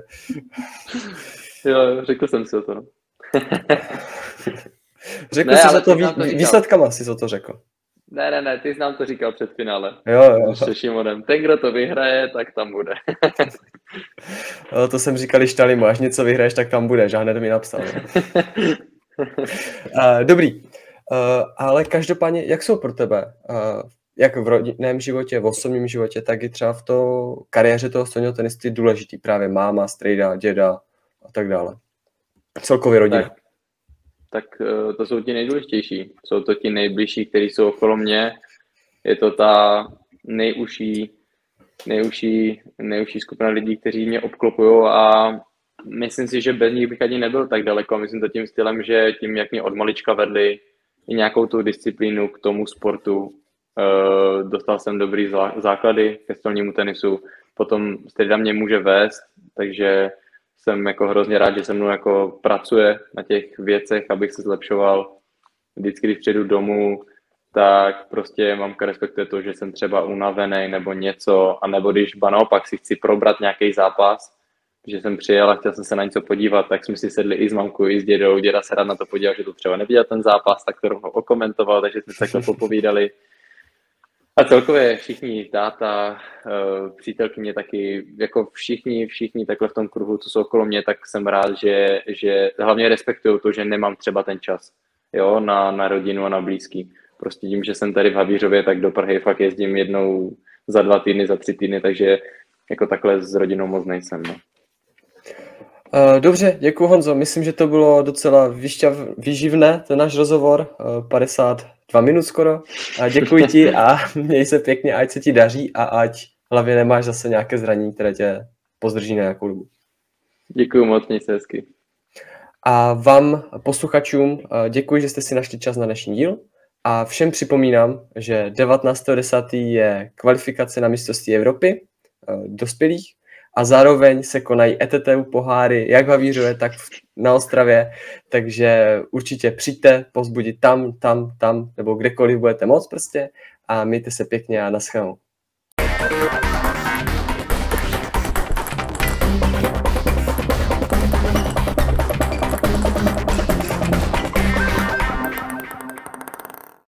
Jo, 1.66 2.06
řekl 2.06 2.28
jsem 2.28 2.46
si 2.46 2.56
o 2.56 2.62
to. 2.62 2.82
Řekl 5.32 5.52
ne, 5.52 5.58
jsi 5.58 5.68
za 5.70 5.82
to, 5.82 5.96
vý, 5.96 6.14
to 6.14 6.24
výsledkama 6.24 6.92
si 6.92 7.06
to 7.06 7.28
řekl. 7.28 7.60
Ne, 8.12 8.32
ne, 8.32 8.42
ne, 8.42 8.60
ty 8.60 8.74
jsi 8.74 8.80
nám 8.80 8.96
to 8.96 9.06
říkal 9.06 9.32
před 9.32 9.56
finále. 9.56 9.94
Jo, 10.08 10.24
jo. 10.24 10.56
Se 10.56 10.76
Šimonem. 10.76 11.24
Ten, 11.24 11.42
kdo 11.42 11.58
to 11.58 11.72
vyhraje, 11.72 12.30
tak 12.30 12.54
tam 12.54 12.72
bude. 12.72 12.94
no, 14.74 14.88
to 14.88 15.00
jsem 15.00 15.18
říkal 15.18 15.48
Štalimu, 15.48 15.86
až 15.86 16.00
něco 16.00 16.24
vyhraješ, 16.24 16.54
tak 16.54 16.70
tam 16.70 16.88
budeš, 16.88 17.14
a 17.14 17.20
hned 17.20 17.38
mi 17.38 17.50
napsal. 17.50 17.82
uh, 19.96 20.20
dobrý, 20.24 20.64
uh, 20.64 20.70
ale 21.58 21.84
každopádně, 21.84 22.46
jak 22.46 22.64
jsou 22.64 22.78
pro 22.78 22.94
tebe, 22.94 23.34
uh, 23.50 23.82
jak 24.18 24.38
v 24.38 24.48
rodinném 24.48 25.00
životě, 25.00 25.40
v 25.40 25.46
osobním 25.46 25.88
životě, 25.88 26.22
tak 26.22 26.44
i 26.44 26.50
třeba 26.50 26.74
v 26.74 26.82
to 26.82 27.36
kariéře 27.50 27.90
toho 27.90 28.06
stejného 28.06 28.34
tenisty 28.34 28.72
důležitý 28.72 29.18
právě 29.18 29.48
máma, 29.48 29.88
strejda, 29.88 30.36
děda 30.36 30.80
a 31.26 31.32
tak 31.32 31.50
dále. 31.50 31.76
Celkově 32.62 33.00
rodina. 33.00 33.24
Tak, 33.24 33.34
tak 34.30 34.46
eh, 34.62 34.94
to 34.94 35.06
jsou 35.06 35.22
ti 35.22 35.34
nejdůležitější. 35.34 36.12
Jsou 36.26 36.42
to 36.42 36.54
ti 36.54 36.70
nejbližší, 36.70 37.26
kteří 37.26 37.50
jsou 37.50 37.68
okolo 37.68 37.98
mě. 37.98 38.32
Je 39.04 39.16
to 39.16 39.32
ta 39.32 39.86
nejužší, 40.24 41.12
nejužší, 41.88 42.62
nejužší 42.82 43.20
skupina 43.20 43.50
lidí, 43.50 43.78
kteří 43.78 44.06
mě 44.06 44.22
obklopují 44.22 44.88
a 44.88 45.32
myslím 45.86 46.28
si, 46.28 46.42
že 46.42 46.54
bez 46.54 46.74
nich 46.74 46.88
bych 46.88 47.02
ani 47.02 47.18
nebyl 47.18 47.48
tak 47.48 47.64
daleko. 47.64 47.98
Myslím 47.98 48.22
to 48.22 48.28
tím 48.28 48.48
stylem, 48.48 48.84
že 48.84 49.14
tím, 49.20 49.38
jak 49.38 49.52
mě 49.52 49.62
od 49.62 49.76
malička 49.76 50.14
vedli 50.14 50.60
i 51.08 51.16
nějakou 51.16 51.46
tu 51.46 51.62
disciplínu 51.62 52.28
k 52.28 52.40
tomu 52.40 52.68
sportu, 52.68 53.34
eh, 53.80 54.44
dostal 54.44 54.80
jsem 54.80 54.98
dobrý 54.98 55.32
základy 55.58 56.20
ke 56.28 56.36
stolnímu 56.36 56.72
tenisu, 56.72 57.20
potom 57.56 57.98
stejně 58.08 58.38
mě 58.38 58.54
může 58.54 58.80
vést, 58.80 59.22
takže 59.58 60.10
jsem 60.66 60.88
jako 60.88 61.08
hrozně 61.08 61.38
rád, 61.38 61.58
že 61.58 61.64
se 61.64 61.74
mnou 61.74 61.88
jako 61.88 62.40
pracuje 62.44 63.00
na 63.14 63.24
těch 63.24 63.60
věcech, 63.60 64.06
abych 64.10 64.32
se 64.34 64.42
zlepšoval. 64.42 65.12
Vždycky, 65.76 66.08
když 66.08 66.18
přijdu 66.18 66.44
domů, 66.44 67.02
tak 67.54 68.10
prostě 68.10 68.56
mamka 68.56 68.86
respektuje 68.86 69.26
to, 69.26 69.42
že 69.42 69.54
jsem 69.54 69.72
třeba 69.72 70.04
unavený 70.04 70.68
nebo 70.68 70.94
něco, 70.94 71.64
a 71.64 71.68
nebo 71.68 71.92
když 71.92 72.16
ba 72.16 72.30
naopak 72.30 72.68
si 72.68 72.78
chci 72.78 72.96
probrat 72.96 73.40
nějaký 73.40 73.74
zápas, 73.74 74.38
že 74.88 75.02
jsem 75.02 75.18
přijel 75.18 75.50
a 75.50 75.56
chtěl 75.56 75.74
jsem 75.74 75.84
se 75.84 75.96
na 75.96 76.04
něco 76.04 76.22
podívat, 76.22 76.68
tak 76.70 76.86
jsme 76.86 76.98
si 76.98 77.10
sedli 77.10 77.36
i 77.36 77.50
s 77.50 77.54
mamkou, 77.54 77.88
i 77.88 78.02
s 78.02 78.06
dědou. 78.06 78.40
Děda 78.40 78.62
se 78.62 78.76
rád 78.76 78.84
na 78.84 78.96
to 78.96 79.06
podíval, 79.06 79.36
že 79.38 79.44
to 79.44 79.54
třeba 79.54 79.78
neviděl 79.78 80.04
ten 80.04 80.22
zápas, 80.24 80.66
tak 80.66 80.82
to 80.82 80.90
rovnou 80.90 81.10
okomentoval, 81.10 81.82
takže 81.82 82.02
jsme 82.02 82.14
se 82.14 82.20
takhle 82.20 82.42
popovídali. 82.42 83.12
A 84.38 84.44
celkově 84.44 84.98
všichni, 84.98 85.46
táta, 85.46 86.20
eh, 86.48 86.90
přítelkyně 86.98 87.54
taky, 87.54 88.06
jako 88.18 88.50
všichni, 88.54 89.08
všichni 89.08 89.46
takhle 89.46 89.68
v 89.68 89.74
tom 89.74 89.88
kruhu, 89.88 90.18
co 90.18 90.30
jsou 90.30 90.42
okolo 90.42 90.66
mě, 90.66 90.84
tak 90.84 91.08
jsem 91.08 91.28
rád, 91.28 91.58
že, 91.58 92.02
že 92.08 92.52
hlavně 92.60 92.90
respektují 92.90 93.40
to, 93.40 93.52
že 93.52 93.66
nemám 93.66 93.96
třeba 93.96 94.24
ten 94.24 94.40
čas 94.40 94.72
jo, 95.14 95.40
na, 95.40 95.72
na 95.72 95.88
rodinu 95.88 96.26
a 96.26 96.30
na 96.30 96.42
blízký. 96.42 96.92
Prostě 97.18 97.48
tím, 97.48 97.64
že 97.64 97.76
jsem 97.76 97.94
tady 97.94 98.10
v 98.10 98.16
Havířově, 98.16 98.64
tak 98.64 98.82
do 98.82 98.92
Prahy 98.92 99.20
fakt 99.20 99.40
jezdím 99.40 99.78
jednou 99.78 100.38
za 100.68 100.82
dva 100.82 101.00
týdny, 101.00 101.28
za 101.28 101.38
tři 101.38 101.54
týdny, 101.54 101.82
takže 101.82 102.20
jako 102.70 102.88
takhle 102.88 103.22
s 103.22 103.36
rodinou 103.36 103.68
moc 103.68 103.86
nejsem. 103.86 104.24
No. 104.28 104.36
Eh, 105.96 106.20
dobře, 106.20 106.58
děkuji 106.60 106.88
Honzo. 106.88 107.16
Myslím, 107.16 107.44
že 107.44 107.54
to 107.54 107.68
bylo 107.68 108.02
docela 108.02 108.48
vyšťav, 108.48 108.94
vyživné, 109.18 109.84
ten 109.88 110.00
náš 110.00 110.16
rozhovor, 110.16 110.76
52 111.10 112.00
eh, 112.00 112.02
minut 112.02 112.22
skoro. 112.22 112.62
A 113.00 113.10
děkuji 113.10 113.48
ti 113.48 113.74
a 113.74 113.98
měj 114.16 114.46
se 114.46 114.60
pěkně, 114.60 114.96
ať 114.96 115.12
se 115.12 115.20
ti 115.20 115.34
daří 115.34 115.74
a 115.74 115.84
ať 115.84 116.28
hlavně 116.52 116.76
nemáš 116.76 117.06
zase 117.06 117.30
nějaké 117.30 117.58
zranění, 117.58 117.94
které 117.94 118.14
tě 118.14 118.48
pozdrží 118.80 119.16
na 119.16 119.22
nějakou 119.22 119.48
dobu. 119.48 119.68
Děkuji 120.48 120.86
moc, 120.86 121.08
měj 121.08 121.20
se 121.20 121.34
hezky. 121.34 121.66
A 122.64 122.94
vám, 122.94 123.44
posluchačům, 123.64 124.40
eh, 124.40 124.70
děkuji, 124.70 125.02
že 125.02 125.10
jste 125.10 125.22
si 125.22 125.36
našli 125.36 125.60
čas 125.60 125.78
na 125.78 125.86
dnešní 125.86 126.16
díl. 126.16 126.40
A 126.84 127.06
všem 127.06 127.32
připomínám, 127.32 128.08
že 128.16 128.50
19.10. 128.50 129.72
je 129.72 130.12
kvalifikace 130.16 130.82
na 130.82 130.88
mistrovství 130.88 131.36
Evropy 131.36 131.86
dospělých 132.48 133.16
a 133.56 133.66
zároveň 133.66 134.24
se 134.24 134.42
konají 134.42 134.78
ETTU 134.84 135.24
poháry, 135.32 135.88
jak 135.90 136.08
v 136.08 136.10
Havířově, 136.10 136.56
tak 136.56 136.72
na 137.16 137.34
Ostravě, 137.34 137.92
takže 138.30 139.02
určitě 139.12 139.52
přijďte 139.52 140.06
pozbudit 140.12 140.60
tam, 140.60 140.94
tam, 140.94 141.32
tam, 141.38 141.72
nebo 141.78 141.96
kdekoliv 141.96 142.40
budete 142.40 142.66
moc 142.66 142.88
prostě 142.88 143.30
a 143.68 143.84
mějte 143.84 144.12
se 144.12 144.26
pěkně 144.26 144.64
a 144.64 144.70
naschledanou. 144.70 145.18